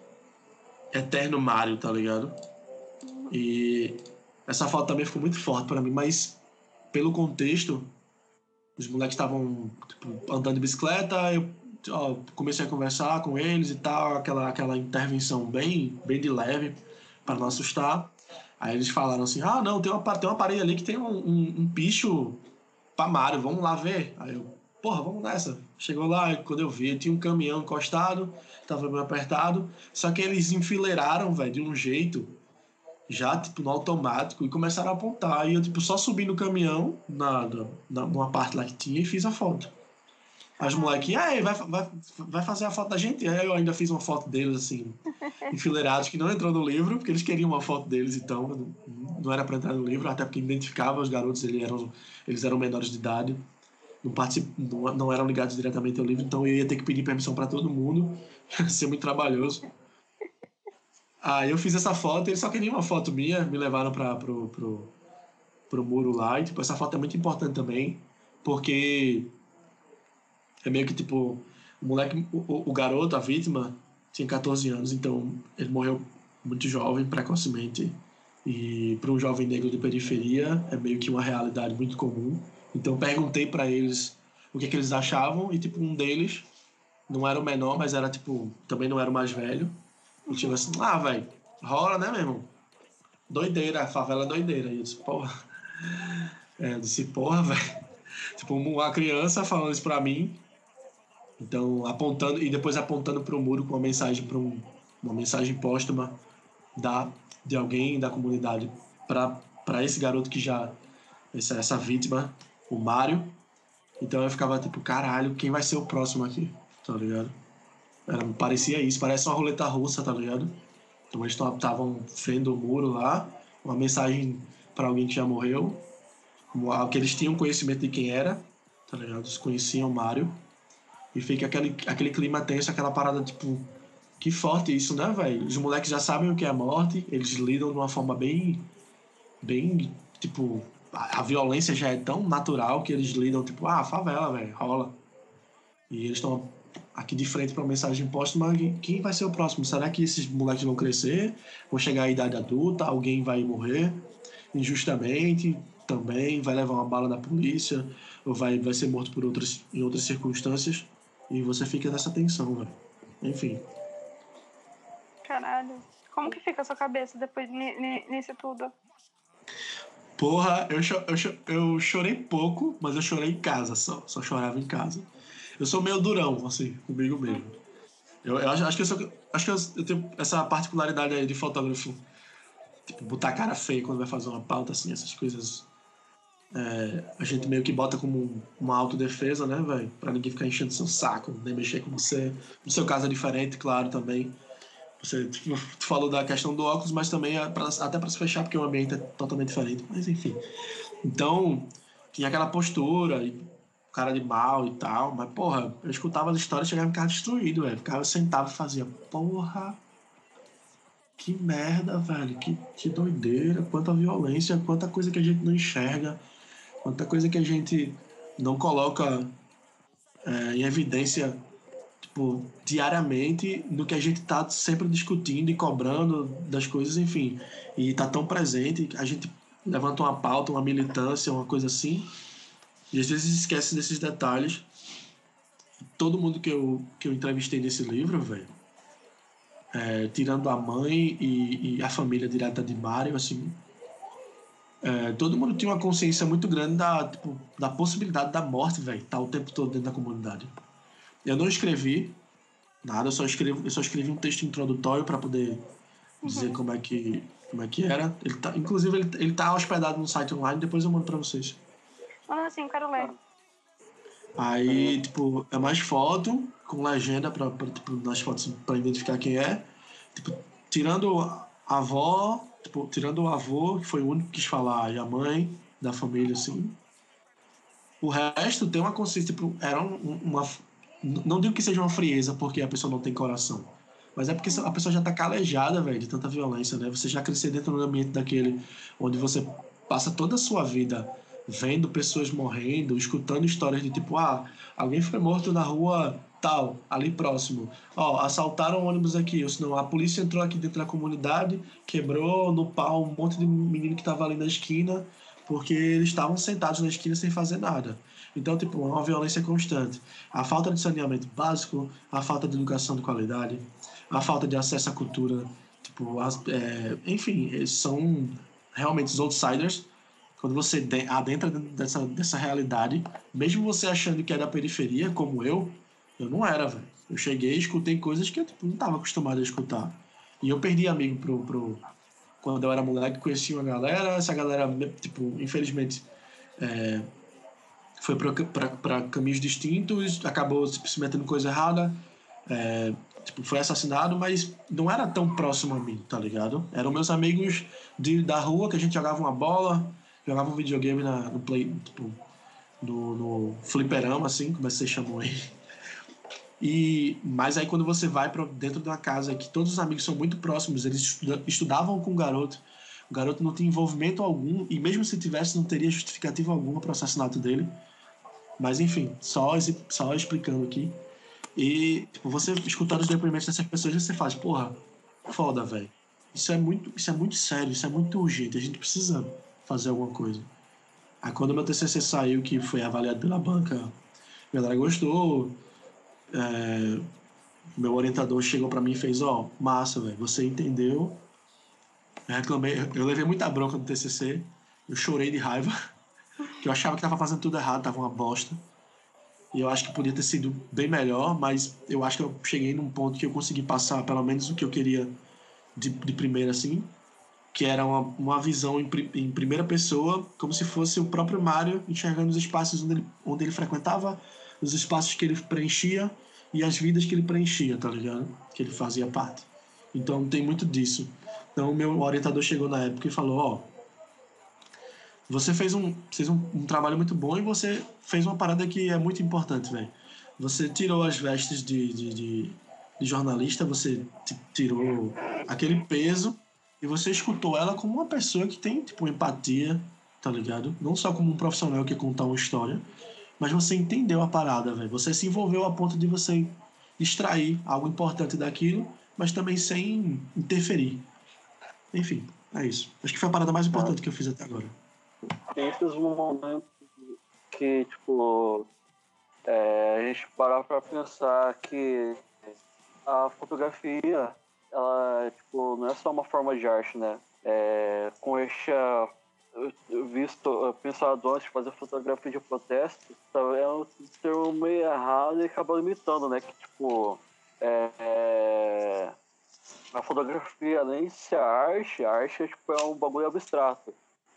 [0.94, 2.32] Eterno Mario, tá ligado?
[3.32, 3.98] E
[4.46, 6.40] essa foto também ficou muito forte para mim, mas
[6.92, 7.84] pelo contexto,
[8.78, 11.50] os moleques estavam tipo, andando de bicicleta, eu
[11.90, 16.74] ó, comecei a conversar com eles e tal, aquela, aquela intervenção bem, bem de leve
[17.26, 18.12] para não assustar.
[18.60, 21.08] Aí eles falaram assim: ah, não, tem uma, tem uma parede ali que tem um,
[21.08, 22.34] um, um bicho
[22.96, 24.14] pra Mário, vamos lá ver.
[24.20, 24.46] Aí eu,
[24.82, 25.60] porra, vamos nessa.
[25.78, 28.34] Chegou lá, quando eu vi, tinha um caminhão encostado,
[28.68, 32.26] tava meio apertado, só que eles enfileiraram, velho, de um jeito,
[33.10, 35.50] já, tipo, no automático, e começaram a apontar.
[35.50, 37.48] E eu, tipo, só subi no caminhão, na,
[37.90, 39.70] na- numa parte lá que tinha, e fiz a foto.
[40.68, 43.28] As molequinhas, aí, vai, vai, vai fazer a foto da gente?
[43.28, 44.94] Aí eu ainda fiz uma foto deles, assim,
[45.52, 49.34] enfileirados, que não entrou no livro, porque eles queriam uma foto deles, então não, não
[49.34, 51.92] era para entrar no livro, até porque identificava os garotos, eles eram,
[52.28, 53.36] eles eram menores de idade,
[54.04, 57.04] não, particip, não, não eram ligados diretamente ao livro, então eu ia ter que pedir
[57.04, 58.18] permissão para todo mundo,
[58.60, 59.64] ia ser muito trabalhoso.
[61.22, 64.50] Aí eu fiz essa foto, eles só queriam uma foto minha, me levaram para pro,
[64.50, 64.90] pro,
[65.70, 67.98] pro muro lá, e tipo, essa foto é muito importante também,
[68.44, 69.26] porque
[70.66, 71.38] é meio que tipo,
[71.82, 73.76] o moleque, o, o- garoto, a vítima,
[74.12, 76.02] tinha 14 anos, então ele morreu
[76.44, 77.92] muito jovem, precocemente.
[78.46, 82.38] E para um jovem negro de periferia é meio que uma realidade muito comum.
[82.76, 84.18] Então perguntei para eles
[84.54, 86.44] o que, que eles achavam e tipo um deles
[87.10, 89.70] não era o menor, mas era tipo também não era o mais velho.
[90.30, 91.26] E tipo assim, ah, velho,
[91.62, 92.44] rola, né, meu irmão?
[93.30, 94.70] Doideira, a favela é doideira.
[94.72, 95.34] E eu disse, porra.
[96.60, 97.84] É, eu disse, porra, velho.
[98.38, 100.34] Tipo, uma criança falando isso pra mim,
[101.44, 104.58] então, apontando e depois apontando para o muro com uma mensagem para um,
[105.04, 106.12] uma mensagem póstuma
[106.78, 107.10] da
[107.46, 108.72] de alguém da comunidade
[109.06, 110.72] para esse garoto que já
[111.36, 112.34] essa, essa vítima,
[112.70, 113.22] o Mário.
[114.02, 116.50] Então eu ficava tipo, caralho, quem vai ser o próximo aqui?
[116.86, 117.30] Tá ligado?
[118.08, 120.50] Era, parecia isso, parece uma roleta russa, tá ligado?
[121.10, 123.28] Então eles estavam vendo o muro lá,
[123.64, 124.40] uma mensagem
[124.74, 125.76] para alguém que já morreu,
[126.90, 128.42] que eles tinham conhecimento de quem era,
[128.90, 129.20] tá ligado?
[129.20, 130.32] Eles conheciam o Mário.
[131.16, 133.60] E fica aquele, aquele clima tenso, aquela parada, tipo,
[134.20, 135.46] que forte isso, né, velho?
[135.46, 138.60] Os moleques já sabem o que é a morte, eles lidam de uma forma bem.
[139.42, 139.92] bem.
[140.20, 140.62] tipo.
[140.92, 144.94] A, a violência já é tão natural que eles lidam, tipo, ah, favela, velho, rola.
[145.90, 146.50] E eles estão
[146.96, 149.66] aqui de frente para uma mensagem póstuma: quem- vai ser o próximo?
[149.66, 151.34] Será que esses moleques vão crescer?
[151.70, 152.86] Vão chegar à idade adulta?
[152.86, 153.92] Alguém vai morrer
[154.54, 155.58] injustamente?
[155.88, 157.86] Também vai levar uma bala da polícia?
[158.26, 160.86] Ou vai, vai ser morto por outras, em outras circunstâncias?
[161.34, 162.70] E você fica nessa tensão, velho.
[163.24, 163.60] Enfim.
[165.28, 165.82] Caralho.
[166.14, 168.72] Como que fica a sua cabeça depois ni- ni- nisso tudo?
[170.16, 174.04] Porra, eu, cho- eu, cho- eu chorei pouco, mas eu chorei em casa só.
[174.06, 175.04] Só chorava em casa.
[175.60, 177.52] Eu sou meio durão, assim, comigo mesmo.
[178.24, 179.12] Eu, eu acho, acho que eu sou.
[179.34, 181.96] Acho que eu, eu tenho essa particularidade aí de fotógrafo.
[182.86, 185.66] Tipo, botar a cara feia quando vai fazer uma pauta, assim, essas coisas.
[186.56, 189.92] É, a gente meio que bota como um- uma autodefesa, né, velho?
[190.00, 192.32] Pra ninguém ficar enchendo seu saco, nem mexer com você.
[192.66, 194.32] No seu caso é diferente, claro, também.
[195.02, 198.18] Você tipo, tu falou da questão do óculos, mas também é pra- até para se
[198.18, 199.84] fechar, porque o ambiente é totalmente diferente.
[199.90, 200.36] Mas enfim.
[201.04, 201.68] Então,
[202.12, 203.42] tinha aquela postura, e
[203.92, 205.14] cara de mal e tal.
[205.14, 207.78] Mas, porra, eu escutava as histórias e chegava em casa destruído, velho.
[207.78, 209.76] Ficava sentado e fazia, porra.
[211.18, 212.36] Que merda, velho.
[212.38, 213.62] Que, que doideira.
[213.64, 216.20] Quanta violência, quanta coisa que a gente não enxerga.
[216.84, 217.94] Quanta coisa que a gente
[218.38, 219.26] não coloca
[220.26, 221.36] é, em evidência
[222.02, 227.40] tipo, diariamente no que a gente tá sempre discutindo e cobrando das coisas, enfim.
[227.78, 229.32] E tá tão presente, a gente
[229.66, 232.06] levanta uma pauta, uma militância, uma coisa assim,
[232.92, 234.64] e às vezes esquece desses detalhes.
[235.98, 238.48] Todo mundo que eu, que eu entrevistei nesse livro, velho,
[239.74, 243.52] é, tirando a mãe e, e, a família direta de Mário, assim,
[244.84, 248.98] é, todo mundo tinha uma consciência muito grande da, tipo, da possibilidade da morte, velho,
[249.00, 250.48] estar tá o tempo todo dentro da comunidade.
[251.26, 252.14] Eu não escrevi
[252.84, 255.58] nada, eu só escrevi, eu só escrevi um texto introdutório para poder
[256.22, 256.54] dizer uhum.
[256.54, 258.14] como é que como é que era.
[258.26, 261.56] Ele tá, inclusive ele, ele tá hospedado no site online, depois eu mando para vocês.
[262.28, 263.10] Ah, sim, quero ler.
[264.38, 269.64] Aí, tipo, é mais foto com legenda para tipo, nas fotos para identificar quem é.
[270.16, 270.36] Tipo,
[270.70, 274.98] tirando a avó, tipo, tirando o avô, que foi o único que quis falar, e
[274.98, 275.50] a mãe
[275.82, 276.72] da família, assim.
[278.02, 280.48] O resto tem uma consciência, tipo, era uma.
[281.04, 283.66] Não digo que seja uma frieza porque a pessoa não tem coração.
[284.16, 286.90] Mas é porque a pessoa já tá calejada, velho, de tanta violência, né?
[286.90, 288.62] Você já crescer dentro do ambiente daquele
[289.00, 289.46] onde você
[289.90, 291.10] passa toda a sua vida
[291.48, 294.46] vendo pessoas morrendo, escutando histórias de tipo, ah,
[294.78, 297.70] alguém foi morto na rua tal, ali próximo.
[297.96, 301.58] Ó, assaltaram ônibus aqui, ou senão a polícia entrou aqui dentro da comunidade,
[301.88, 305.06] quebrou no pau um monte de menino que tava ali na esquina,
[305.48, 307.98] porque eles estavam sentados na esquina sem fazer nada.
[308.36, 310.02] Então, tipo, uma violência constante.
[310.34, 313.58] A falta de saneamento básico, a falta de educação de qualidade,
[314.12, 315.46] a falta de acesso à cultura,
[315.82, 318.28] tipo, as, é, enfim, são
[318.74, 319.86] realmente os outsiders
[320.42, 323.02] quando você adentra dessa, dessa realidade,
[323.34, 325.72] mesmo você achando que é da periferia, como eu,
[326.20, 326.84] eu não era, velho.
[327.10, 329.92] Eu cheguei e escutei coisas que eu tipo, não estava acostumado a escutar.
[330.42, 331.80] E eu perdi amigo pro, pro...
[332.42, 334.68] Quando eu era moleque, conheci uma galera, essa galera,
[335.00, 336.04] tipo, infelizmente,
[336.60, 337.02] é...
[338.02, 341.94] foi para caminhos distintos, acabou se metendo coisa errada,
[342.50, 342.94] é...
[343.24, 346.66] tipo, foi assassinado, mas não era tão próximo a mim, tá ligado?
[346.74, 347.64] Eram meus amigos
[347.98, 349.90] de, da rua, que a gente jogava uma bola,
[350.28, 352.12] jogava um videogame na, no Play, tipo,
[352.82, 355.42] no, no fliperama, assim, como é você chamou aí.
[356.66, 360.06] E, mas aí quando você vai para dentro de uma casa que todos os amigos
[360.06, 362.58] são muito próximos, eles estuda, estudavam com o garoto,
[363.12, 366.88] o garoto não tinha envolvimento algum, e mesmo se tivesse, não teria justificativa alguma para
[366.88, 367.68] o assassinato dele.
[368.58, 369.52] Mas enfim, só,
[369.90, 370.90] só explicando aqui.
[371.58, 374.74] E tipo, você escutando os depoimentos dessas pessoas, você faz, porra,
[375.32, 375.92] foda, velho.
[376.34, 378.58] Isso é muito, isso é muito sério, isso é muito urgente.
[378.58, 379.26] A gente precisa
[379.66, 380.40] fazer alguma coisa.
[381.22, 385.52] Aí quando meu TCC saiu, que foi avaliado pela banca, a galera gostou.
[386.34, 387.00] É,
[387.78, 391.18] meu orientador chegou para mim e fez, ó, oh, massa, velho, você entendeu.
[392.28, 394.42] Eu reclamei, eu levei muita bronca do TCC,
[394.88, 395.72] eu chorei de raiva,
[396.62, 398.56] que eu achava que tava fazendo tudo errado, tava uma bosta.
[399.54, 402.74] E eu acho que podia ter sido bem melhor, mas eu acho que eu cheguei
[402.74, 405.08] num ponto que eu consegui passar pelo menos o que eu queria
[405.78, 406.84] de, de primeira, assim
[407.54, 411.84] que era uma, uma visão em, em, primeira pessoa, como se fosse o próprio Mario
[411.88, 414.20] enxergando os espaços onde ele, onde ele frequentava,
[414.60, 416.10] os espaços que ele preenchia
[416.54, 418.28] e as vidas que ele preenchia, tá ligado?
[418.54, 419.44] Que ele fazia parte.
[419.94, 421.08] Então tem muito disso.
[421.52, 423.74] Então o meu orientador chegou na época e falou: Ó, oh,
[425.30, 428.90] você fez, um, fez um, um, trabalho muito bom e você fez uma parada que
[428.90, 429.90] é muito importante, velho.
[430.40, 432.44] Você tirou as vestes de, de, de,
[433.00, 434.02] de jornalista, você
[434.54, 435.14] tirou
[435.48, 436.38] aquele peso
[436.82, 439.80] e você escutou ela como uma pessoa que tem, tipo, empatia,
[440.22, 440.76] tá ligado?
[440.82, 442.82] Não só como um profissional que conta uma história,
[443.44, 444.90] mas você entendeu a parada, velho.
[444.90, 446.48] Você se envolveu a ponto de você
[446.98, 448.88] extrair algo importante daquilo,
[449.18, 450.98] mas também sem interferir.
[451.94, 452.26] Enfim,
[452.56, 452.90] é isso.
[453.04, 454.64] Acho que foi a parada mais importante que eu fiz até agora.
[455.54, 456.64] Tem esses momentos
[457.52, 458.66] que, tipo,
[459.44, 462.16] é, a gente parar pra pensar que
[463.06, 464.34] a fotografia
[464.72, 467.20] ela tipo, não é só uma forma de arte, né?
[467.44, 468.72] É, com este
[470.12, 473.86] visto, pensado antes de fazer fotografia de protesto, é um
[474.22, 476.42] termo meio errado e acaba limitando, né?
[476.42, 477.20] Que tipo,
[477.62, 479.14] é, é,
[479.94, 483.94] a fotografia, além de ser arte, a arte é, tipo, é um bagulho abstrato.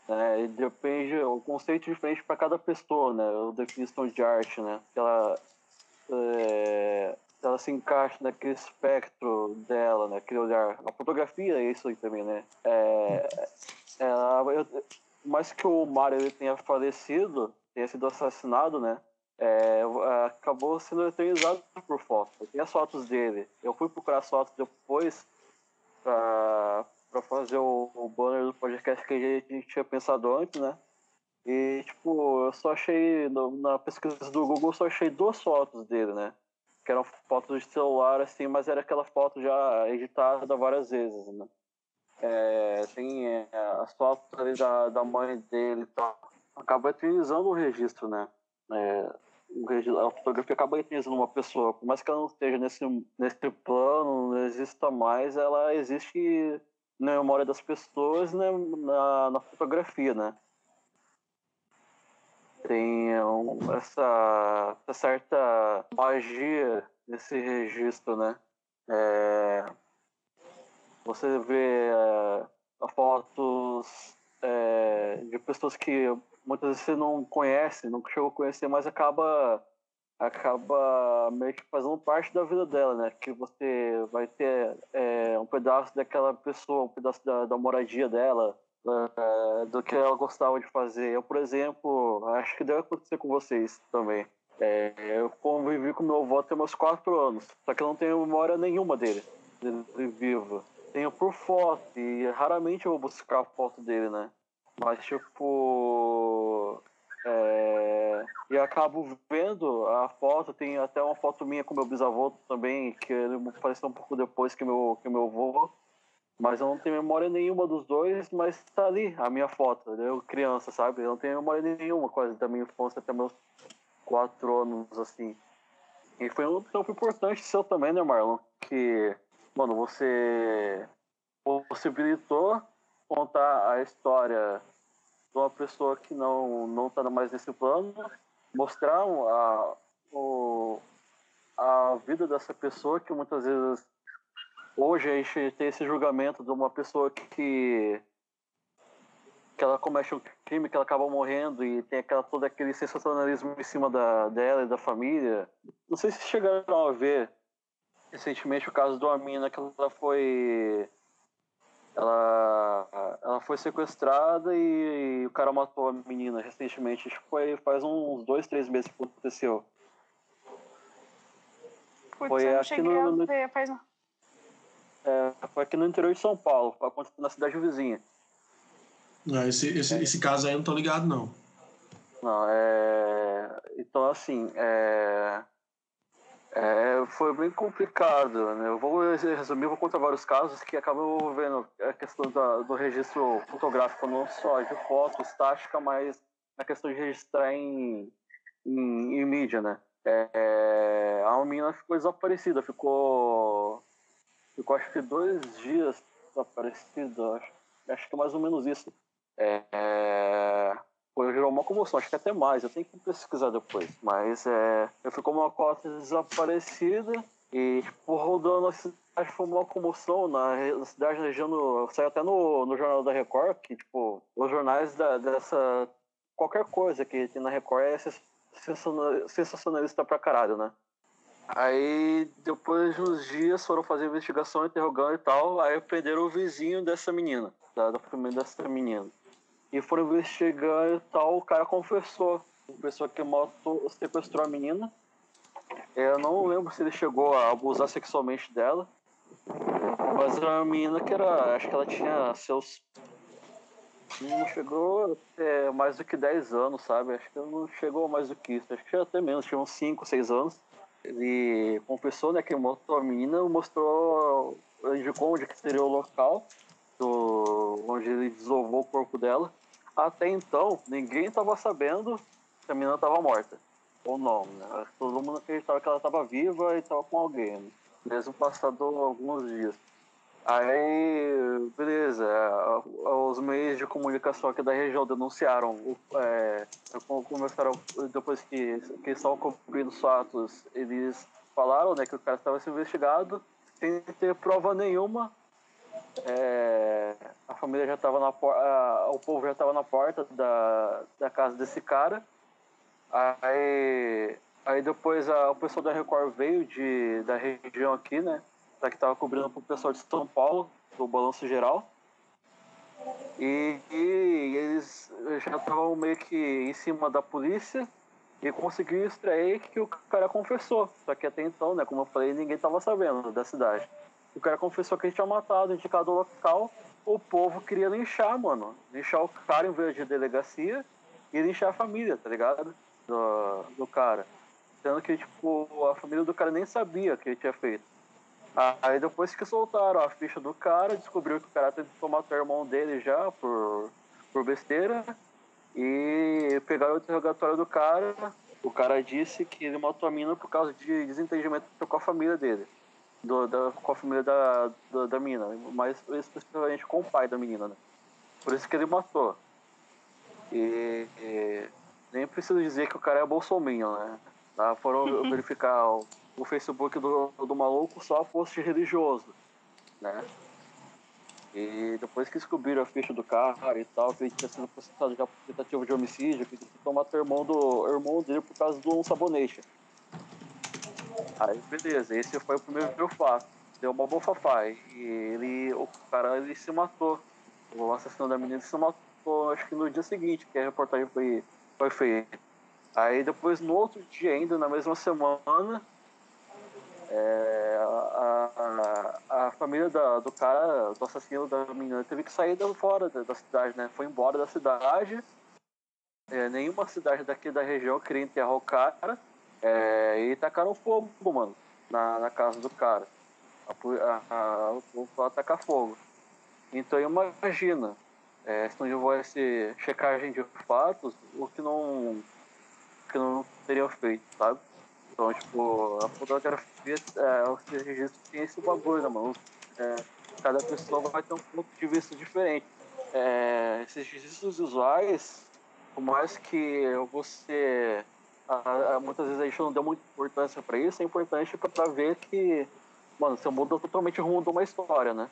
[0.07, 0.43] Né?
[0.43, 3.23] E depende, o conceito é diferente para cada pessoa, né?
[3.23, 4.79] A definição de arte, né?
[4.95, 5.39] Ela,
[6.09, 10.79] é, ela se encaixa naquele espectro dela, naquele olhar.
[10.85, 12.43] A fotografia é isso aí também, né?
[12.63, 13.27] É,
[13.99, 14.65] ela, eu,
[15.27, 18.99] mais que o Mário ele tenha falecido, tenha sido assassinado, né?
[19.39, 19.83] É,
[20.25, 22.47] acabou sendo eternizado por foto.
[22.47, 23.47] Tem as fotos dele.
[23.61, 25.27] Eu fui procurar as fotos depois
[26.03, 26.85] para
[27.23, 29.19] fazer o, o, banner do podcast que a
[29.53, 30.77] gente tinha pensado antes, né?
[31.45, 35.85] E, tipo, eu só achei, no, na pesquisa do Google, eu só achei duas fotos
[35.87, 36.33] dele, né?
[36.87, 41.45] que eram fotos de celular, assim, mas era aquela foto já editada várias vezes, né?
[42.21, 43.47] É, tem é,
[43.81, 46.19] as fotos ali da, da mãe dele e tal.
[46.55, 48.27] Acaba eternizando o registro, né?
[48.71, 49.15] É,
[49.49, 51.73] o registro, a fotografia acaba eternizando uma pessoa.
[51.73, 52.85] Por mais que ela não esteja nesse,
[53.17, 56.59] nesse plano, não exista mais, ela existe
[56.99, 60.35] na memória das pessoas né, na, na fotografia, né?
[62.67, 68.35] Tem um, essa, essa certa magia nesse registro, né?
[68.89, 69.65] É,
[71.07, 72.45] você vê é,
[72.93, 76.13] fotos é, de pessoas que
[76.45, 79.63] muitas vezes você não conhece, não chegou a conhecer, mas acaba
[80.19, 83.11] acaba meio que fazendo parte da vida dela, né?
[83.21, 88.57] Que você vai ter é, um pedaço daquela pessoa, um pedaço da, da moradia dela,
[88.85, 91.11] é, do que ela gostava de fazer.
[91.11, 94.25] Eu, por exemplo, acho que deve acontecer com vocês também.
[94.59, 98.19] É, eu convivi com meu avô até meus quatro anos, só que eu não tenho
[98.25, 99.23] memória nenhuma dele,
[99.61, 100.63] dele vivo.
[100.97, 104.31] Tenho por foto e raramente eu vou buscar a foto dele, né?
[104.83, 106.81] Mas, tipo.
[107.23, 112.93] É, e acabo vendo a foto, tem até uma foto minha com meu bisavô também,
[112.93, 115.69] que ele apareceu um pouco depois que meu, que meu avô.
[116.39, 120.19] Mas eu não tenho memória nenhuma dos dois, mas tá ali a minha foto, eu
[120.23, 121.03] criança, sabe?
[121.03, 123.35] Eu não tenho memória nenhuma quase da minha infância até meus
[124.03, 125.37] quatro anos, assim.
[126.19, 128.39] E foi um tempo importante seu também, né, Marlon?
[128.61, 129.15] Que,
[129.57, 130.87] mano, você
[131.67, 132.61] possibilitou
[133.09, 134.61] contar a história
[135.33, 137.93] de uma pessoa que não não está mais nesse plano,
[138.53, 139.75] mostrar a,
[140.11, 140.79] o,
[141.57, 143.87] a vida dessa pessoa que muitas vezes
[144.77, 147.99] hoje a gente tem esse julgamento de uma pessoa que
[149.57, 153.55] que ela comete um crime, que ela acaba morrendo e tem aquela, todo aquele sensacionalismo
[153.57, 155.49] em cima da, dela e da família.
[155.89, 157.31] Não sei se chegaram a ver
[158.17, 160.89] recentemente o caso de uma mina que ela foi
[161.95, 167.07] ela, ela foi sequestrada e, e, o cara matou a menina recentemente.
[167.07, 169.63] Acho que foi faz uns dois, três meses que aconteceu.
[172.17, 173.69] Putz, foi aqui no, no ver, faz...
[175.05, 178.01] é, foi aqui no interior de São Paulo, aconteceu na cidade vizinha.
[179.25, 180.01] Não, esse, esse, é.
[180.01, 181.29] esse caso aí eu não tô ligado, não.
[182.23, 183.61] Não, é.
[183.77, 185.43] Então, assim, é.
[186.57, 188.55] É, foi bem complicado.
[188.55, 188.67] Né?
[188.67, 193.39] Eu vou resumir, vou contar vários casos que acabam envolvendo a questão da, do registro
[193.47, 196.19] fotográfico, não só de foto estática, mas
[196.57, 198.11] a questão de registrar em,
[198.65, 199.79] em, em mídia, né?
[200.03, 203.83] É, a menina ficou desaparecida, ficou,
[204.55, 207.51] ficou acho que dois dias desaparecida, acho,
[207.89, 208.91] acho que é mais ou menos isso.
[209.37, 210.75] É,
[211.17, 213.89] foi, gerou uma comoção, acho que até mais, eu tenho que pesquisar depois.
[214.03, 217.11] Mas é, eu fui como uma cota desaparecida
[217.51, 221.49] e tipo, rodando a cidade foi uma comoção na, na cidade, região,
[221.89, 225.89] saiu até no, no Jornal da Record, que tipo, os jornais da, dessa.
[226.35, 227.97] qualquer coisa que tem na Record é
[229.27, 230.71] sensacionalista pra caralho, né?
[231.47, 235.61] Aí, depois de uns dias, foram fazer investigação, interrogando e tal.
[235.61, 239.07] Aí prenderam o vizinho dessa menina, da, da família dessa menina.
[239.71, 242.41] E foram investigar e tal, o cara confessou.
[242.81, 244.91] Pessoa que matou, sequestrou a menina.
[245.95, 248.87] Eu não lembro se ele chegou a abusar sexualmente dela.
[250.15, 251.55] Mas era uma menina que era.
[251.55, 252.81] Acho que ela tinha seus.
[254.21, 257.13] Não chegou é, mais do que 10 anos, sabe?
[257.13, 258.73] Acho que não chegou mais do que isso.
[258.73, 260.61] Acho que até menos, tinha uns 5, 6 anos.
[261.03, 264.57] Ele confessou, né, que matou a menina, mostrou,
[264.95, 266.45] indicou onde que seria o local
[266.99, 269.53] do, onde ele desovou o corpo dela.
[269.97, 272.19] Até então, ninguém estava sabendo
[272.63, 273.57] que a menina estava morta.
[274.05, 274.85] Ou não, né?
[274.99, 277.71] Todo mundo acreditava que ela estava viva e estava com alguém, né?
[278.05, 279.75] mesmo passado alguns dias.
[280.45, 282.25] Aí, beleza,
[283.03, 286.65] os meios de comunicação aqui da região denunciaram, é,
[287.27, 287.71] começaram,
[288.13, 292.75] depois que, que estavam cumprindo os fatos, eles falaram né, que o cara estava sendo
[292.75, 293.41] investigado,
[293.77, 295.33] sem ter prova nenhuma,
[296.25, 297.15] é,
[297.47, 301.55] a família já estava na porta, o povo já estava na porta da, da casa
[301.57, 302.23] desse cara.
[303.11, 308.41] Aí, aí depois a, o pessoal da Record veio de, da região aqui, né?
[308.81, 311.89] Que estava cobrindo para o pessoal de São Paulo, do Balanço Geral.
[313.39, 315.11] E, e eles
[315.45, 317.87] já estavam meio que em cima da polícia
[318.41, 320.91] e conseguiu extrair que o cara confessou.
[321.05, 323.89] Só que até então, né, como eu falei, ninguém estava sabendo da cidade.
[324.37, 326.71] O cara confessou que ele tinha matado, indicado o local.
[327.03, 328.75] O povo queria linchar, mano.
[328.93, 330.85] Linchar o cara em vez de delegacia
[331.33, 332.75] e linchar a família, tá ligado?
[333.07, 334.27] Do, do cara.
[334.83, 337.83] Sendo que, tipo, a família do cara nem sabia que ele tinha feito.
[338.79, 342.37] Aí depois que soltaram a ficha do cara, descobriu que o cara tentou matar o
[342.37, 343.89] irmão dele já por,
[344.31, 345.03] por besteira.
[345.75, 348.13] E pegaram o interrogatório do cara.
[348.61, 352.37] O cara disse que ele matou a mina por causa de desentendimento com a família
[352.37, 352.67] dele.
[353.27, 355.45] Do, da, com a família da, da, da mina.
[355.73, 357.75] Mas especificamente com o pai da menina, né?
[358.43, 359.35] Por isso que ele matou.
[360.51, 361.67] E, e
[362.13, 364.19] nem preciso dizer que o cara é bolsominion, né?
[364.55, 364.75] Tá?
[364.75, 369.25] Foram verificar o, o, Facebook do, do maluco só post religioso,
[370.01, 370.23] né?
[371.53, 375.15] E depois que descobriram a ficha do cara e tal, que ele tinha sido processado
[375.15, 378.55] já por tentativa de homicídio, que ele tentou matar o irmão, do, irmão dele por
[378.57, 379.61] causa de um sabonete.
[381.39, 383.45] Aí, beleza, esse foi o primeiro fato.
[383.79, 384.67] Deu uma bofafá.
[384.67, 387.19] E ele, o cara, ele se matou.
[387.75, 391.43] O assassino da menina se matou, acho que no dia seguinte que a reportagem foi,
[391.77, 392.39] foi feita.
[392.95, 395.81] Aí depois, no outro dia ainda, na mesma semana,
[397.09, 398.49] é, a,
[399.29, 403.09] a, a, família da, do cara, do assassino da menina, teve que sair da, fora
[403.09, 403.89] da, da cidade, né?
[403.93, 405.23] Foi embora da cidade.
[406.31, 409.17] É, nenhuma cidade daqui da região queria enterrar o cara.
[409.61, 411.55] É, e tacaram fogo, mano,
[411.89, 413.07] na, na casa do cara.
[413.67, 415.97] A, a, o povo atacar fogo.
[416.71, 417.95] Então imagina,
[418.45, 422.21] é, se não houvesse checagem de fatos, o que não,
[423.11, 424.59] que não teriam feito, sabe?
[425.11, 429.35] Então, tipo, a fotografia, é, os registros tem esse bagulho, né, mano?
[429.77, 429.95] É,
[430.43, 432.65] cada pessoa vai ter um ponto de vista diferente.
[433.13, 435.43] É, esses registros visuais,
[435.95, 438.05] por mais que você.
[439.03, 442.67] Muitas vezes a gente não deu muita importância para isso, é importante para ver que,
[443.19, 445.29] mano, você muda totalmente o rumo de uma história, né?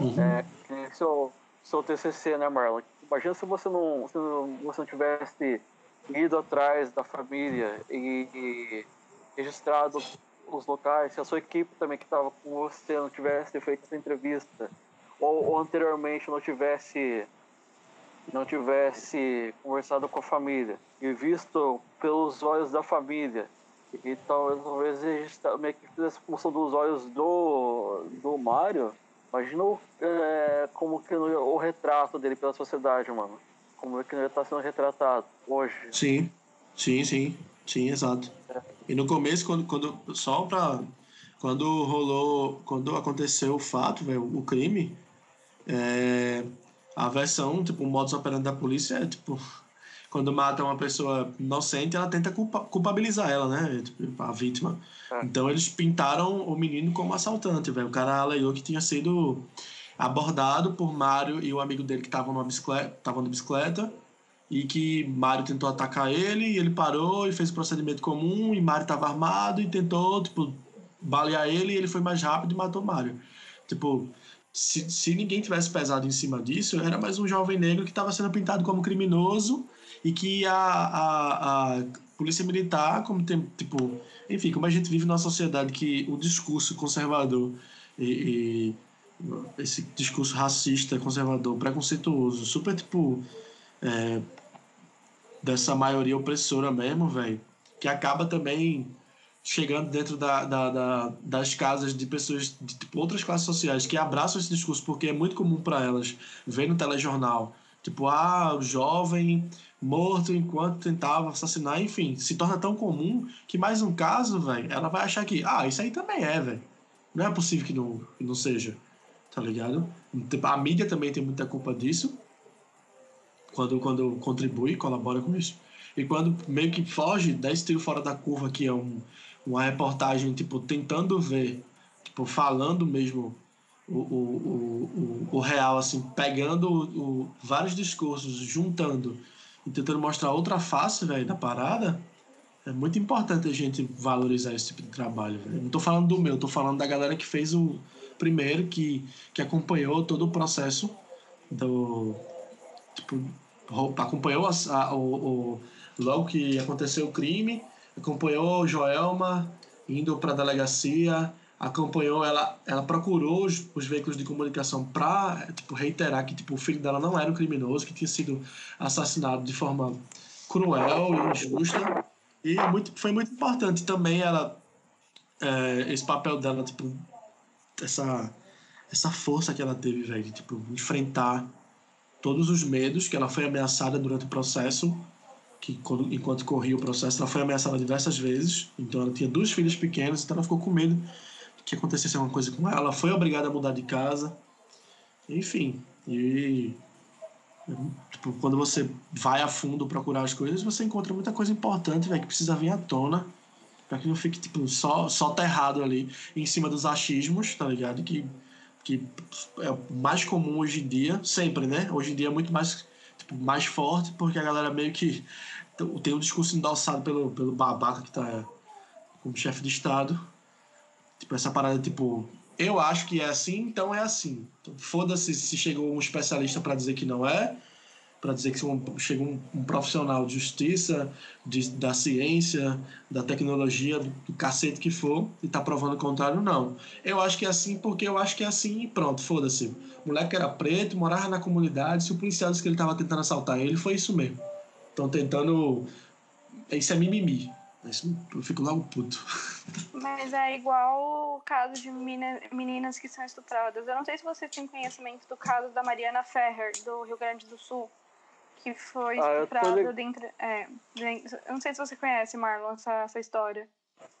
[0.00, 0.14] Uhum.
[0.20, 1.32] É, seu,
[1.62, 2.80] seu TCC, né, Marlon?
[3.02, 4.14] Imagina se você não, se
[4.62, 5.60] você não tivesse
[6.10, 8.86] ido atrás da família e, e
[9.36, 9.98] registrado
[10.46, 13.96] os locais, se a sua equipe também que estava com você não tivesse feito essa
[13.96, 14.70] entrevista,
[15.18, 17.26] ou, ou, anteriormente não tivesse
[18.32, 23.48] não tivesse conversado com a família e visto pelos olhos da família
[24.02, 28.92] e talvez, talvez registrar, meio que fizesse função dos olhos do, do Mário,
[29.32, 29.62] imagina
[30.00, 33.38] é, como que o retrato dele pela sociedade, mano.
[33.76, 35.74] Como é que ele está sendo retratado hoje.
[35.92, 36.30] Sim,
[36.74, 37.36] sim, sim.
[37.66, 38.30] Sim, exato.
[38.88, 40.80] E no começo, quando, quando só para
[41.40, 44.96] quando rolou, quando aconteceu o fato, véio, o crime,
[45.66, 46.42] é,
[46.96, 49.38] a versão, tipo, o modus operandi da polícia é, tipo,
[50.10, 53.82] quando mata uma pessoa inocente, ela tenta culpa, culpabilizar ela, né?
[53.82, 54.78] Tipo, a vítima.
[55.10, 55.24] É.
[55.24, 57.88] Então eles pintaram o menino como assaltante, velho.
[57.88, 59.42] O cara alegou que tinha sido
[59.98, 63.92] abordado por Mário e o amigo dele que estavam numa bicicleta, estavam na bicicleta
[64.48, 68.60] e que Mário tentou atacar ele e ele parou e fez o procedimento comum e
[68.60, 70.54] Mário estava armado e tentou, tipo,
[71.00, 73.18] balear ele e ele foi mais rápido e matou Mário.
[73.66, 74.08] Tipo,
[74.54, 78.12] se, se ninguém tivesse pesado em cima disso, era mais um jovem negro que estava
[78.12, 79.66] sendo pintado como criminoso
[80.04, 81.84] e que a, a, a
[82.16, 84.00] polícia militar, como tem, tipo,
[84.30, 87.52] enfim, como a gente vive numa sociedade que o discurso conservador
[87.98, 88.74] e, e
[89.58, 93.24] esse discurso racista, conservador, preconceituoso, super, tipo,
[93.82, 94.22] é,
[95.42, 97.40] dessa maioria opressora mesmo, velho,
[97.80, 98.86] que acaba também
[99.46, 103.94] chegando dentro da, da, da, das casas de pessoas de tipo, outras classes sociais que
[103.94, 106.16] abraçam esse discurso porque é muito comum para elas
[106.46, 109.48] ver no telejornal, tipo, ah, o jovem
[109.80, 114.88] morto enquanto tentava assassinar, enfim, se torna tão comum que mais um caso, velho, ela
[114.88, 116.62] vai achar que, ah, isso aí também é, velho.
[117.14, 118.74] Não é possível que não, que não seja,
[119.30, 119.86] tá ligado?
[120.30, 122.18] Tipo, a mídia também tem muita culpa disso
[123.52, 125.54] quando, quando contribui, colabora com isso.
[125.94, 129.00] E quando meio que foge, dá esse tiro fora da curva, que é um,
[129.46, 131.64] uma reportagem, tipo, tentando ver,
[132.02, 133.34] tipo, falando mesmo
[133.88, 139.16] o, o, o, o real, assim, pegando o, vários discursos, juntando
[139.66, 142.00] e tentando mostrar outra face, velho, da parada,
[142.66, 145.62] é muito importante a gente valorizar esse tipo de trabalho, velho.
[145.62, 147.78] Não tô falando do meu, tô falando da galera que fez o
[148.18, 149.04] primeiro, que,
[149.34, 150.90] que acompanhou todo o processo
[151.50, 152.14] do,
[152.94, 153.20] tipo,
[153.98, 155.60] acompanhou a, a, o, o,
[155.98, 157.62] logo que aconteceu o crime,
[157.96, 159.52] acompanhou Joelma
[159.88, 165.74] indo para a delegacia, acompanhou ela, ela procurou os, os veículos de comunicação para tipo,
[165.74, 168.42] reiterar que tipo, o filho dela não era um criminoso, que tinha sido
[168.78, 169.94] assassinado de forma
[170.48, 172.04] cruel e injusta.
[172.42, 174.60] E muito, foi muito importante também ela
[175.40, 176.92] é, esse papel dela, tipo,
[177.82, 178.32] essa,
[178.90, 181.46] essa força que ela teve, velho, tipo, enfrentar
[182.20, 184.96] todos os medos que ela foi ameaçada durante o processo,
[185.64, 185.80] que
[186.10, 188.70] enquanto corria o processo, ela foi ameaçada diversas vezes.
[188.78, 191.00] Então ela tinha duas filhas pequenas, então ela ficou com medo
[191.64, 192.80] que acontecesse alguma coisa com ela.
[192.80, 194.36] Ela foi obrigada a mudar de casa.
[195.26, 196.74] Enfim, e
[198.10, 202.20] tipo, quando você vai a fundo procurar as coisas, você encontra muita coisa importante, véio,
[202.20, 203.26] que precisa vir à tona
[203.88, 208.02] para que não fique tipo só só terrado ali em cima dos achismos, tá ligado?
[208.02, 208.26] Que
[208.84, 209.02] que
[209.60, 211.88] é o mais comum hoje em dia, sempre, né?
[211.90, 212.84] Hoje em dia é muito mais
[213.26, 215.24] tipo, mais forte porque a galera meio que
[216.02, 218.44] tem um discurso endossado pelo pelo babaca que tá
[219.22, 220.20] como chefe de estado.
[221.18, 222.28] Tipo essa parada tipo
[222.58, 224.46] eu acho que é assim, então é assim.
[224.60, 227.56] Então, Foda-se se chegou um especialista para dizer que não é,
[228.24, 231.12] para dizer que um, chega um, um, profissional de justiça,
[231.44, 232.80] de, da ciência,
[233.10, 236.74] da tecnologia, do, do cacete que for, e tá provando o contrário, não.
[237.04, 239.66] Eu acho que é assim porque eu acho que é assim e pronto, foda-se.
[240.02, 243.20] O moleque era preto, morava na comunidade, se o policial disse que ele tava tentando
[243.20, 244.40] assaltar ele, foi isso mesmo.
[244.88, 245.86] Estão tentando.
[246.70, 247.52] Isso é mimimi.
[248.34, 249.22] Eu fico logo puto.
[249.92, 253.86] Mas é igual o caso de meninas que são estupradas.
[253.86, 257.44] Eu não sei se vocês têm conhecimento do caso da Mariana Ferrer, do Rio Grande
[257.46, 257.90] do Sul,
[258.64, 260.26] que foi estuprada ah, dentro.
[260.38, 260.66] É,
[260.96, 263.68] eu não sei se você conhece, Marlon, essa, essa história.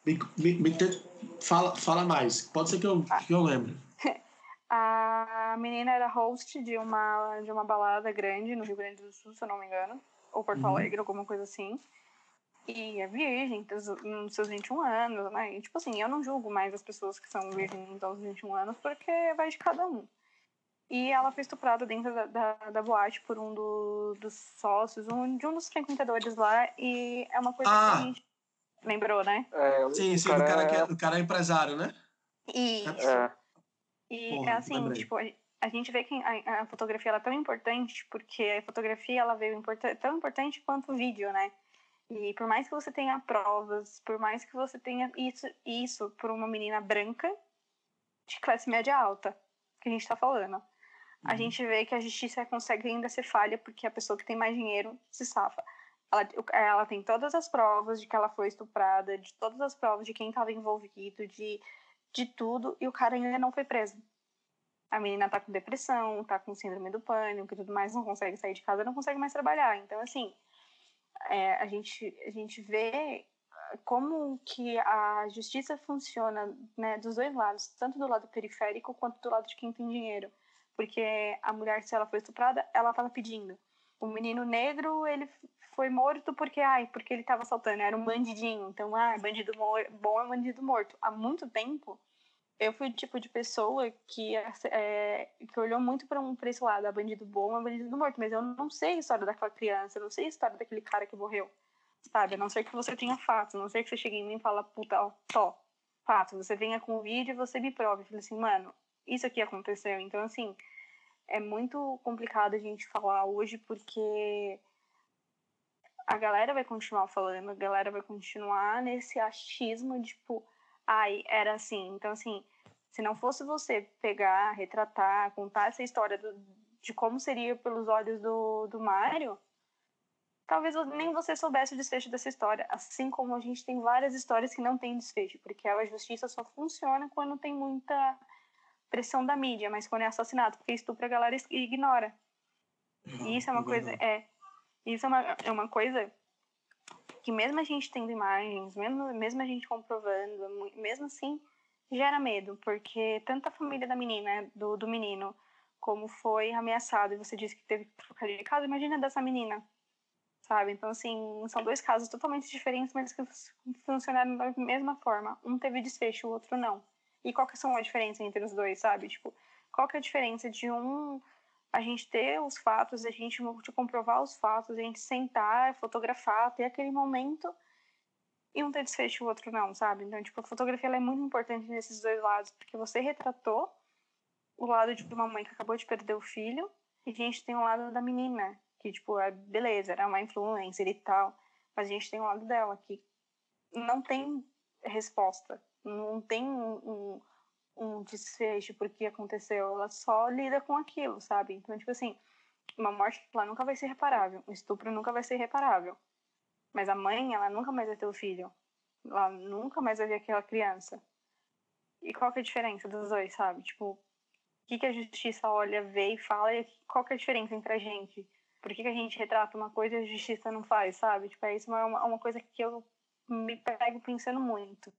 [0.04, 1.02] Me, me, me te...
[1.40, 2.42] fala, fala mais.
[2.42, 3.24] Pode ser que eu, ah.
[3.24, 3.74] que eu lembre.
[4.68, 9.34] A menina era host de uma, de uma balada grande no Rio Grande do Sul,
[9.34, 9.98] se eu não me engano.
[10.30, 10.68] Ou Porto uhum.
[10.68, 11.80] Alegre, alguma coisa assim.
[12.68, 13.66] E é virgem,
[14.02, 15.54] nos seus 21 anos, né?
[15.54, 18.76] E, tipo assim, eu não julgo mais as pessoas que são virgens aos 21 anos,
[18.82, 20.06] porque vai de cada um.
[20.94, 25.36] E ela foi estuprada dentro da, da, da boate por um do, dos sócios, um,
[25.36, 27.74] de um dos frequentadores lá, e é uma coisa ah.
[27.74, 28.02] que a ah!
[28.02, 28.24] gente
[28.84, 29.44] lembrou, né?
[29.52, 30.76] É, sim, sim, o cara, o cara, é...
[30.76, 31.92] É, o cara é empresário, né?
[32.46, 33.10] Isso.
[33.10, 33.32] É.
[34.08, 35.02] E Porra, é assim, lembrei.
[35.02, 39.20] tipo, a gente vê que a, a fotografia ela é tão importante, porque a fotografia
[39.20, 41.50] ela veio import tão importante quanto o vídeo, né?
[42.08, 46.30] E por mais que você tenha provas, por mais que você tenha isso, isso por
[46.30, 47.34] uma menina branca
[48.28, 49.36] de classe média alta,
[49.80, 50.62] que a gente está falando,
[51.24, 51.32] uhum.
[51.32, 54.36] a gente vê que a justiça consegue ainda ser falha porque a pessoa que tem
[54.36, 55.64] mais dinheiro se safa.
[56.12, 60.06] Ela, ela tem todas as provas de que ela foi estuprada, de todas as provas
[60.06, 61.60] de quem estava envolvido, de,
[62.12, 63.96] de tudo, e o cara ainda não foi preso.
[64.90, 68.36] A menina tá com depressão, tá com síndrome do pânico e tudo mais, não consegue
[68.36, 69.76] sair de casa, não consegue mais trabalhar.
[69.78, 70.32] Então, assim,
[71.30, 73.26] é, a, gente, a gente vê
[73.84, 79.30] como que a justiça funciona né, dos dois lados, tanto do lado periférico quanto do
[79.30, 80.30] lado de quem tem dinheiro.
[80.76, 83.58] Porque a mulher, se ela foi estuprada, ela estava pedindo.
[84.00, 85.28] O menino negro, ele
[85.74, 88.68] foi morto porque, ai, porque ele estava assaltando, era um bandidinho.
[88.70, 89.52] Então, ah, bandido
[90.00, 90.96] bom é bandido morto.
[91.00, 91.98] Há muito tempo,
[92.58, 96.62] eu fui o tipo de pessoa que, é, que olhou muito para um, pra esse
[96.62, 99.98] lado, a bandido bom, a bandido morto, mas eu não sei a história daquela criança,
[99.98, 101.50] eu não sei a história daquele cara que morreu,
[102.12, 102.34] sabe?
[102.34, 104.36] A não ser que você tenha fatos, a não ser que você chegue em mim
[104.36, 105.58] e fala, puta, ó, tó,
[106.06, 108.02] fato, você venha com o vídeo e você me prove.
[108.02, 108.72] Eu falei assim, mano,
[109.06, 109.98] isso aqui aconteceu.
[110.00, 110.56] Então, assim,
[111.28, 114.60] é muito complicado a gente falar hoje porque
[116.06, 120.44] a galera vai continuar falando, a galera vai continuar nesse achismo tipo,
[120.86, 121.88] ai, era assim.
[121.88, 122.44] Então, assim,
[122.90, 126.34] se não fosse você pegar, retratar, contar essa história do,
[126.80, 129.38] de como seria pelos olhos do, do Mário,
[130.46, 132.66] talvez nem você soubesse o desfecho dessa história.
[132.68, 136.44] Assim como a gente tem várias histórias que não tem desfecho, porque a justiça só
[136.44, 138.18] funciona quando tem muita
[138.94, 142.14] pressão da mídia, mas quando é assassinato, porque estupro a galera ignora.
[143.26, 143.90] e isso é uma coisa.
[143.94, 144.24] É,
[144.86, 146.12] isso é uma, é uma coisa
[147.24, 151.40] que mesmo a gente tendo imagens, mesmo, mesmo a gente comprovando, mesmo assim,
[151.90, 155.34] gera medo, porque tanto a família da menina, do, do menino,
[155.80, 159.60] como foi ameaçado, e você disse que teve que trocar de casa, imagina dessa menina,
[160.42, 160.70] sabe?
[160.70, 161.18] Então, assim,
[161.48, 163.24] são dois casos totalmente diferentes, mas que
[163.84, 165.36] funcionaram da mesma forma.
[165.42, 166.80] Um teve desfecho, o outro não.
[167.24, 169.08] E qual que são a diferença entre os dois, sabe?
[169.08, 169.34] Tipo,
[169.72, 171.20] qual que é a diferença de um
[171.72, 173.42] a gente ter os fatos, a gente
[173.74, 177.52] comprovar os fatos, a gente sentar, fotografar, ter aquele momento
[178.54, 180.04] e um ter desfecho e o outro não, sabe?
[180.04, 183.68] Então, tipo, a fotografia é muito importante nesses dois lados, porque você retratou
[184.56, 186.70] o lado de uma mãe que acabou de perder o filho
[187.04, 190.86] e a gente tem o lado da menina, que, tipo, é beleza, era uma influencer
[190.86, 191.36] e tal,
[191.74, 193.02] mas a gente tem o lado dela, que
[193.72, 194.46] não tem
[194.84, 197.20] resposta, não tem um,
[197.76, 201.54] um desfecho porque aconteceu, ela só lida com aquilo, sabe?
[201.54, 202.16] Então, tipo assim,
[202.78, 205.96] uma morte lá nunca vai ser reparável, um estupro nunca vai ser reparável.
[206.72, 208.50] Mas a mãe, ela nunca mais vai ter o filho.
[209.04, 211.00] Ela nunca mais vai ver aquela criança.
[212.02, 213.62] E qual que é a diferença dos dois, sabe?
[213.62, 213.98] Tipo, o
[214.66, 217.72] que, que a justiça olha, vê e fala, e qual que é a diferença entre
[217.72, 218.28] a gente?
[218.60, 221.28] Por que, que a gente retrata uma coisa e a justiça não faz, sabe?
[221.28, 222.84] Tipo, é isso é uma, uma coisa que eu
[223.28, 224.92] me pego pensando muito.